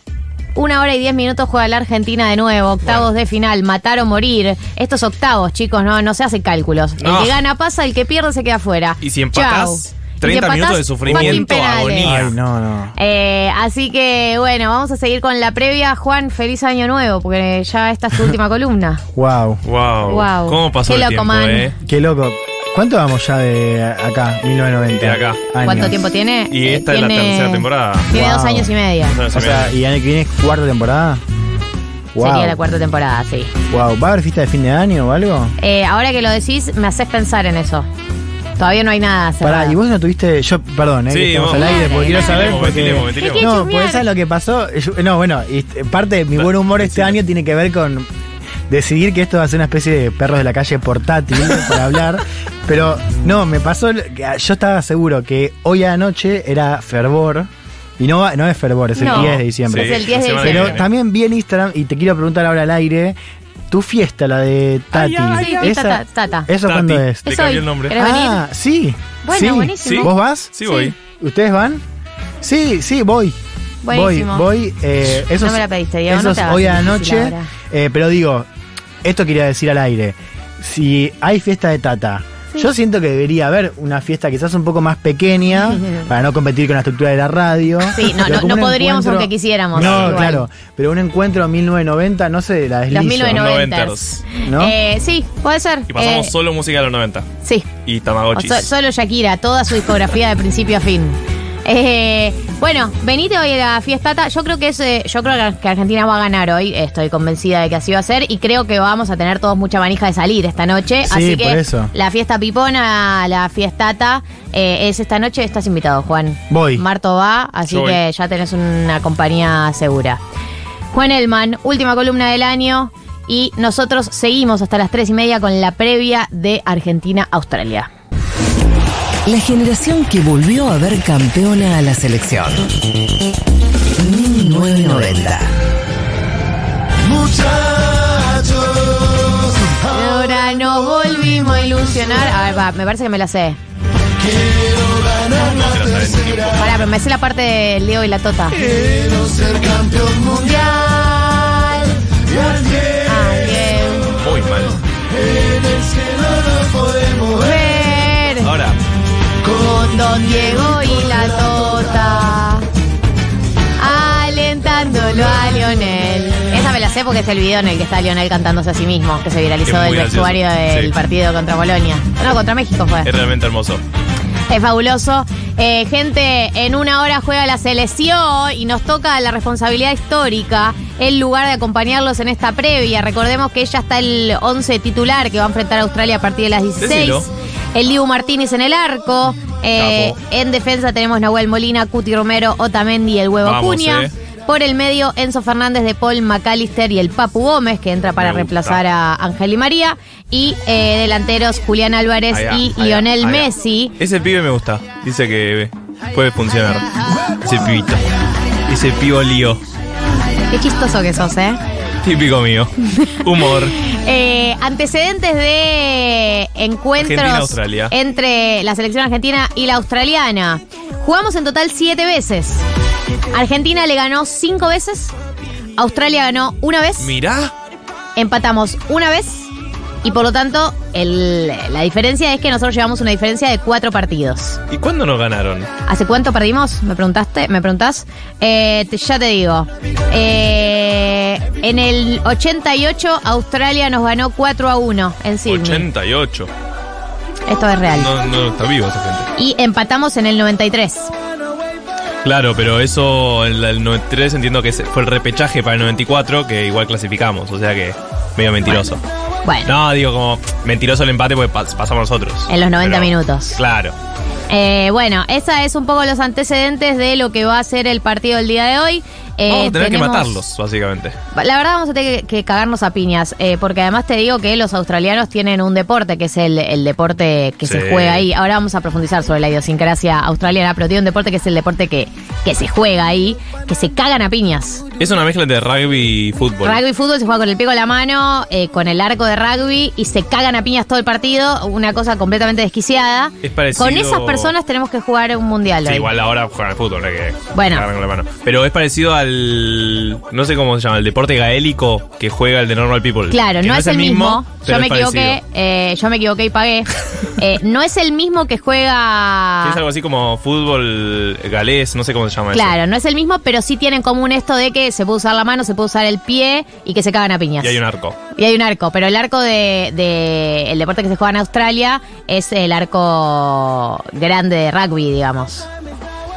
una 0.55 0.81
hora 0.81 0.95
y 0.95 0.99
diez 0.99 1.13
minutos 1.13 1.49
juega 1.49 1.67
la 1.67 1.77
Argentina 1.77 2.29
de 2.29 2.37
nuevo. 2.37 2.71
Octavos 2.71 3.13
de 3.13 3.25
final, 3.25 3.63
matar 3.63 3.99
o 3.99 4.05
morir. 4.05 4.55
Estos 4.75 5.03
octavos, 5.03 5.53
chicos, 5.53 5.83
no, 5.83 6.01
no 6.01 6.13
se 6.13 6.23
hacen 6.23 6.41
cálculos. 6.41 6.93
El 6.93 7.17
que 7.17 7.27
gana 7.27 7.55
pasa, 7.55 7.83
el 7.85 7.93
que 7.93 8.05
pierde 8.05 8.31
se 8.33 8.43
queda 8.43 8.55
afuera. 8.55 8.95
Y 9.01 9.09
si 9.09 9.21
empatás, 9.21 9.95
30 10.19 10.47
si 10.47 10.53
minutos 10.53 10.77
de 10.77 10.83
sufrimiento, 10.83 11.55
agonía. 11.55 12.17
Ay, 12.17 12.31
no, 12.33 12.59
no. 12.59 12.93
Eh, 12.97 13.51
así 13.57 13.89
que 13.91 14.35
bueno, 14.39 14.69
vamos 14.69 14.91
a 14.91 14.97
seguir 14.97 15.21
con 15.21 15.39
la 15.39 15.51
previa. 15.51 15.95
Juan, 15.95 16.29
feliz 16.31 16.63
año 16.63 16.87
nuevo, 16.87 17.21
porque 17.21 17.63
ya 17.63 17.91
esta 17.91 18.07
es 18.07 18.13
tu 18.17 18.23
última 18.23 18.47
columna. 18.49 18.99
Wow. 19.15 19.57
Wow. 19.65 20.11
Wow. 20.11 20.49
¿Cómo 20.49 20.71
pasó 20.71 20.89
Qué 20.89 20.95
el 20.95 21.01
loco, 21.01 21.09
tiempo, 21.09 21.25
man. 21.25 21.49
eh? 21.49 21.73
Qué 21.87 21.99
loco. 22.01 22.29
¿Cuánto 22.75 22.97
vamos 22.97 23.25
ya 23.25 23.37
de 23.37 23.83
acá? 23.83 24.39
1990. 24.43 25.05
De 25.05 25.11
acá. 25.11 25.35
¿Cuánto 25.65 25.89
tiempo 25.89 26.09
tiene? 26.11 26.47
Y 26.51 26.67
esta 26.67 26.93
es 26.93 27.01
la 27.01 27.07
tercera 27.07 27.51
temporada. 27.51 27.93
Tiene 28.11 28.27
Wow. 28.27 28.37
dos 28.37 28.45
años 28.45 28.69
y 28.69 28.73
medio. 28.73 29.05
O 29.17 29.25
y 29.27 29.31
sea, 29.41 29.65
medio. 29.67 29.79
¿y 29.79 29.85
año 29.85 29.95
que 29.95 30.01
viene 30.05 30.21
es 30.21 30.27
cuarta 30.43 30.65
temporada? 30.65 31.17
Wow. 32.15 32.25
Sería 32.27 32.47
la 32.47 32.55
cuarta 32.55 32.79
temporada, 32.79 33.23
sí. 33.29 33.45
Wow. 33.71 33.99
¿Va 33.99 34.07
a 34.09 34.11
haber 34.11 34.23
fiesta 34.23 34.41
de 34.41 34.47
fin 34.47 34.63
de 34.63 34.71
año 34.71 35.07
o 35.07 35.11
algo? 35.11 35.47
Eh, 35.61 35.83
ahora 35.85 36.11
que 36.11 36.21
lo 36.21 36.29
decís, 36.29 36.73
me 36.75 36.87
haces 36.87 37.07
pensar 37.07 37.45
en 37.45 37.57
eso. 37.57 37.83
Todavía 38.59 38.83
no 38.83 38.91
hay 38.91 38.99
nada 38.99 39.31
cerrado. 39.33 39.55
Pará, 39.61 39.71
y 39.71 39.75
vos 39.75 39.87
no 39.87 39.99
tuviste. 39.99 40.41
Yo, 40.43 40.61
perdón, 40.61 41.07
eh, 41.07 41.11
Sí, 41.11 41.17
que 41.19 41.29
estamos 41.31 41.49
vos- 41.53 41.55
al 41.61 41.63
aire, 41.63 41.89
porque 41.89 42.05
quiero 42.07 42.21
saber. 42.21 42.37
Ventilemos, 42.51 42.59
Porque, 42.59 42.81
ventilemos, 42.81 43.05
ventilemos. 43.15 43.43
no, 43.65 43.71
pues 43.71 43.91
¿sabes 43.91 44.05
lo 44.05 44.15
que 44.15 44.27
pasó? 44.27 44.67
Yo- 44.75 44.93
no, 45.03 45.17
bueno, 45.17 45.41
y 45.49 45.63
parte 45.85 46.17
de 46.17 46.25
mi 46.25 46.37
buen 46.37 46.55
humor 46.57 46.81
este 46.81 47.01
año 47.01 47.23
tiene 47.25 47.43
que 47.43 47.55
ver 47.55 47.71
con 47.71 48.05
decidir 48.69 49.13
que 49.13 49.21
esto 49.23 49.37
va 49.37 49.43
a 49.43 49.47
ser 49.47 49.57
una 49.57 49.63
especie 49.65 49.93
de 49.93 50.11
perros 50.11 50.37
de 50.37 50.43
la 50.43 50.53
calle 50.53 50.77
portátil 50.77 51.37
para 51.67 51.85
hablar. 51.85 52.17
Pero 52.67 52.97
no, 53.25 53.45
me 53.47 53.59
pasó. 53.59 53.91
que 53.93 54.23
Yo 54.37 54.53
estaba 54.53 54.81
seguro 54.83 55.23
que 55.23 55.53
hoy 55.63 55.83
anoche 55.85 56.43
era 56.45 56.81
fervor. 56.81 57.45
Y 58.01 58.07
no, 58.07 58.33
no 58.37 58.47
es 58.47 58.55
fervor, 58.55 58.91
es 58.91 58.99
el 59.01 59.07
No, 59.09 59.21
10 59.21 59.37
de 59.39 59.43
diciembre. 59.43 59.83
es 59.83 59.91
el 59.99 60.05
10 60.05 60.19
de 60.21 60.25
diciembre. 60.27 60.51
Pero 60.53 60.73
también 60.75 61.11
vi 61.11 61.25
en 61.25 61.33
Instagram, 61.33 61.71
y 61.73 61.83
te 61.83 61.97
quiero 61.97 62.15
preguntar 62.15 62.45
ahora 62.45 62.61
al 62.61 62.71
aire, 62.71 63.13
tu 63.69 63.81
fiesta, 63.81 64.27
la 64.27 64.39
de 64.39 64.81
Tati. 64.89 65.15
Sí, 65.15 65.45
fiesta 65.61 65.65
esa- 65.81 65.83
ta- 65.83 66.05
tata. 66.05 66.45
¿Eso 66.47 66.67
Tati. 66.67 66.73
cuándo 66.73 66.99
es? 67.01 67.25
Le 67.25 67.31
Es 67.31 67.37
cambié 67.37 67.57
el 67.59 67.65
nombre. 67.65 67.89
¿Querés 67.89 68.03
venir? 68.03 68.21
Ah, 68.27 68.49
sí. 68.51 68.95
Bueno, 69.25 69.39
sí. 69.39 69.49
buenísimo. 69.51 70.03
¿Vos 70.03 70.15
vas? 70.17 70.49
Sí, 70.51 70.65
voy. 70.65 70.93
¿Ustedes 71.21 71.51
van? 71.51 71.81
Sí, 72.41 72.81
sí, 72.81 73.01
voy. 73.01 73.33
Voy, 73.83 73.97
Buenísimo. 73.97 74.37
voy. 74.37 74.73
eh, 74.81 75.25
eso 75.29 75.45
No 75.45 75.51
me 75.53 75.57
es- 75.57 75.63
la 75.63 75.67
pediste, 75.67 75.97
Diego, 75.99 76.19
Eso 76.19 76.33
no 76.33 76.53
hoy 76.53 76.65
a 76.65 76.73
la 76.73 76.81
noche. 76.81 77.31
eh, 77.71 77.89
pero 77.93 78.09
digo, 78.09 78.45
esto 79.03 79.25
quería 79.25 79.45
decir 79.45 79.69
al 79.71 79.77
aire. 79.77 80.13
Si 80.61 81.11
hay 81.21 81.39
fiesta 81.39 81.69
de 81.69 81.79
Tata, 81.79 82.21
yo 82.55 82.73
siento 82.73 82.99
que 83.01 83.09
debería 83.09 83.47
haber 83.47 83.73
una 83.77 84.01
fiesta 84.01 84.29
quizás 84.31 84.53
un 84.53 84.63
poco 84.63 84.81
más 84.81 84.97
pequeña 84.97 85.69
para 86.07 86.21
no 86.23 86.33
competir 86.33 86.67
con 86.67 86.75
la 86.75 86.79
estructura 86.81 87.09
de 87.11 87.17
la 87.17 87.27
radio. 87.27 87.79
Sí, 87.95 88.13
no, 88.15 88.27
no, 88.27 88.41
no 88.41 88.57
podríamos 88.57 89.05
encuentro- 89.05 89.11
aunque 89.21 89.29
quisiéramos. 89.29 89.81
No, 89.81 89.99
igual. 90.09 90.15
claro. 90.15 90.49
Pero 90.75 90.91
un 90.91 90.97
encuentro 90.97 91.45
en 91.45 91.51
1990, 91.51 92.29
no 92.29 92.41
sé, 92.41 92.69
la 92.69 92.79
deslizo. 92.81 93.01
Los 93.01 93.09
1990. 93.13 93.77
Noventers. 93.77 94.23
¿No? 94.49 94.67
Eh, 94.67 94.97
sí, 95.01 95.25
puede 95.43 95.59
ser. 95.59 95.79
Y 95.87 95.93
pasamos 95.93 96.27
Eh, 96.27 96.31
solo 96.31 96.53
música 96.53 96.77
de 96.79 96.83
los 96.83 96.91
90. 96.91 97.23
Sí. 97.43 97.63
Y 97.85 97.99
o 97.99 98.01
Tamagotchis. 98.03 98.49
so- 98.51 98.61
solo 98.61 98.91
Shakira, 98.91 99.37
toda 99.37 99.63
su 99.65 99.75
discografía 99.75 100.29
de 100.29 100.35
principio 100.37 100.77
a 100.77 100.79
fin. 100.79 101.01
Eh, 101.65 102.33
bueno, 102.59 102.91
venite 103.03 103.37
hoy 103.37 103.51
a 103.53 103.75
la 103.75 103.81
fiestata. 103.81 104.27
Yo 104.27 104.43
creo 104.43 104.57
que 104.57 104.69
es, 104.69 104.79
eh, 104.79 105.03
yo 105.05 105.21
creo 105.21 105.59
que 105.59 105.67
Argentina 105.67 106.05
va 106.05 106.17
a 106.17 106.19
ganar 106.19 106.49
hoy. 106.49 106.73
Estoy 106.73 107.09
convencida 107.09 107.61
de 107.61 107.69
que 107.69 107.75
así 107.75 107.91
va 107.91 107.99
a 107.99 108.03
ser. 108.03 108.25
Y 108.29 108.37
creo 108.39 108.65
que 108.65 108.79
vamos 108.79 109.09
a 109.09 109.17
tener 109.17 109.39
todos 109.39 109.55
mucha 109.57 109.79
manija 109.79 110.07
de 110.07 110.13
salir 110.13 110.45
esta 110.45 110.65
noche. 110.65 111.05
Sí, 111.05 111.11
así 111.13 111.35
por 111.35 111.57
eso. 111.57 111.89
la 111.93 112.11
fiesta 112.11 112.39
pipona, 112.39 113.27
la 113.27 113.49
fiestata, 113.49 114.23
eh, 114.53 114.89
es 114.89 114.99
esta 114.99 115.19
noche. 115.19 115.43
Estás 115.43 115.67
invitado, 115.67 116.01
Juan. 116.03 116.37
Voy. 116.49 116.77
Marto 116.77 117.15
va, 117.15 117.43
así 117.53 117.75
Yo 117.75 117.81
voy. 117.81 117.91
que 117.91 118.11
ya 118.11 118.27
tenés 118.27 118.53
una 118.53 118.99
compañía 119.01 119.71
segura. 119.73 120.19
Juan 120.93 121.11
Elman, 121.11 121.59
última 121.63 121.95
columna 121.95 122.31
del 122.31 122.43
año. 122.43 122.91
Y 123.27 123.51
nosotros 123.57 124.07
seguimos 124.11 124.63
hasta 124.63 124.79
las 124.79 124.89
tres 124.89 125.09
y 125.09 125.13
media 125.13 125.39
con 125.39 125.61
la 125.61 125.71
previa 125.71 126.27
de 126.31 126.63
Argentina-Australia. 126.65 127.91
La 129.29 129.39
generación 129.39 130.05
que 130.05 130.21
volvió 130.21 130.67
a 130.69 130.79
ver 130.79 131.03
campeona 131.03 131.77
a 131.77 131.83
la 131.83 131.93
selección. 131.93 132.47
1990. 134.09 135.39
Ahora 139.85 140.53
nos 140.55 140.83
volvimos 140.83 141.53
a 141.53 141.61
ilusionar. 141.61 142.27
A 142.27 142.45
ver, 142.45 142.57
va, 142.57 142.71
me 142.71 142.85
parece 142.85 143.03
que 143.03 143.09
me 143.09 143.19
la 143.19 143.27
sé. 143.27 143.53
Pará, 146.59 146.73
pero 146.77 146.87
me 146.87 146.99
sé 146.99 147.09
la 147.11 147.19
parte 147.19 147.41
del 147.41 147.85
Leo 147.85 148.03
y 148.03 148.07
la 148.07 148.17
Tota. 148.17 148.49
Quiero 148.49 149.27
ser 149.27 149.61
campeón 149.61 150.25
mundial. 150.25 151.83
Alguien 152.57 154.01
Muy 154.25 154.41
mal. 154.41 154.63
En 155.11 155.21
el 155.21 155.51
cielo 155.51 155.58
con 159.43 159.97
Don 159.97 160.27
Diego 160.27 160.79
y 160.83 161.07
la 161.07 161.27
Tota. 161.27 162.59
Alentándolo 164.27 165.25
a 165.25 165.51
Lionel. 165.51 166.33
Esa 166.53 166.71
me 166.71 166.79
la 166.79 166.89
sé 166.89 167.03
porque 167.03 167.19
es 167.19 167.27
el 167.27 167.39
video 167.39 167.59
en 167.59 167.67
el 167.67 167.77
que 167.77 167.83
está 167.83 168.01
Lionel 168.01 168.29
cantándose 168.29 168.69
a 168.69 168.73
sí 168.73 168.85
mismo, 168.85 169.21
que 169.23 169.29
se 169.31 169.41
viralizó 169.41 169.79
del 169.79 169.93
gracioso. 169.95 170.21
vestuario 170.23 170.49
del 170.49 170.85
Sí. 170.87 170.91
partido 170.91 171.33
contra 171.33 171.55
Bolonia. 171.55 171.95
No, 172.23 172.33
contra 172.33 172.55
México 172.55 172.85
fue. 172.87 172.99
Es 173.01 173.11
realmente 173.13 173.45
hermoso. 173.45 173.77
Es 174.49 174.61
fabuloso. 174.61 175.25
Eh, 175.57 175.85
gente, 175.89 176.49
en 176.55 176.73
una 176.75 177.01
hora 177.01 177.21
juega 177.21 177.45
la 177.45 177.57
selección 177.57 178.51
y 178.55 178.65
nos 178.65 178.81
toca 178.81 179.19
la 179.19 179.31
responsabilidad 179.31 179.91
histórica, 179.91 180.73
el 180.99 181.19
lugar 181.19 181.45
de 181.47 181.53
acompañarlos 181.53 182.19
en 182.19 182.29
esta 182.29 182.51
previa. 182.53 183.01
Recordemos 183.01 183.51
que 183.51 183.63
ya 183.65 183.79
está 183.79 183.99
el 183.99 184.35
11 184.41 184.79
titular 184.79 185.29
que 185.29 185.37
va 185.37 185.43
a 185.43 185.47
enfrentar 185.47 185.79
a 185.79 185.83
Australia 185.83 186.15
a 186.15 186.19
partir 186.21 186.45
de 186.45 186.49
las 186.49 186.63
16. 186.63 186.89
Decilo. 186.89 187.23
El 187.73 187.87
Dibu 187.87 188.05
Martínez 188.05 188.53
en 188.53 188.61
el 188.61 188.73
arco. 188.73 189.35
Eh, 189.63 190.13
en 190.31 190.51
defensa 190.51 190.93
tenemos 190.93 191.19
Nahuel 191.19 191.47
Molina, 191.47 191.85
Cuti 191.85 192.15
Romero, 192.15 192.55
Otamendi 192.57 193.13
y 193.13 193.19
el 193.19 193.29
Huevo 193.29 193.51
Vamos, 193.51 193.75
Cuña. 193.75 194.03
eh. 194.05 194.11
Por 194.47 194.63
el 194.63 194.73
medio, 194.73 195.13
Enzo 195.15 195.43
Fernández 195.43 195.83
de 195.83 195.93
Paul 195.93 196.23
McAllister 196.23 196.91
y 196.91 196.97
el 196.97 197.09
Papu 197.11 197.41
Gómez, 197.41 197.79
que 197.79 197.91
entra 197.91 198.13
para 198.13 198.31
reemplazar 198.31 198.87
a 198.87 199.13
Ángel 199.13 199.53
y 199.53 199.57
María. 199.57 199.95
Y 200.31 200.55
eh, 200.65 200.97
delanteros, 201.01 201.61
Julián 201.67 201.93
Álvarez 201.93 202.35
y 202.57 202.73
Lionel. 202.81 203.27
Messi. 203.27 203.91
Ese 203.99 204.19
pibe 204.19 204.41
me 204.41 204.49
gusta. 204.49 204.79
Dice 205.05 205.27
que 205.27 205.69
puede 206.15 206.31
funcionar. 206.31 206.77
Ese 207.43 207.59
pibito. 207.59 207.93
Ese 208.71 208.89
pibo 208.93 209.21
lío. 209.21 209.55
Qué 210.49 210.59
chistoso 210.59 211.03
que 211.03 211.13
sos, 211.13 211.37
¿eh? 211.37 211.53
Típico 212.03 212.41
mío. 212.41 212.67
Humor. 213.25 213.63
Eh, 214.11 214.55
antecedentes 214.61 215.35
de 215.35 216.49
encuentros 216.55 217.55
entre 217.91 218.63
la 218.63 218.73
selección 218.73 219.03
argentina 219.03 219.47
y 219.53 219.67
la 219.67 219.75
australiana. 219.75 220.59
Jugamos 221.05 221.35
en 221.35 221.43
total 221.43 221.69
siete 221.69 222.05
veces. 222.07 222.47
Argentina 223.35 223.85
le 223.85 223.93
ganó 223.93 224.25
cinco 224.25 224.67
veces. 224.67 225.09
Australia 225.77 226.23
ganó 226.23 226.55
una 226.61 226.81
vez. 226.81 227.01
Mirá. 227.01 227.53
Empatamos 228.15 228.79
una 228.89 229.11
vez. 229.11 229.27
Y 230.03 230.11
por 230.11 230.23
lo 230.23 230.31
tanto, 230.31 230.73
el- 230.93 231.47
la 231.47 231.81
diferencia 231.81 232.33
es 232.33 232.39
que 232.39 232.49
nosotros 232.49 232.73
llevamos 232.73 233.01
una 233.01 233.11
diferencia 233.11 233.49
de 233.49 233.57
cuatro 233.59 233.91
partidos. 233.91 234.59
¿Y 234.71 234.77
cuándo 234.77 235.05
nos 235.05 235.19
ganaron? 235.19 235.63
¿Hace 235.89 236.05
cuánto 236.05 236.31
perdimos? 236.31 236.81
¿Me 236.83 236.95
preguntaste? 236.95 237.47
¿Me 237.49 237.61
preguntás? 237.61 238.05
Eh, 238.39 238.85
te- 238.89 238.97
ya 238.97 239.19
te 239.19 239.25
digo. 239.25 239.67
Eh, 240.13 241.37
en 241.61 241.79
el 241.79 242.21
88, 242.25 243.19
Australia 243.25 243.89
nos 243.89 244.03
ganó 244.03 244.29
4 244.29 244.69
a 244.69 244.77
1 244.77 245.13
en 245.25 245.37
Sydney. 245.37 245.61
88. 245.61 246.47
Esto 247.49 247.69
es 247.69 247.79
real. 247.79 248.01
No, 248.03 248.25
no 248.25 248.47
está 248.49 248.63
vivo 248.65 248.87
esa 248.87 249.03
gente. 249.03 249.43
Y 249.43 249.55
empatamos 249.57 250.15
en 250.17 250.27
el 250.27 250.37
93. 250.37 250.95
Claro, 252.23 252.53
pero 252.55 252.79
eso, 252.79 253.45
el, 253.45 253.63
el 253.63 253.83
93 253.83 254.33
entiendo 254.35 254.61
que 254.61 254.71
fue 254.71 255.01
el 255.03 255.07
repechaje 255.07 255.63
para 255.63 255.75
el 255.75 255.81
94, 255.81 256.45
que 256.47 256.67
igual 256.67 256.85
clasificamos, 256.85 257.49
o 257.51 257.57
sea 257.59 257.73
que 257.73 257.93
medio 258.37 258.51
mentiroso. 258.51 258.97
Bueno, 258.97 259.28
No, 259.67 259.91
digo 259.91 260.11
como 260.11 260.39
mentiroso 260.65 261.03
el 261.03 261.09
empate 261.09 261.35
porque 261.35 261.51
pas- 261.51 261.75
pasamos 261.75 262.09
nosotros. 262.09 262.33
en 262.49 262.59
los 262.59 262.69
90 262.69 262.97
Pero, 262.99 263.01
minutos. 263.01 263.53
Claro. 263.57 263.93
Eh, 264.51 264.89
bueno, 264.91 265.25
esa 265.27 265.63
es 265.63 265.75
un 265.75 265.85
poco 265.85 266.03
los 266.05 266.19
antecedentes 266.19 266.97
de 266.97 267.15
lo 267.15 267.31
que 267.31 267.45
va 267.45 267.59
a 267.59 267.63
ser 267.63 267.85
el 267.87 268.01
partido 268.01 268.37
del 268.37 268.47
día 268.47 268.65
de 268.65 268.79
hoy. 268.79 269.03
Eh, 269.41 269.51
Vamos 269.51 269.67
a 269.67 269.71
tener 269.71 269.87
tenemos- 269.87 270.07
que 270.07 270.11
matarlos, 270.17 270.55
básicamente. 270.57 271.11
La 271.35 271.55
verdad 271.57 271.73
vamos 271.75 271.89
a 271.89 271.93
tener 271.93 272.21
que, 272.21 272.27
que 272.27 272.43
cagarnos 272.43 272.83
a 272.83 272.91
piñas, 272.91 273.35
eh, 273.39 273.57
porque 273.57 273.81
además 273.81 274.05
te 274.05 274.15
digo 274.17 274.39
que 274.39 274.57
los 274.57 274.73
australianos 274.73 275.29
tienen 275.29 275.61
un 275.61 275.73
deporte, 275.73 276.17
que 276.17 276.25
es 276.25 276.35
el, 276.35 276.57
el 276.59 276.83
deporte 276.83 277.53
que 277.57 277.65
se 277.65 277.89
juega 277.89 278.13
ahí. 278.13 278.33
Ahora 278.33 278.55
vamos 278.55 278.75
a 278.75 278.81
profundizar 278.81 279.23
sobre 279.23 279.39
la 279.39 279.47
idiosincrasia 279.47 280.19
australiana, 280.19 280.73
pero 280.73 280.87
tiene 280.89 280.99
un 280.99 281.05
deporte 281.05 281.31
que 281.31 281.37
es 281.37 281.47
el 281.47 281.53
deporte 281.53 281.87
que, 281.87 282.09
que 282.43 282.53
se 282.53 282.67
juega 282.67 283.07
ahí, 283.07 283.37
que 283.65 283.75
se 283.75 283.91
cagan 283.91 284.21
a 284.21 284.29
piñas. 284.29 284.83
Es 284.99 285.09
una 285.11 285.23
mezcla 285.23 285.43
entre 285.43 285.61
rugby 285.61 286.27
y 286.27 286.31
fútbol. 286.33 286.67
Rugby 286.67 286.89
y 286.89 286.93
fútbol 286.93 287.17
se 287.19 287.25
juega 287.25 287.39
con 287.39 287.47
el 287.47 287.55
pico 287.55 287.69
a 287.71 287.75
la 287.75 287.85
mano, 287.85 288.45
eh, 288.49 288.67
con 288.67 288.89
el 288.89 288.99
arco 288.99 289.23
de 289.23 289.37
rugby, 289.37 289.93
y 289.95 290.03
se 290.03 290.23
cagan 290.23 290.55
a 290.57 290.63
piñas 290.65 290.85
todo 290.85 290.99
el 290.99 291.05
partido, 291.05 291.65
una 291.67 291.93
cosa 291.93 292.17
completamente 292.17 292.61
desquiciada. 292.61 293.31
Es 293.41 293.51
parecido- 293.51 293.85
Con 293.85 293.95
esas 293.97 294.19
personas 294.21 294.38
tenemos 294.65 294.89
que 294.89 294.99
jugar 294.99 295.35
un 295.37 295.45
mundial 295.45 295.83
Sí, 295.85 295.89
hoy. 295.91 295.95
igual 295.97 296.19
ahora 296.19 296.47
juegan 296.47 296.71
al 296.71 296.75
fútbol, 296.75 297.01
no 297.01 297.07
hay 297.07 297.13
que 297.13 297.33
Bueno. 297.55 297.81
con 297.81 298.01
la 298.01 298.07
mano. 298.07 298.23
Pero 298.43 298.65
es 298.65 298.71
parecido 298.71 299.13
al. 299.15 300.19
No 300.31 300.45
sé 300.45 300.55
cómo 300.55 300.75
se 300.79 300.87
llama, 300.87 300.97
el 300.97 301.03
deporte 301.03 301.35
gaélico 301.35 302.09
que 302.19 302.29
juega 302.29 302.59
el 302.61 302.67
de 302.67 302.75
Normal 302.75 303.01
People. 303.01 303.29
Claro, 303.29 303.61
Que 303.61 303.67
no, 303.67 303.75
es 303.75 303.87
el 303.87 303.97
mismo. 303.97 304.45
pero 304.65 304.77
Yo 304.77 304.79
me 304.81 304.87
es 304.87 304.91
equivoqué, 304.93 305.19
parecido. 305.41 305.49
eh, 305.53 305.95
yo 305.99 306.09
me 306.09 306.15
equivoqué 306.17 306.45
y 306.45 306.49
pagué. 306.49 306.83
Eh, 307.41 307.57
no 307.61 307.81
es 307.81 307.95
el 307.95 308.11
mismo 308.11 308.47
que 308.47 308.57
juega. 308.57 309.67
Es 309.69 309.75
algo 309.77 309.87
así 309.87 310.01
como 310.01 310.37
fútbol 310.37 311.37
galés, 311.49 311.95
no 311.95 312.03
sé 312.03 312.11
cómo 312.13 312.29
se 312.29 312.35
llama 312.35 312.51
Claro, 312.51 312.85
no 312.85 312.97
es 312.97 313.05
el 313.05 313.15
mismo, 313.15 313.39
pero 313.39 313.61
sí 313.61 313.77
tienen 313.77 313.99
en 313.99 314.03
común 314.03 314.33
esto 314.33 314.57
de 314.57 314.71
que 314.71 314.91
se 314.91 315.05
puede 315.05 315.17
usar 315.17 315.35
la 315.35 315.45
mano, 315.45 315.63
se 315.63 315.73
puede 315.73 315.85
usar 315.85 316.05
el 316.05 316.19
pie 316.19 316.65
y 316.83 316.93
que 316.93 317.01
se 317.01 317.13
cagan 317.13 317.31
a 317.31 317.39
piñas. 317.39 317.63
eso. 317.63 317.71
Y 317.71 317.75
hay 317.75 317.81
un 317.81 317.85
arco. 317.87 318.13
Y 318.37 318.43
hay 318.43 318.55
un 318.55 318.61
arco, 318.61 318.91
pero 318.91 319.07
el 319.07 319.15
arco 319.15 319.39
de, 319.39 319.93
de- 319.95 320.69
el 320.69 320.79
deporte 320.79 321.01
que 321.01 321.07
se 321.07 321.15
juega 321.15 321.29
en 321.29 321.37
Australia 321.37 322.01
es 322.27 322.51
el 322.51 322.73
arco 322.73 324.03
grande 324.29 324.55
de 324.55 324.71
rugby, 324.71 325.11
digamos. 325.11 325.67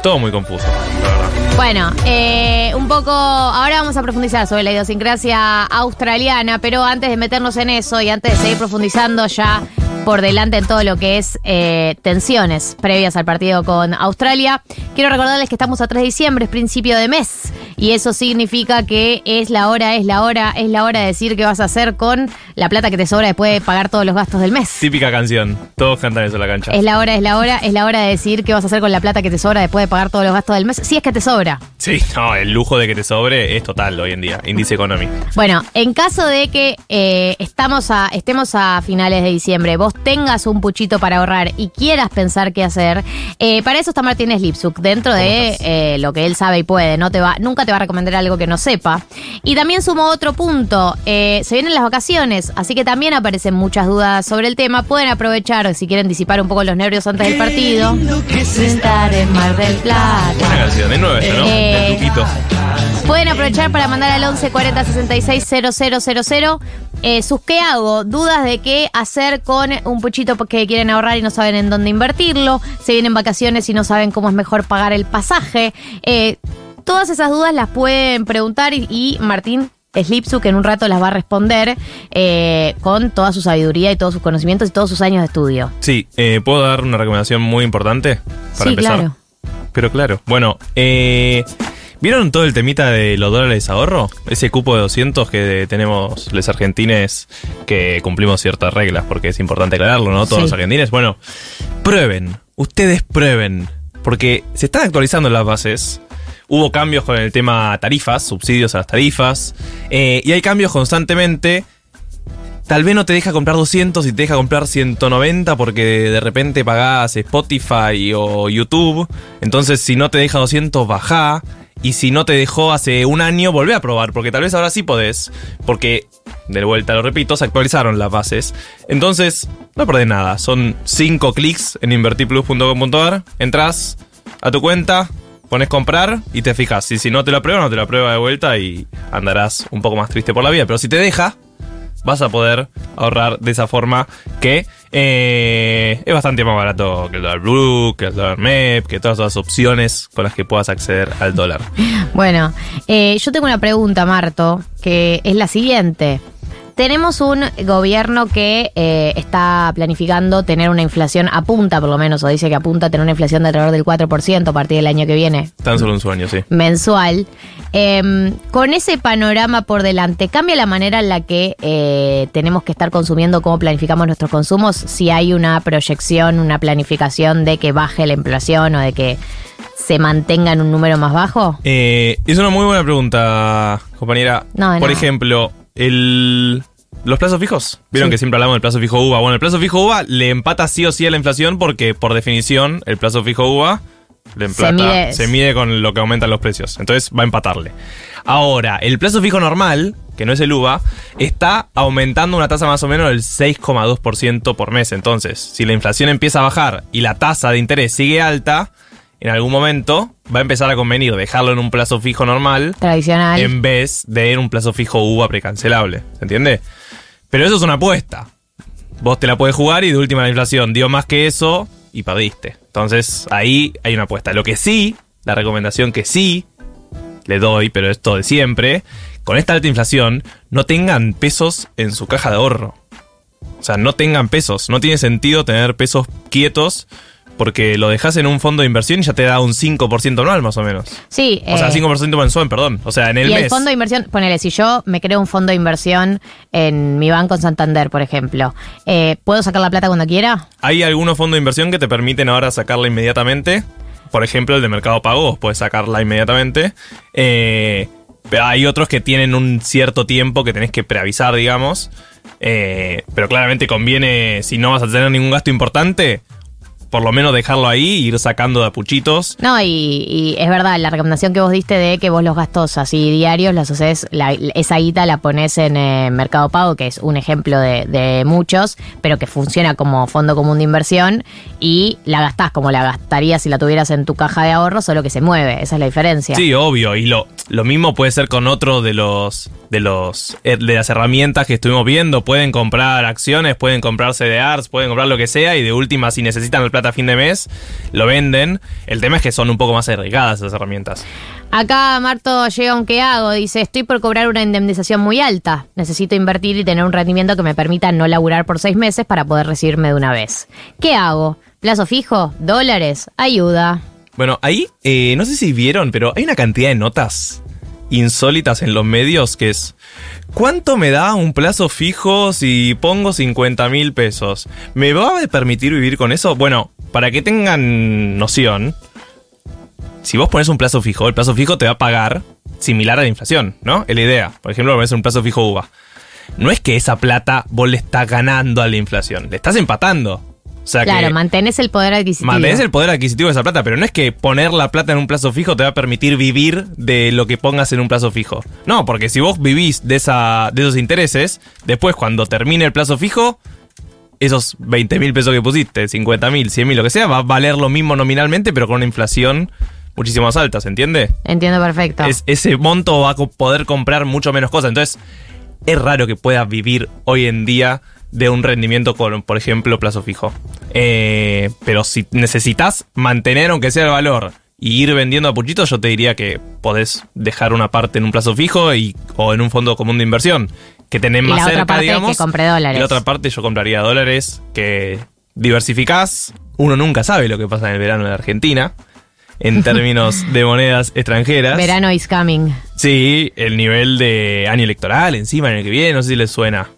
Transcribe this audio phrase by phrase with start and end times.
[0.01, 1.29] Todo muy confuso, la verdad.
[1.55, 3.11] Bueno, eh, un poco.
[3.11, 8.09] Ahora vamos a profundizar sobre la idiosincrasia australiana, pero antes de meternos en eso y
[8.09, 9.61] antes de seguir profundizando ya
[10.05, 14.61] por delante en todo lo que es eh, tensiones previas al partido con Australia,
[14.95, 18.85] quiero recordarles que estamos a 3 de diciembre, es principio de mes, y eso significa
[18.85, 21.65] que es la hora, es la hora, es la hora de decir qué vas a
[21.65, 24.69] hacer con la plata que te sobra después de pagar todos los gastos del mes.
[24.79, 25.57] Típica canción.
[25.75, 26.71] Todos cantan eso en la cancha.
[26.71, 28.81] Es la hora, es la hora, es la hora de decir qué vas a hacer
[28.81, 30.97] con la plata que te sobra después de pagar todos los gastos del mes, si
[30.97, 31.59] es que te sobra.
[31.77, 34.41] Sí, no, el lujo de que te sobre es total hoy en día.
[34.45, 35.07] Índice Economy.
[35.35, 40.03] Bueno, en caso de que eh, estamos a, estemos a finales de diciembre, vos vos
[40.03, 43.03] tengas un puchito para ahorrar y quieras pensar qué hacer,
[43.39, 46.97] eh, para eso está Martínez Lipsuk, dentro de eh, lo que él sabe y puede.
[46.97, 49.05] No te va, nunca te va a recomendar algo que no sepa.
[49.43, 50.95] Y también sumo otro punto.
[51.05, 54.83] eh, se vienen las vacaciones, así que también aparecen muchas dudas sobre el tema.
[54.83, 57.97] Pueden aprovechar si quieren disipar un poco los nervios antes del partido.
[58.33, 60.33] Estar en Mar del Plata.
[60.39, 61.45] Una canción de nueve, ¿no?
[61.47, 62.25] Eh, Tuquito.
[63.07, 66.59] Pueden aprovechar para mandar al 11 40 66 000
[67.01, 71.21] eh, sus qué hago, dudas de qué hacer con un puchito porque quieren ahorrar y
[71.21, 74.93] no saben en dónde invertirlo, se vienen vacaciones y no saben cómo es mejor pagar
[74.93, 75.73] el pasaje.
[76.03, 76.37] Eh,
[76.85, 81.01] todas esas dudas las pueden preguntar y, y Martín Slipsu, que en un rato las
[81.01, 81.77] va a responder
[82.11, 85.71] eh, con toda su sabiduría y todos sus conocimientos y todos sus años de estudio.
[85.81, 88.21] Sí, eh, ¿puedo dar una recomendación muy importante
[88.57, 88.95] para Sí, empezar?
[88.99, 89.15] claro.
[89.73, 91.43] Pero claro, bueno, eh,
[92.03, 94.09] ¿vieron todo el temita de los dólares ahorro?
[94.29, 97.29] Ese cupo de 200 que tenemos los argentines
[97.65, 100.25] que cumplimos ciertas reglas, porque es importante aclararlo, ¿no?
[100.25, 100.41] Todos Sí.
[100.43, 100.91] los argentines.
[100.91, 101.15] Bueno,
[101.81, 103.69] prueben, ustedes prueben,
[104.03, 106.01] porque se están actualizando las bases.
[106.49, 109.55] Hubo cambios con el tema tarifas, subsidios a las tarifas,
[109.89, 111.63] eh, y hay cambios constantemente.
[112.67, 116.63] Tal vez no te deja comprar 200 y te deja comprar 190 porque de repente
[116.65, 119.07] pagás Spotify o YouTube.
[119.41, 121.41] Entonces, si no te deja 200, bajá.
[121.83, 124.69] Y si no te dejó hace un año, volvé a probar, porque tal vez ahora
[124.69, 125.31] sí podés.
[125.65, 126.07] Porque,
[126.47, 128.55] de vuelta lo repito, se actualizaron las bases.
[128.87, 130.37] Entonces, no perdés nada.
[130.37, 133.23] Son 5 clics en invertiplus.com.ar.
[133.37, 133.97] Entrás
[134.41, 135.09] a tu cuenta,
[135.49, 136.89] pones comprar y te fijas.
[136.91, 139.81] Y si no te lo aprueba, no te lo aprueba de vuelta y andarás un
[139.81, 140.65] poco más triste por la vida.
[140.65, 141.35] Pero si te deja,
[142.03, 144.07] vas a poder ahorrar de esa forma
[144.39, 148.99] que eh, es bastante más barato que el dólar blue, que el dólar MEP, que
[148.99, 151.61] todas las opciones con las que puedas acceder al dólar.
[152.13, 152.53] Bueno,
[152.87, 156.21] eh, yo tengo una pregunta, Marto, que es la siguiente.
[156.75, 162.27] Tenemos un gobierno que eh, está planificando tener una inflación, apunta por lo menos, o
[162.27, 165.05] dice que apunta a tener una inflación de alrededor del 4% a partir del año
[165.05, 166.43] que viene, Tan solo un sueño, sí.
[166.49, 167.27] mensual.
[167.73, 172.71] Em, con ese panorama por delante, ¿cambia la manera en la que eh, tenemos que
[172.71, 174.75] estar consumiendo, cómo planificamos nuestros consumos?
[174.75, 179.17] Si hay una proyección, una planificación de que baje la inflación o de que
[179.75, 181.59] se mantenga en un número más bajo?
[181.63, 184.45] Eh, es una muy buena pregunta, compañera.
[184.55, 186.63] No, Por ejemplo, el,
[187.05, 187.79] los plazos fijos.
[187.91, 188.11] Vieron Sí.
[188.11, 189.19] que siempre hablamos del plazo fijo UVA.
[189.19, 192.13] Bueno, el plazo fijo UVA le empata sí o sí a la inflación porque, por
[192.13, 193.81] definición, el plazo fijo UVA
[194.35, 196.79] le Se emplata- mide- se mide con lo que aumentan los precios.
[196.79, 197.71] Entonces va a empatarle.
[198.25, 200.79] Ahora, el plazo fijo normal, que no es el UVA,
[201.19, 204.91] está aumentando una tasa más o menos del 6,2% por mes.
[204.91, 208.71] Entonces, si la inflación empieza a bajar y la tasa de interés sigue alta,
[209.23, 213.39] en algún momento va a empezar a convenir dejarlo en un plazo fijo normal Tradicional.
[213.39, 216.03] en vez de en un plazo fijo UVA precancelable.
[216.19, 216.59] ¿Se entiende?
[217.29, 218.27] Pero eso es una apuesta.
[219.01, 222.03] Vos te la puedes jugar y de última la inflación dio más que eso y
[222.03, 222.57] perdiste.
[222.65, 224.33] Entonces ahí hay una apuesta.
[224.33, 226.45] Lo que sí, la recomendación que sí
[227.25, 228.83] le doy, pero esto de siempre,
[229.23, 232.75] con esta alta inflación, no tengan pesos en su caja de ahorro.
[233.57, 234.69] O sea, no tengan pesos.
[234.69, 236.89] No tiene sentido tener pesos quietos
[237.37, 240.41] porque lo dejas en un fondo de inversión y ya te da un 5% anual
[240.41, 240.85] más o menos.
[241.09, 241.41] Sí.
[241.47, 242.79] O sea, eh, 5% mensual, perdón.
[242.83, 243.43] O sea, en el y mes.
[243.43, 246.21] el fondo de inversión, ponele, si yo me creo un fondo de inversión
[246.51, 248.53] en mi banco en Santander, por ejemplo,
[248.85, 250.47] eh, ¿puedo sacar la plata cuando quiera?
[250.61, 253.63] Hay algunos fondos de inversión que te permiten ahora sacarla inmediatamente.
[254.11, 256.73] Por ejemplo, el de Mercado Pago, vos puedes sacarla inmediatamente.
[257.13, 257.87] Eh,
[258.29, 261.89] pero hay otros que tienen un cierto tiempo que tenés que preavisar, digamos.
[262.39, 266.21] Eh, pero claramente conviene, si no vas a tener ningún gasto importante,
[266.93, 269.35] por lo menos dejarlo ahí e ir sacando de apuchitos.
[269.41, 272.77] No, y, y es verdad, la recomendación que vos diste de que vos los gastos
[272.77, 276.99] así diarios los haces, la- esa guita la pones en eh, Mercado Pago, que es
[276.99, 281.23] un ejemplo de, de muchos, pero que funciona como fondo común de inversión
[281.59, 285.01] y la gastás como la gastarías si la tuvieras en tu caja de ahorro, solo
[285.01, 286.35] que se mueve, esa es la diferencia.
[286.35, 286.95] Sí, obvio.
[286.95, 290.87] Y lo, lo mismo puede ser con otro de los de los eh, de las
[290.91, 292.23] herramientas que estuvimos viendo.
[292.23, 295.55] Pueden comprar acciones, pueden comprar CDRs, pueden comprar lo que sea.
[295.55, 297.49] Y de última, si necesitan el plata a fin de mes,
[297.91, 298.59] lo venden.
[298.87, 301.05] El tema es que son un poco más arriesgadas esas herramientas.
[301.51, 305.67] Acá Marto llega un que hago, dice, estoy por cobrar una indemnización muy alta.
[305.75, 309.23] Necesito invertir y tener un rendimiento que me permita no laburar por seis meses para
[309.23, 310.47] poder recibirme de una vez.
[310.79, 311.37] ¿Qué hago?
[311.59, 312.33] ¿Plazo fijo?
[312.39, 313.11] ¿Dólares?
[313.17, 313.81] Ayuda.
[314.17, 317.42] Bueno, ahí, eh, no sé si vieron, pero hay una cantidad de notas
[317.89, 319.75] insólitas en los medios que es
[320.33, 324.49] ¿Cuánto me da un plazo fijo si pongo 50 mil pesos?
[324.73, 326.35] ¿Me va a permitir vivir con eso?
[326.35, 328.75] Bueno, para que tengan noción,
[330.01, 332.23] si vos pones un plazo fijo, el plazo fijo te va a pagar
[332.57, 333.85] similar a la inflación, ¿no?
[333.87, 334.31] Es la idea.
[334.41, 335.69] Por ejemplo, pones un plazo fijo UVA.
[336.37, 340.32] no es que esa plata vos le estás ganando a la inflación, le estás empatando.
[340.63, 342.31] O sea Claro, que mantenés el poder adquisitivo.
[342.31, 344.97] mantenés el poder adquisitivo de esa plata, pero no es que poner la plata en
[344.97, 348.11] un plazo fijo te va a permitir vivir de lo que pongas en un plazo
[348.11, 348.41] fijo.
[348.65, 352.97] No, porque si vos vivís de, esa, de esos intereses, después cuando termine el plazo
[352.97, 353.39] fijo,
[354.19, 357.23] esos 20 mil pesos que pusiste, 50 mil, 100 mil, lo que sea, va a
[357.23, 359.51] valer lo mismo nominalmente, pero con una inflación
[359.97, 361.09] muchísimo más alta, ¿se entiende?
[361.25, 362.05] Entiendo perfecto.
[362.05, 364.69] Es- ese monto va a poder comprar mucho menos cosas.
[364.69, 364.97] Entonces,
[365.65, 367.81] es raro que puedas vivir hoy en día
[368.13, 370.31] de un rendimiento con, por ejemplo, plazo fijo.
[370.73, 375.79] Eh, pero si necesitas mantener, aunque sea el valor, y ir vendiendo a puchitos, yo
[375.79, 379.49] te diría que podés dejar una parte en un plazo fijo y, o en un
[379.49, 380.49] fondo común de inversión,
[380.89, 382.17] que tenés Y más la otra cerca, parte digamos.
[382.17, 382.77] que dólares.
[382.77, 384.99] Y la otra parte yo compraría dólares, que
[385.33, 386.33] diversificás.
[386.57, 388.73] Uno nunca sabe lo que pasa en el verano de Argentina.
[389.39, 391.57] En términos de monedas extranjeras.
[391.57, 392.51] Verano is coming.
[392.77, 396.29] Sí, el nivel de año electoral encima en el que viene, no sé si les
[396.29, 396.69] suena.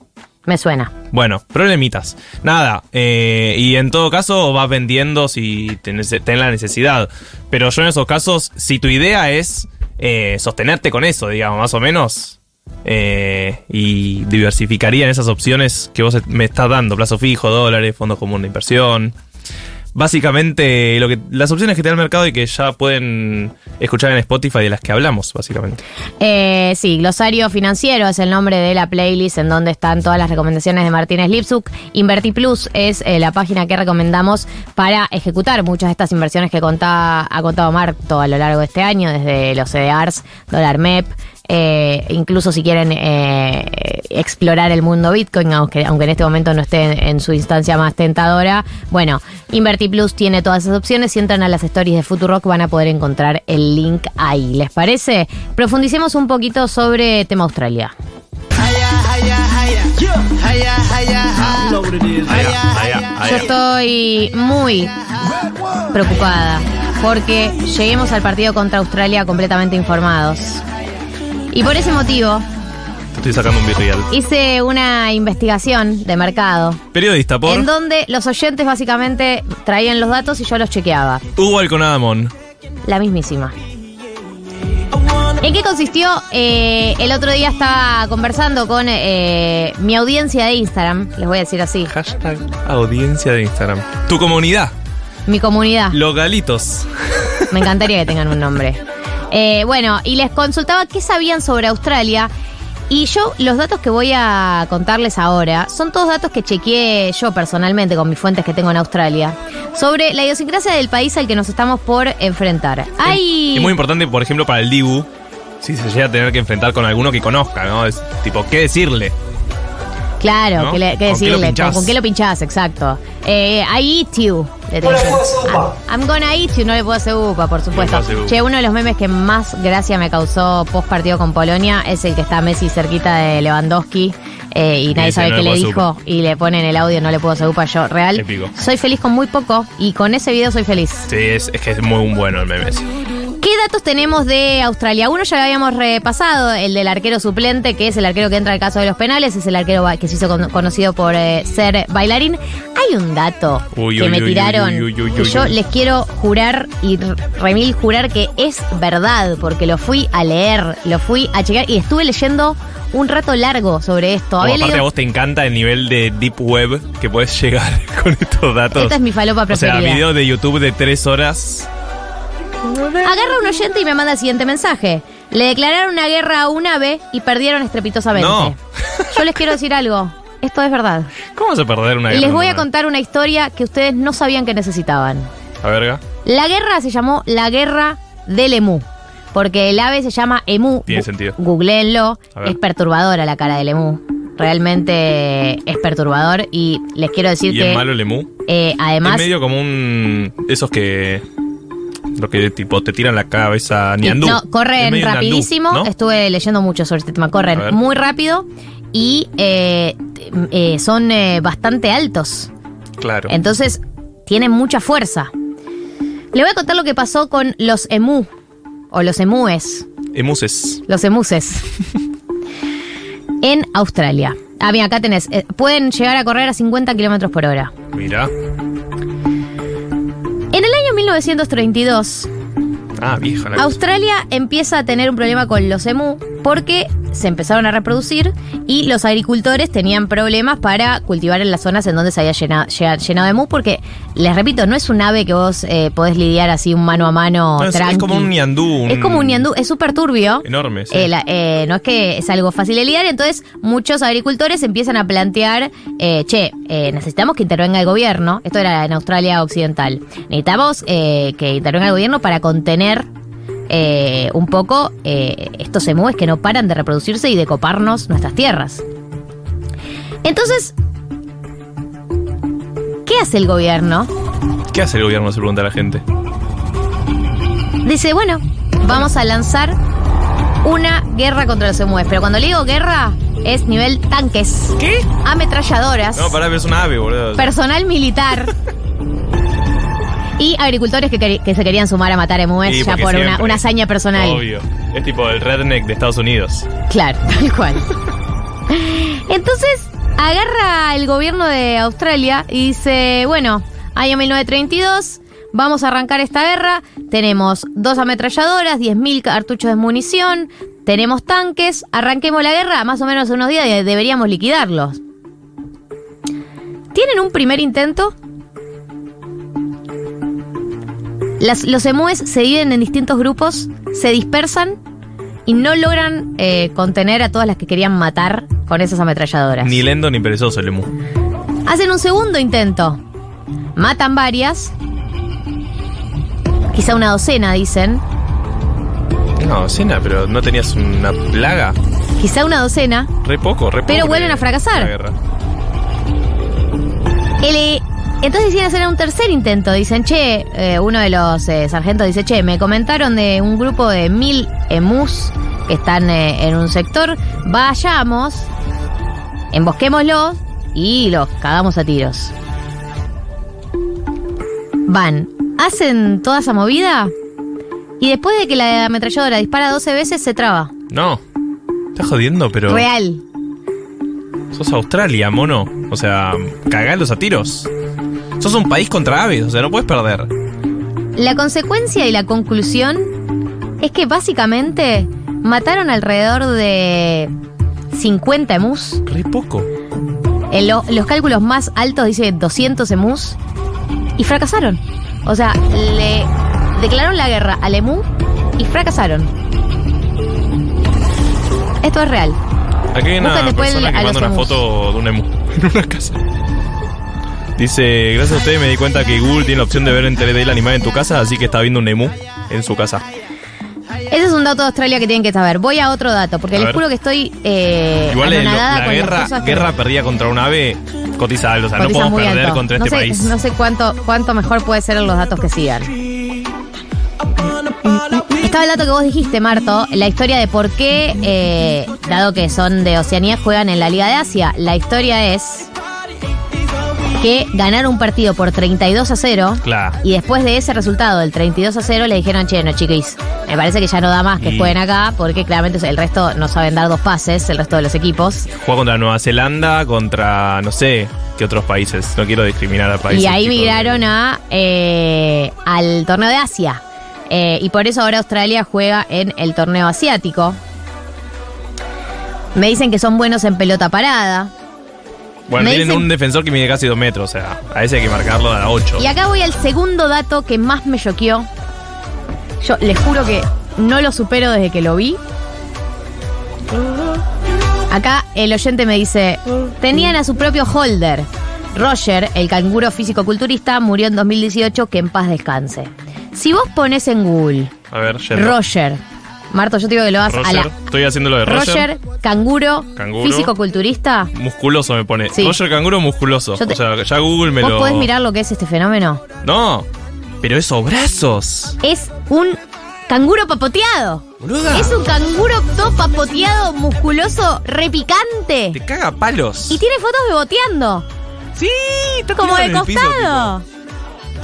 [0.46, 0.91] Me suena.
[1.12, 2.18] Bueno, problemitas.
[2.43, 7.10] Nada, eh, y en todo caso vas vendiendo si tenés, tenés la necesidad.
[7.50, 9.68] Pero yo en esos casos, si tu idea es
[9.98, 12.41] eh, sostenerte con eso, digamos, más o menos,
[12.84, 18.20] eh, y diversificaría en esas opciones que vos me estás dando, plazo fijo, dólares, fondos
[18.20, 19.14] comunes de inversión.
[19.98, 24.18] Básicamente, lo que, las opciones que da el mercado y que ya pueden escuchar en
[24.18, 25.86] Spotify de las que hablamos, básicamente.
[26.20, 30.30] Eh, sí, Glosario Financiero es el nombre de la playlist en donde están todas las
[30.30, 31.70] recomendaciones de Martínez Lipsuk.
[31.93, 36.58] Inverti Plus es eh, la página que recomendamos para ejecutar muchas de estas inversiones que
[36.58, 41.06] ha contado Marto a lo largo de este año, desde los CDRs, Dólar MEP.
[41.48, 46.84] Eh, incluso si quieren eh, explorar el mundo Bitcoin, aunque, en este momento no esté
[46.84, 48.66] en, en su instancia más tentadora.
[48.91, 49.22] Bueno,
[49.52, 51.12] Inverti Plus tiene todas esas opciones.
[51.12, 54.54] Si entran a las stories de Futurock van a poder encontrar el link ahí.
[54.54, 55.28] ¿Les parece?
[55.56, 57.96] Profundicemos un poquito sobre tema Australia.
[63.30, 64.89] Yo estoy muy
[65.93, 66.60] preocupada
[67.02, 70.62] porque lleguemos al partido contra Australia completamente informados.
[71.56, 72.41] Y por ese motivo
[73.16, 73.97] estoy sacando un virreal.
[74.12, 80.39] hice una investigación de mercado Periodista por en donde los oyentes básicamente traían los datos
[80.41, 81.22] y yo los chequeaba.
[81.38, 82.30] Hugo Alconadamón.
[82.88, 83.53] La mismísima.
[85.41, 86.10] ¿En qué consistió?
[86.32, 91.41] Eh, el otro día estaba conversando con eh, mi audiencia de Instagram, les voy a
[91.41, 91.86] decir así.
[91.86, 92.38] Hashtag
[92.68, 93.80] audiencia de Instagram.
[94.10, 94.72] Tu comunidad.
[95.26, 95.91] Mi comunidad.
[95.93, 96.86] Los galitos.
[97.53, 98.76] Me encantaría que tengan un nombre.
[99.32, 102.30] Eh, bueno, y les consultaba qué sabían sobre Australia.
[102.88, 107.32] Y yo, los datos que voy a contarles ahora son todos datos que chequeé yo
[107.32, 109.34] personalmente con mis fuentes que tengo en Australia
[109.76, 112.86] sobre la idiosincrasia del país al que nos estamos por enfrentar.
[112.99, 113.55] Hay.
[113.55, 115.03] Es muy importante, por ejemplo, para el Dibu,
[115.61, 117.88] si se llega a tener que enfrentar con alguno que conozca, ¿no?
[117.88, 119.11] Es tipo, ¿qué decirle?
[120.20, 120.72] Claro, ¿no?
[120.72, 121.63] que, le, que ¿Con qué lo decirle?
[121.63, 122.41] ¿con, con qué lo pinchás?
[122.41, 122.97] Exacto.
[123.26, 124.45] Eh, I eat you.
[124.72, 125.09] le No le dicen.
[125.11, 125.76] puedo hacer upa.
[125.89, 127.99] I'm, I'm gonna eat you, no le puedo hacer upa, por supuesto.
[128.01, 131.84] No che, uno de los memes que más gracia me causó post partido con Polonia
[131.88, 134.13] es el que está Messi cerquita de Lewandowski.
[134.57, 137.20] eh, y nadie sabe "No qué le dijo y le ponen el audio no le
[137.20, 138.49] puedo hacer upa yo real Épico.
[138.57, 141.72] soy feliz con muy poco y con ese video soy feliz Sí, es, es que
[141.72, 142.72] es muy bueno el meme.
[143.46, 145.08] ¿Qué datos tenemos de Australia?
[145.10, 148.54] Uno ya lo habíamos repasado, el del arquero suplente, que es el arquero que entra
[148.54, 151.43] al caso de los penales, es el arquero que se hizo con- conocido por eh,
[151.46, 152.39] ser bailarín.
[152.76, 154.72] Hay un dato Uy, que uy, me uy, tiraron
[155.16, 156.98] que yo les quiero jurar y
[157.39, 161.78] remil jurar que es verdad, porque lo fui a leer, lo fui a checar y
[161.78, 162.58] estuve leyendo
[162.93, 164.39] un rato largo sobre esto.
[164.39, 168.14] Como aparte a vos te encanta el nivel de deep web que puedes llegar con
[168.20, 168.82] estos datos.
[168.84, 169.93] Esta es mi falopa O sea, preferida.
[169.93, 171.70] video de YouTube de tres horas.
[172.74, 175.01] Agarra un oyente y me manda el siguiente mensaje.
[175.32, 178.28] Le declararon una guerra a un ave y perdieron estrepitosamente.
[178.28, 178.55] No.
[179.18, 180.11] Yo les quiero decir algo.
[180.41, 181.03] Esto es verdad.
[181.36, 183.93] ¿Cómo a perder una Y les guerra voy a con contar una historia que ustedes
[183.93, 185.18] no sabían que necesitaban.
[185.63, 185.99] A verga.
[186.26, 187.97] La guerra se llamó la guerra
[188.28, 188.82] del emú.
[189.34, 190.84] Porque el ave se llama emú.
[190.86, 191.34] Tiene sentido.
[191.38, 192.20] Googleenlo.
[192.45, 193.99] Es perturbadora la cara del emú.
[194.38, 196.47] Realmente es perturbador.
[196.51, 197.72] Y les quiero decir ¿Y que.
[197.72, 198.24] es malo el emu?
[198.47, 199.16] eh, además.
[199.16, 200.34] es medio como un...
[200.47, 201.22] Esos que...
[202.20, 204.28] Lo que tipo te tiran la cabeza ñandú.
[204.28, 205.72] No, corren rapidísimo.
[205.72, 205.86] ¿no?
[205.86, 207.30] Estuve leyendo mucho sobre este tema.
[207.30, 208.45] Corren muy rápido
[208.93, 209.95] y eh,
[210.51, 212.51] eh, son eh, bastante altos.
[212.97, 213.30] Claro.
[213.30, 213.82] Entonces,
[214.26, 215.32] tienen mucha fuerza.
[216.34, 218.26] Le voy a contar lo que pasó con los emú.
[218.91, 219.86] O los emúes.
[220.13, 220.82] Emuses.
[220.88, 221.61] Los emuses.
[223.41, 224.34] en Australia.
[224.61, 225.28] Ah, bien, acá tenés.
[225.57, 227.74] pueden llegar a correr a 50 kilómetros por hora.
[227.93, 228.30] Mira.
[231.06, 232.30] En el año 1932.
[232.99, 233.64] Ah, vieja la cosa.
[233.64, 238.32] Australia empieza a tener un problema con los emú porque se empezaron a reproducir
[238.68, 243.26] y los agricultores tenían problemas para cultivar en las zonas en donde se había llenado,
[243.26, 243.80] de mu, porque,
[244.14, 247.12] les repito, no es un ave que vos eh, podés lidiar así un mano a
[247.12, 248.86] mano No, es, como un ñandú.
[248.91, 250.43] Es como un ñandú, es súper turbio.
[250.46, 250.96] Enorme, sí.
[250.96, 254.98] Eh, la- eh, no es que es algo fácil de lidiar, entonces muchos agricultores empiezan
[254.98, 255.72] a plantear,
[256.28, 261.91] che, necesitamos que intervenga el gobierno, esto era en Australia Occidental, necesitamos que intervenga el
[261.93, 263.04] gobierno para contener
[263.70, 268.34] eh, un poco eh, estos emúes que no paran de reproducirse y de coparnos nuestras
[268.34, 268.84] tierras.
[270.24, 270.74] Entonces,
[273.05, 274.07] ¿qué hace el gobierno?
[274.74, 275.32] ¿Qué hace el gobierno?
[275.32, 276.01] Se pregunta la gente.
[277.86, 278.39] Dice, bueno,
[278.88, 279.76] vamos a lanzar
[280.66, 282.05] una guerra contra los emúes.
[282.09, 283.11] Pero cuando le digo guerra,
[283.43, 284.74] es nivel tanques.
[284.80, 284.99] ¿Qué?
[285.26, 286.18] Ametralladoras.
[286.18, 287.36] No, pará, es una ave, boludo.
[287.36, 288.45] Personal militar.
[290.40, 293.44] y agricultores que, se querían sumar a matar emúes Sí, ya porque por una, siempre.
[293.44, 294.30] una hazaña personal.
[294.30, 294.60] Obvio.
[294.94, 296.66] Es tipo el redneck de Estados Unidos.
[296.90, 297.76] Claro, tal cual.
[299.30, 303.64] Entonces, agarra el gobierno de Australia y dice, bueno,
[303.96, 305.22] año 1932,
[305.54, 310.50] vamos a arrancar esta guerra, tenemos dos ametralladoras, 10.000 cartuchos de munición,
[310.86, 315.02] tenemos tanques, arranquemos la guerra, más o menos en unos días deberíamos liquidarlos.
[316.94, 318.14] ¿Tienen un primer intento?
[321.46, 324.76] Las- los emúes se dividen en distintos grupos, se dispersan
[325.46, 329.68] y no logran eh, contener a todas las que querían matar con esas ametralladoras.
[329.68, 330.84] Ni lento ni perezoso el emu.
[331.68, 333.00] Hacen un segundo intento.
[333.76, 334.72] Matan varias.
[336.76, 338.00] Quizá una docena, dicen.
[339.48, 341.74] No, cena, pero no tenías una plaga.
[342.22, 343.08] Quizá una docena.
[343.26, 343.88] Re poco, re poco.
[343.93, 344.82] Pero vuelven a fracasar.
[344.82, 345.12] La guerra.
[347.43, 347.82] El,
[348.22, 349.72] entonces deciden hacer un tercer intento.
[349.72, 353.88] Dicen, che, eh, uno de los eh, sargentos dice, che, me comentaron de un grupo
[353.88, 355.32] de mil emus
[355.68, 357.18] que están eh, en un sector.
[357.45, 358.36] Vayamos,
[359.51, 360.38] embosquémoslos
[360.74, 362.32] y los cagamos a tiros.
[364.88, 367.09] Van, hacen toda esa movida
[367.99, 370.72] y después de que la ametralladora dispara 12 veces se traba.
[370.91, 371.20] No.
[371.89, 372.74] Estás jodiendo, pero.
[372.74, 373.22] Real.
[374.58, 375.66] Sos Australia, mono.
[375.91, 376.34] O sea,
[376.70, 377.70] cagalos a tiros.
[378.39, 380.28] Sos un país contra aves, o sea, no puedes perder.
[381.18, 382.97] La consecuencia y la conclusión
[383.82, 385.08] es que básicamente
[385.41, 387.30] mataron alrededor de
[387.97, 389.01] 50 emus.
[389.06, 389.64] Re poco.
[390.51, 393.36] En lo- los cálculos más altos dice 200 emus.
[394.18, 394.80] Y fracasaron.
[395.26, 396.24] O sea, le
[396.82, 398.01] declararon la guerra al emú
[398.58, 399.26] y fracasaron.
[401.84, 402.34] Esto es real.
[402.96, 405.24] Aquí hay una persona que manda una foto de un emu
[405.58, 406.14] en una casa.
[407.58, 410.18] Dice, gracias a ustedes me di cuenta que Google tiene la opción de ver en
[410.18, 412.10] 3D el animal en tu casa, así que está viendo un emu
[412.50, 413.02] en su casa.
[414.12, 415.60] Ese es un dato de Australia que tienen que saber.
[415.60, 416.76] Voy a otro dato, porque A les ver.
[416.76, 420.76] juro que estoy eh, Igual la guerra, que- guerra perdida contra un ave
[421.18, 422.54] cotiza alto, o sea, no podemos perder alto.
[422.56, 423.22] contra no este sé, país.
[423.24, 425.82] No sé cuánto, cuánto mejor puede ser en los datos que sigan.
[428.46, 432.50] Estaba el dato que vos dijiste, Marto, la historia de por qué, eh, dado que
[432.50, 434.54] son de Oceanía, juegan en la Liga de Asia.
[434.58, 435.70] La historia es
[437.22, 439.58] que ganaron un partido por 32 a 0.
[439.64, 439.98] Claro.
[440.04, 443.18] Y después de ese resultado, del 32 a 0, le dijeron, che, no, chiquis,
[443.48, 446.34] me parece que ya no da más que Y- jueguen acá, porque claramente el resto
[446.36, 448.48] no saben dar dos pases, el resto de los equipos.
[448.66, 452.14] Juega contra Nueva Zelanda, contra no sé qué otros países.
[452.16, 453.24] No quiero discriminar a países.
[453.24, 456.82] Y ahí migraron a eh, al torneo de Asia.
[457.30, 460.53] Eh, y por eso ahora Australia juega en el torneo asiático.
[462.55, 464.49] Me dicen que son buenos en pelota parada.
[465.49, 467.97] Bueno, me tienen dicen- un defensor que mide casi dos metros, o sea, a ese
[467.97, 468.97] hay que marcarlo a la 8.
[469.01, 471.45] Y acá voy al segundo dato que más me choqueó.
[472.65, 473.41] Yo les juro que
[473.78, 475.15] no lo supero desde que lo vi.
[477.91, 479.39] Acá el oyente me dice,
[479.82, 481.23] tenían a su propio holder.
[481.78, 485.84] Roger, el canguro físico-culturista, murió en 2018, que en paz descanse.
[486.36, 488.48] Si vos pones en Google A ver, yendo.
[488.48, 488.96] Roger,
[489.54, 490.62] Marto, yo te digo que lo vas a la...
[490.86, 491.68] estoy haciendo lo de Roger.
[491.68, 493.24] Roger, canguro, Canguro.
[493.30, 494.28] físico-culturista.
[494.34, 495.30] Musculoso me pone.
[495.30, 495.46] Sí.
[495.46, 496.56] Roger Canguro musculoso.
[496.58, 497.78] Te- O sea, ya Google me ¿Vos lo.
[497.80, 499.22] podés mirar lo que es este fenómeno?
[499.46, 499.86] No,
[500.42, 501.78] pero esos brazos.
[501.84, 502.58] Es un
[503.08, 504.24] canguro papoteado.
[504.78, 508.72] Es un canguro todo papoteado, musculoso, repicante.
[508.74, 509.72] Te caga palos.
[509.72, 511.04] Y tiene fotos beboteando.
[511.56, 511.70] Sí,
[512.36, 513.62] Como de piso, costado.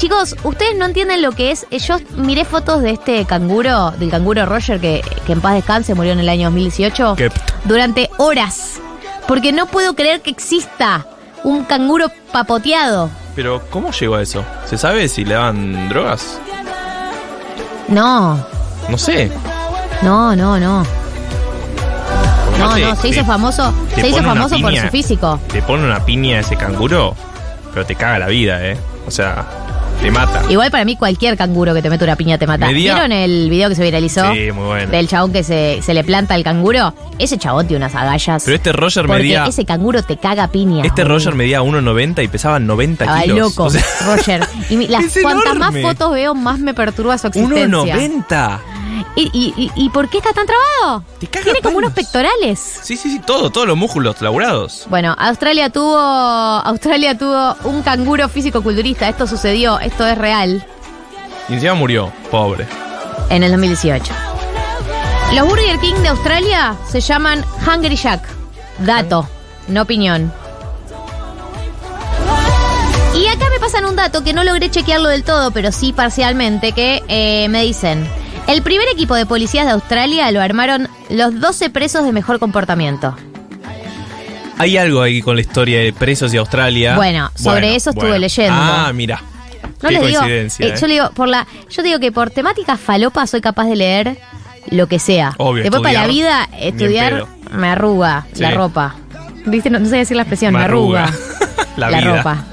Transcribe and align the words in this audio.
Chicos, 0.02 0.36
ustedes 0.44 0.76
no 0.78 0.86
entienden 0.86 1.22
lo 1.22 1.32
que 1.34 1.52
es. 1.52 1.68
Eh, 1.70 1.78
Yo 1.78 1.98
miré 2.16 2.44
fotos 2.44 2.82
de 2.82 2.90
este 2.90 3.24
canguro, 3.26 3.92
del 3.92 4.10
canguro 4.10 4.48
Roger, 4.48 4.80
que, 4.80 5.04
que 5.28 5.34
en 5.34 5.42
paz 5.42 5.54
descanse, 5.54 5.94
murió 5.94 6.12
en 6.14 6.20
el 6.20 6.28
año 6.28 6.46
2018. 6.46 7.16
Que- 7.16 7.30
Durante 7.66 8.10
horas. 8.18 8.80
Porque 9.28 9.52
no 9.52 9.68
puedo 9.68 9.94
creer 9.94 10.22
que 10.22 10.32
exista 10.32 11.06
un 11.44 11.66
canguro 11.66 12.08
papoteado. 12.32 13.12
Pero, 13.36 13.62
¿cómo 13.70 13.92
llegó 13.92 14.16
a 14.16 14.24
eso? 14.24 14.44
¿Se 14.66 14.76
sabe 14.76 15.08
si 15.08 15.24
le 15.24 15.36
daban 15.36 15.88
drogas? 15.90 16.40
No, 17.88 18.44
No 18.90 18.98
sé. 18.98 19.32
no, 20.02 20.36
no, 20.36 20.60
no. 20.60 20.84
No, 22.58 22.78
no, 22.78 22.96
se 22.96 23.02
te- 23.04 23.08
hizo 23.10 23.24
famoso, 23.26 23.72
te 23.94 24.02
se 24.02 24.08
hizo 24.10 24.24
famoso 24.24 24.60
por 24.60 24.76
su 24.76 24.88
físico. 24.88 25.40
Te 25.52 25.62
pone 25.62 25.84
una 25.86 26.04
piña 26.04 26.40
ese 26.40 26.56
canguro, 26.58 27.16
pero 27.72 27.86
te 27.86 27.96
caga 27.96 28.18
la 28.18 28.28
vida, 28.28 28.66
¿eh? 28.66 28.78
O 29.08 29.12
sea, 29.12 29.46
te 30.02 30.10
mata. 30.12 30.42
Igual 30.50 30.72
para 30.72 30.84
mí 30.84 30.96
cualquier 30.96 31.38
canguro 31.38 31.74
que 31.76 31.82
te 31.82 31.90
mete 31.90 32.04
una 32.04 32.16
piña 32.16 32.38
te 32.38 32.48
mata. 32.48 32.66
Medía- 32.68 32.94
¿Vieron 32.96 33.12
el 33.12 33.50
video 33.50 33.70
que 33.70 33.76
se 33.76 33.84
viralizó? 33.84 34.34
Sí, 34.34 34.52
muy 34.52 34.66
bueno. 34.66 34.92
Del 34.92 35.08
chabón 35.08 35.32
que 35.32 35.44
se, 35.44 35.80
se 35.84 35.94
le 35.94 36.04
planta 36.04 36.34
el 36.36 36.44
canguro. 36.44 36.94
Ese 37.20 37.38
chabón 37.38 37.68
tiene 37.68 37.86
unas 37.86 37.96
agallas. 37.96 38.44
Pero 38.44 38.56
este 38.56 38.72
Roger 38.72 39.06
porque 39.06 39.22
medía. 39.22 39.46
ese 39.46 39.64
canguro 39.66 40.02
te 40.04 40.18
caga 40.18 40.48
piña. 40.48 40.84
Este 40.86 41.04
boludo. 41.04 41.18
Roger 41.20 41.36
medía 41.36 41.62
1,90 41.62 42.24
y 42.24 42.28
pesaba 42.28 42.60
90 42.60 43.04
Estaba 43.04 43.22
kilos. 43.22 43.38
loco, 43.38 43.64
O 43.66 43.70
sea, 43.70 43.84
Roger. 44.06 44.42
Y 44.72 44.78
mi- 44.78 44.88
las, 44.90 45.16
Es 45.16 45.22
cuantas 45.22 45.56
más 45.56 45.70
enorme. 45.76 45.82
fotos 45.84 46.14
veo, 46.14 46.34
más 46.34 46.60
me 46.60 46.74
perturba 46.74 47.18
su 47.20 47.28
existencia. 47.28 47.68
1,90. 47.68 48.60
¿Y, 49.16 49.24
y, 49.34 49.54
y, 49.58 49.72
y 49.76 49.90
por 49.90 50.10
qué 50.10 50.18
está 50.18 50.34
tan 50.34 50.46
trabado? 50.46 51.04
Tiene 51.44 51.62
como 51.62 51.78
unos 51.78 51.94
pectorales. 51.94 52.60
Sí, 52.84 52.98
sí, 52.98 53.10
sí, 53.12 53.20
todo, 53.20 53.50
todos 53.50 53.68
los 53.68 53.78
músculos 53.78 54.22
laburados. 54.22 54.86
Bueno, 54.90 55.16
Australia 55.18 55.70
tuvo 55.70 55.98
Australia 55.98 57.18
tuvo 57.18 57.56
un 57.64 57.82
canguro 57.84 58.28
físico-culturista. 58.30 59.08
Esto 59.10 59.28
sucedió, 59.28 59.80
esto 59.80 60.06
es 60.08 60.18
real, 60.18 60.66
Y 61.50 61.54
encima 61.54 61.74
murió, 61.74 62.12
pobre. 62.30 62.68
en 63.30 63.44
el 63.44 63.52
2018. 63.52 64.14
Los 65.36 65.48
Burger 65.48 65.80
King 65.80 65.96
de 65.96 66.10
Australia 66.10 66.76
se 66.90 67.00
llaman 67.00 67.46
Hungry 67.66 67.96
Jack. 67.96 68.22
Dato, 68.80 69.28
no 69.68 69.84
opinión. 69.84 70.32
Y 73.16 73.28
acá 73.28 73.46
me 73.52 73.60
pasan 73.60 73.86
un 73.86 73.96
dato 73.96 74.24
que 74.24 74.34
no 74.34 74.44
logré 74.44 74.70
chequearlo 74.72 75.10
del 75.10 75.24
todo, 75.24 75.52
pero 75.52 75.72
sí 75.72 75.94
parcialmente, 75.94 76.72
que 76.72 77.04
eh, 77.08 77.48
me 77.50 77.62
dicen, 77.64 78.08
el 78.48 78.62
primer 78.62 78.88
equipo 78.90 79.16
de 79.16 79.26
policías 79.26 79.66
de 79.66 79.72
Australia 79.72 80.32
lo 80.32 80.42
armaron 80.42 80.90
los 81.10 81.40
12 81.40 81.70
presos 81.70 82.04
de 82.04 82.12
mejor 82.12 82.40
comportamiento. 82.40 83.16
Hay 84.58 84.78
algo 84.78 85.02
ahí 85.02 85.22
con 85.22 85.36
la 85.36 85.42
historia 85.42 85.80
de 85.80 85.92
presos 85.94 86.32
de 86.32 86.38
Australia. 86.38 86.96
Bueno, 86.96 87.32
sobre 87.36 87.76
eso 87.76 87.92
estuve 87.92 88.20
leyendo. 88.20 88.54
Ah, 88.56 88.92
mira. 88.94 89.22
No 89.82 89.90
Qué 89.90 89.96
les 89.96 90.06
digo, 90.08 90.22
eh, 90.24 90.48
eh. 90.60 90.76
yo 90.80 90.88
digo, 90.88 91.10
por 91.16 91.28
la, 91.28 91.48
yo 91.70 91.82
digo 91.82 92.00
que 92.00 92.12
por 92.12 92.30
temática 92.30 92.78
falopa 92.78 93.26
soy 93.26 93.42
capaz 93.42 93.66
de 93.66 93.76
leer 93.76 94.20
lo 94.70 94.86
que 94.86 95.00
sea. 95.00 95.34
Obvio, 95.38 95.64
Después 95.64 95.82
para 95.82 95.94
la 95.94 96.02
estudiar, 96.02 96.48
vida, 96.48 96.60
estudiar 96.60 97.26
me 97.52 97.70
arruga 97.70 98.28
Sí. 98.34 98.42
la 98.44 98.52
ropa. 98.52 98.96
¿Viste? 99.48 99.72
No, 99.72 99.80
no 99.80 99.90
sé 99.90 99.96
decir 99.98 100.16
la 100.16 100.22
expresión, 100.24 100.54
me, 100.54 100.60
Me 100.60 100.66
arruga. 100.66 101.12
La 101.78 101.90
la 101.90 102.02
ropa. 102.02 102.44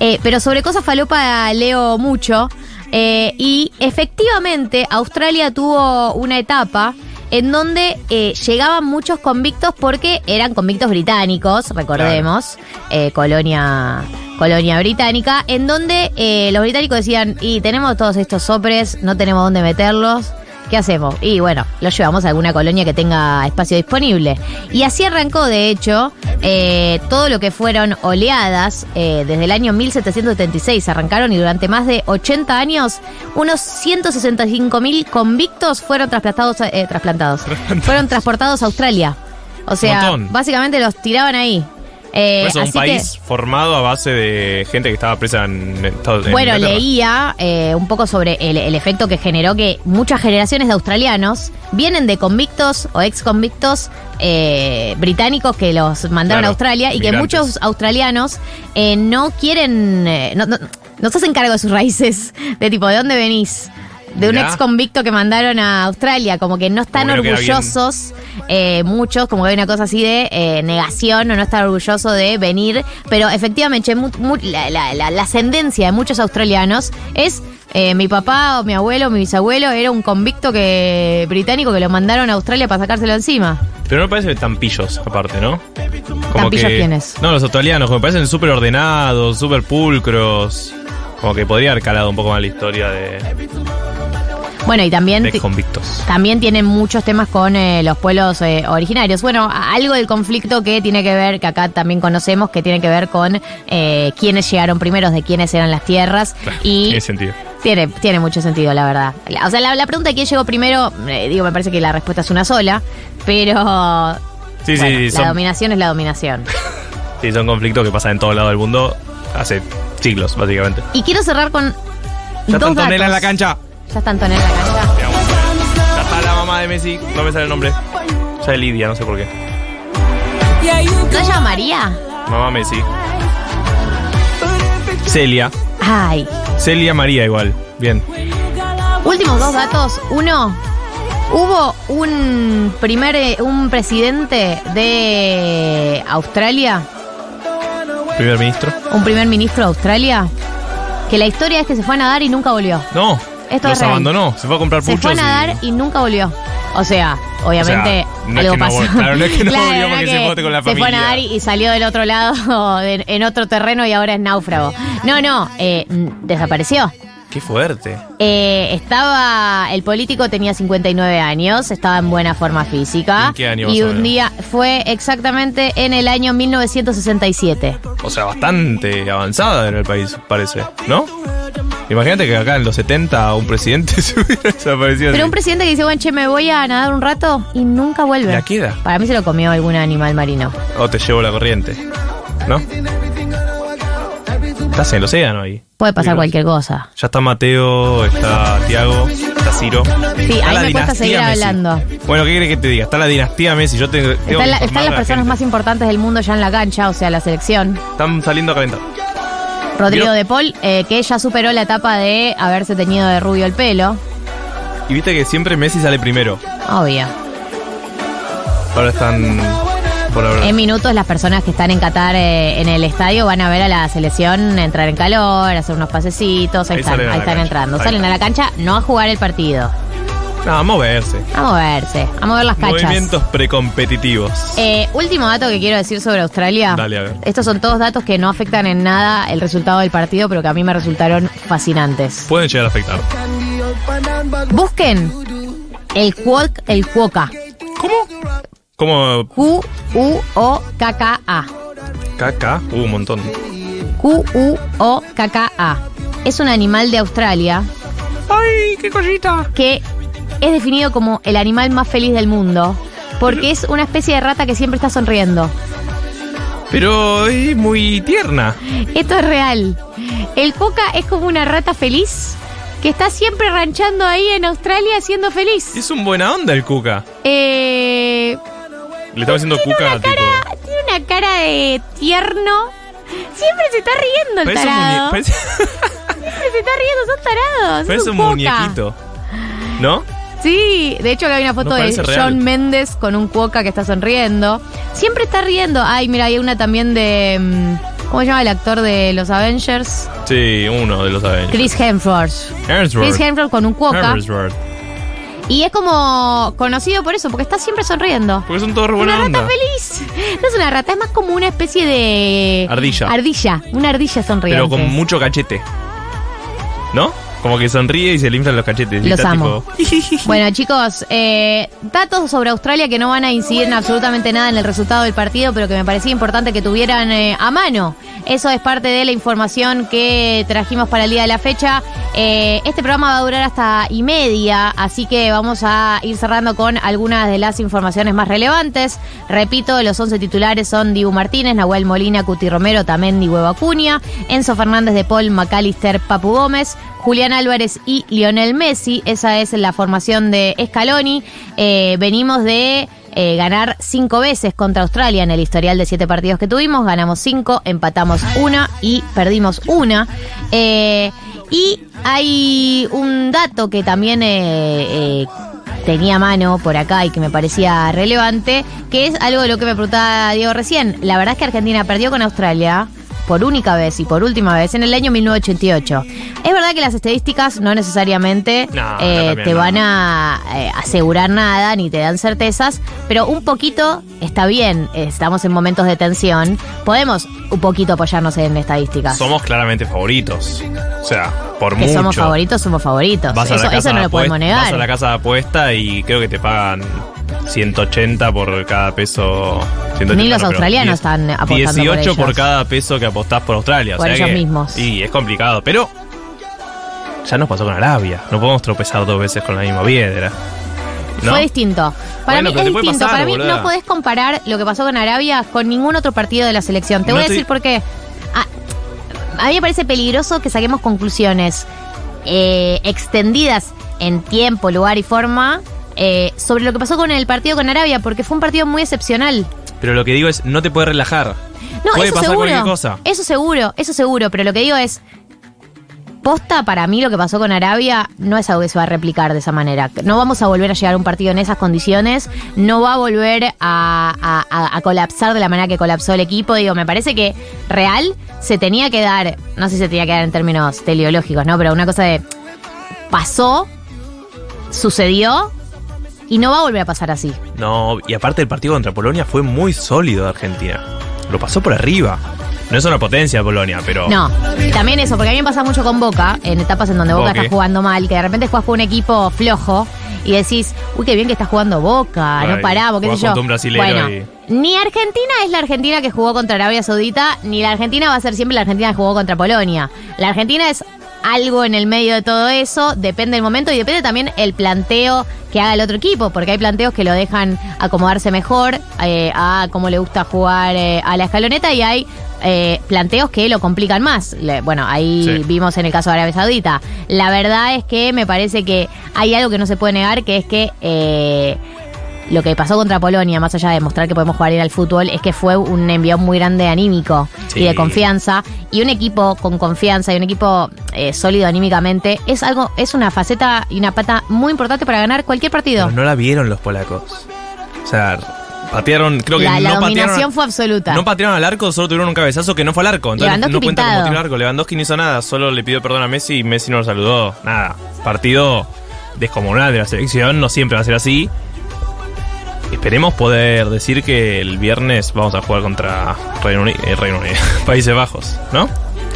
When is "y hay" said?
361.50-362.88, 491.72-492.06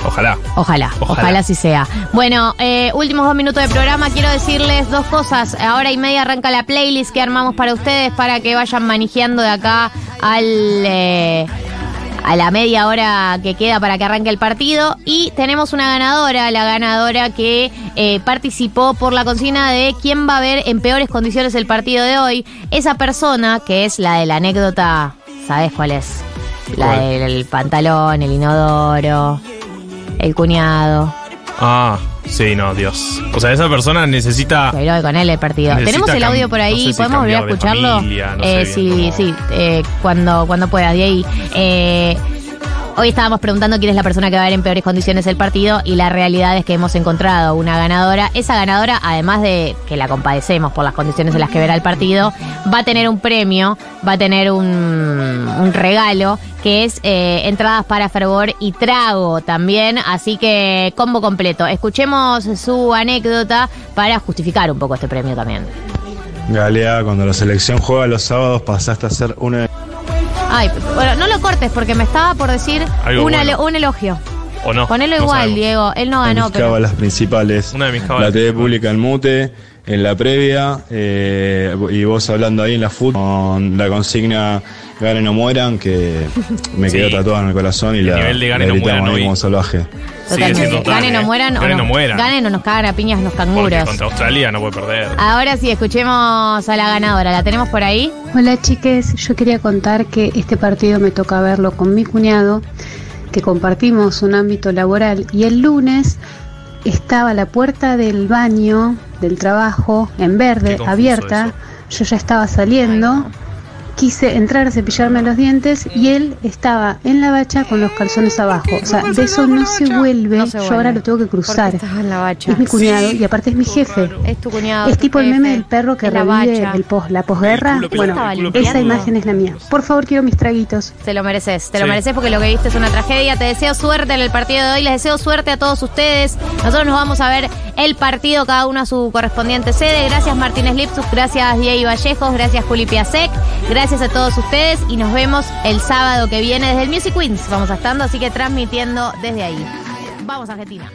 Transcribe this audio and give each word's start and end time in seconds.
Ojalá. 0.06 0.36
Ojalá, 0.56 0.90
ojalá, 1.00 1.22
Ojalá. 1.22 1.38
así 1.38 1.54
sea. 1.54 1.88
Bueno, 2.12 2.54
eh, 2.58 2.90
últimos 2.94 3.24
dos 3.26 3.34
minutos 3.34 3.62
de 3.62 3.70
programa. 3.70 4.10
Quiero 4.10 4.28
decirles 4.28 4.90
dos 4.90 5.06
cosas. 5.06 5.54
A 5.58 5.76
hora 5.76 5.92
y 5.92 5.96
media 5.96 6.22
arranca 6.22 6.50
la 6.50 6.64
playlist 6.64 7.10
que 7.10 7.22
armamos 7.22 7.54
para 7.54 7.72
ustedes 7.72 8.12
para 8.12 8.40
que 8.40 8.54
vayan 8.54 8.86
manejando 8.86 9.40
de 9.40 9.48
acá 9.48 9.90
al. 10.20 10.44
eh, 10.44 11.46
a 12.24 12.36
la 12.36 12.50
media 12.50 12.86
hora 12.86 13.38
que 13.42 13.54
queda 13.54 13.78
para 13.78 13.98
que 13.98 14.04
arranque 14.04 14.30
el 14.30 14.38
partido. 14.38 14.96
Y 15.04 15.30
tenemos 15.36 15.72
una 15.72 15.88
ganadora, 15.88 16.50
la 16.50 16.64
ganadora 16.64 17.30
que 17.30 17.70
eh, 17.96 18.20
participó 18.20 18.94
por 18.94 19.12
la 19.12 19.24
consigna 19.24 19.70
de 19.70 19.94
quién 20.00 20.28
va 20.28 20.38
a 20.38 20.40
ver 20.40 20.62
en 20.66 20.80
peores 20.80 21.08
condiciones 21.08 21.54
el 21.54 21.66
partido 21.66 22.04
de 22.04 22.18
hoy. 22.18 22.46
Esa 22.70 22.94
persona, 22.94 23.60
que 23.64 23.84
es 23.84 23.98
la 23.98 24.18
de 24.18 24.26
la 24.26 24.36
anécdota, 24.36 25.14
¿sabes 25.46 25.72
cuál 25.72 25.92
es? 25.92 26.22
La 26.76 26.98
del 26.98 27.44
pantalón, 27.44 28.22
el 28.22 28.32
inodoro, 28.32 29.40
el 30.18 30.34
cuñado. 30.34 31.14
Ah, 31.60 31.98
sí, 32.26 32.54
no, 32.56 32.74
Dios. 32.74 33.22
O 33.32 33.40
sea, 33.40 33.52
esa 33.52 33.68
persona 33.68 34.06
necesita. 34.06 34.72
Con 35.02 35.16
él 35.16 35.30
el 35.30 35.38
partido. 35.38 35.76
Tenemos 35.76 36.08
el 36.10 36.22
audio 36.24 36.48
por 36.48 36.58
no 36.58 36.64
ahí, 36.64 36.86
sé 36.86 36.92
si 36.92 36.96
podemos 36.96 37.20
volver 37.20 37.36
a 37.36 37.40
escucharlo. 37.40 37.96
familia, 37.96 38.34
no 38.36 38.44
Eh, 38.44 38.66
sé 38.66 38.74
sí, 38.74 39.10
sí, 39.16 39.34
eh, 39.52 39.82
cuando, 40.02 40.46
cuando 40.46 40.68
puedas, 40.68 40.94
de 40.94 41.02
ahí. 41.02 41.26
Eh, 41.54 42.16
hoy 42.96 43.08
estábamos 43.08 43.40
preguntando 43.40 43.78
quién 43.78 43.90
es 43.90 43.96
la 43.96 44.02
persona 44.02 44.30
que 44.30 44.36
va 44.36 44.42
a 44.42 44.44
ver 44.44 44.54
en 44.54 44.62
peores 44.62 44.82
condiciones 44.82 45.26
el 45.26 45.36
partido 45.36 45.80
y 45.84 45.96
la 45.96 46.08
realidad 46.08 46.56
es 46.56 46.64
que 46.64 46.74
hemos 46.74 46.94
encontrado 46.94 47.54
una 47.54 47.76
ganadora. 47.76 48.30
Esa 48.34 48.54
ganadora, 48.54 49.00
además 49.02 49.42
de 49.42 49.76
que 49.86 49.96
la 49.96 50.08
compadecemos 50.08 50.72
por 50.72 50.84
las 50.84 50.94
condiciones 50.94 51.34
en 51.34 51.40
las 51.40 51.50
que 51.50 51.58
verá 51.58 51.74
el 51.74 51.82
partido, 51.82 52.32
va 52.72 52.80
a 52.80 52.84
tener 52.84 53.08
un 53.08 53.18
premio, 53.18 53.76
va 54.06 54.12
a 54.12 54.18
tener 54.18 54.50
un, 54.52 55.72
regalo 55.72 56.38
que 56.62 56.84
es 56.84 57.00
eh, 57.02 57.42
entradas 57.44 57.84
para 57.84 58.08
fervor 58.08 58.54
y 58.60 58.72
trago 58.72 59.40
también. 59.40 59.98
Así 59.98 60.36
que 60.36 60.92
combo 60.96 61.20
completo. 61.20 61.66
Escuchemos 61.66 62.44
su 62.44 62.94
anécdota 62.94 63.68
para 63.94 64.18
justificar 64.18 64.70
un 64.70 64.78
poco 64.78 64.94
este 64.94 65.08
premio 65.08 65.34
también. 65.34 65.64
Galea, 66.48 67.02
cuando 67.02 67.24
la 67.24 67.32
selección 67.32 67.78
juega 67.78 68.06
los 68.06 68.22
sábados 68.22 68.62
pasaste 68.62 69.06
a 69.06 69.10
ser 69.10 69.34
una 69.38 69.68
Ay, 70.56 70.70
bueno, 70.94 71.16
no 71.16 71.26
lo 71.26 71.40
cortes 71.40 71.70
porque 71.72 71.94
me 71.94 72.04
estaba 72.04 72.34
por 72.34 72.50
decir 72.50 72.84
Algo 73.04 73.24
una- 73.24 73.38
bueno. 73.42 73.62
un 73.64 73.76
elogio. 73.76 74.18
¿O 74.64 74.72
no? 74.72 74.86
Ponelo 74.88 75.16
No 75.16 75.22
igual, 75.24 75.38
sabemos. 75.40 75.56
Diego. 75.56 75.92
Él 75.96 76.10
no 76.10 76.22
de 76.22 76.28
ganó, 76.28 76.44
mis 76.46 76.52
pero. 76.52 76.66
cábalas 76.66 76.92
principales. 76.92 77.72
Una 77.74 77.86
de 77.86 77.92
mis 77.92 78.02
La 78.02 78.08
cábalas 78.08 78.32
TV 78.32 78.52
pública 78.52 78.90
en 78.90 78.98
mute, 79.00 79.52
en 79.86 80.02
la 80.02 80.14
previa, 80.16 80.78
eh, 80.90 81.76
y 81.90 82.04
vos 82.04 82.28
hablando 82.30 82.62
ahí 82.62 82.74
en 82.74 82.80
la 82.80 82.88
fútbol 82.90 83.12
con 83.14 83.76
la 83.76 83.88
consigna 83.88 84.62
ganen 85.00 85.26
o 85.28 85.32
mueran, 85.34 85.78
que 85.78 86.26
me 86.78 86.90
quedó 86.90 87.08
Sí. 87.08 87.14
tatuada 87.14 87.42
en 87.42 87.48
el 87.48 87.54
corazón 87.54 87.94
y 87.96 87.98
El 87.98 88.06
la, 88.06 88.16
nivel 88.16 88.40
de 88.40 88.48
ganen 88.48 88.68
la 88.68 88.74
o 88.74 88.76
mueran 88.78 89.08
hoy. 89.08 89.22
como 89.22 89.36
salvaje. 89.36 89.86
Totalmente. 90.28 90.82
ganen 90.90 91.16
o 91.16 91.22
mueran, 91.24 91.54
Ganen 91.54 91.80
o, 91.80 91.82
o 91.82 91.86
mueran. 91.86 92.16
Ganen 92.16 92.46
o 92.46 92.50
nos 92.50 92.62
cagan 92.62 92.86
a 92.86 92.92
piñas 92.94 93.20
los 93.20 93.32
Porque 93.34 93.46
canguros. 93.52 93.84
contra 93.84 94.06
Australia 94.06 94.50
no 94.52 94.60
puede 94.60 94.72
perder. 94.72 95.08
Ahora 95.18 95.56
sí, 95.58 95.70
escuchemos 95.70 96.66
a 96.68 96.76
la 96.76 96.88
ganadora. 96.88 97.30
¿La 97.32 97.42
tenemos 97.42 97.68
por 97.68 97.82
ahí? 97.84 98.10
Hola 98.34 98.56
chiques, 98.62 99.14
yo 99.16 99.36
quería 99.36 99.58
contar 99.58 100.06
que 100.06 100.32
este 100.34 100.56
partido 100.56 100.98
me 100.98 101.10
toca 101.10 101.40
verlo 101.42 101.72
con 101.72 101.94
mi 101.94 102.04
cuñado, 102.04 102.62
que 103.32 103.42
compartimos 103.42 104.22
un 104.22 104.34
ámbito 104.34 104.72
laboral 104.72 105.26
y 105.32 105.42
el 105.44 105.60
lunes 105.60 106.16
estaba 106.84 107.34
la 107.34 107.46
puerta 107.46 107.96
del 107.96 108.28
baño 108.28 108.96
del 109.20 109.38
trabajo 109.38 110.10
en 110.18 110.38
verde, 110.38 110.78
abierta, 110.86 111.52
yo 111.90 112.04
ya 112.04 112.16
estaba 112.16 112.46
saliendo, 112.46 113.26
quise 113.96 114.36
entrar 114.36 114.66
a 114.66 114.70
cepillarme 114.70 115.22
los 115.22 115.36
dientes 115.36 115.88
y 115.94 116.08
él 116.08 116.34
estaba 116.42 116.98
en 117.04 117.20
la 117.20 117.30
bacha 117.30 117.64
con 117.64 117.80
los 117.80 117.90
calzones 117.92 118.38
abajo, 118.40 118.70
o 118.82 118.86
sea, 118.86 119.02
de 119.02 119.22
eso 119.24 119.46
no 119.46 119.66
se 119.66 119.86
vuelve, 119.86 120.38
No 120.38 120.46
se 120.46 120.58
yo 120.58 120.72
ahora 120.72 120.92
lo 120.92 121.02
tengo 121.02 121.18
que 121.18 121.26
cruzar. 121.28 121.74
Estás 121.74 121.90
en 121.92 122.10
la 122.10 122.18
bacha. 122.18 122.52
Es 122.52 122.58
mi 122.58 122.66
cuñado 122.66 123.12
y 123.12 123.22
aparte 123.24 123.50
es 123.50 123.56
mi 123.56 123.64
jefe. 123.64 124.10
Es 124.26 124.38
tu 124.40 124.50
cuñado. 124.50 124.88
Es 124.90 124.98
tipo 124.98 125.18
el 125.20 125.30
meme 125.30 125.50
del 125.50 125.64
perro 125.64 125.96
que 125.96 126.10
revive 126.10 126.68
el 126.74 126.84
pos- 126.84 127.10
la 127.10 127.22
posguerra. 127.22 127.80
Bueno, 127.96 128.14
esa 128.54 128.80
imagen 128.80 129.16
es 129.16 129.24
la 129.26 129.32
mía. 129.32 129.54
Por 129.70 129.82
favor, 129.82 130.06
quiero 130.06 130.22
mis 130.22 130.36
traguitos. 130.36 130.92
Te 131.04 131.14
lo 131.14 131.22
mereces, 131.22 131.70
te 131.70 131.80
lo 131.80 131.86
mereces 131.86 132.12
porque 132.14 132.30
lo 132.30 132.40
que 132.40 132.48
viste 132.48 132.68
es 132.68 132.74
una 132.74 132.88
tragedia. 132.90 133.36
Te 133.36 133.44
deseo 133.44 133.74
suerte 133.74 134.12
en 134.14 134.20
el 134.20 134.30
partido 134.30 134.66
de 134.66 134.72
hoy, 134.74 134.82
les 134.82 134.92
deseo 134.94 135.18
suerte 135.18 135.50
a 135.50 135.56
todos 135.56 135.82
ustedes. 135.82 136.36
Nosotros 136.58 136.84
nos 136.86 136.94
vamos 136.94 137.20
a 137.20 137.28
ver 137.28 137.48
el 137.76 137.94
partido, 137.96 138.46
cada 138.46 138.66
uno 138.66 138.80
a 138.80 138.86
su 138.86 139.10
correspondiente 139.12 139.72
sede. 139.72 140.08
Gracias 140.08 140.36
Martínez 140.36 140.74
Lipsus, 140.74 141.04
gracias 141.12 141.58
Diego 141.58 141.84
Vallejos, 141.88 142.32
gracias 142.32 142.64
Juli 142.64 142.86
Piasek, 142.86 143.30
gracias 143.90 144.10
a 144.10 144.14
todos 144.14 144.38
ustedes 144.38 144.80
y 144.88 144.96
nos 144.96 145.12
vemos 145.12 145.44
el 145.62 145.78
sábado 145.78 146.26
que 146.26 146.40
viene 146.40 146.68
desde 146.68 146.84
el 146.84 146.88
Music 146.88 147.12
Queens. 147.12 147.50
Vamos 147.50 147.70
a 147.70 147.74
estando, 147.74 148.04
así 148.04 148.18
que 148.18 148.30
transmitiendo 148.30 149.12
desde 149.20 149.42
ahí. 149.42 149.66
Vamos 150.24 150.48
Argentina. 150.48 150.90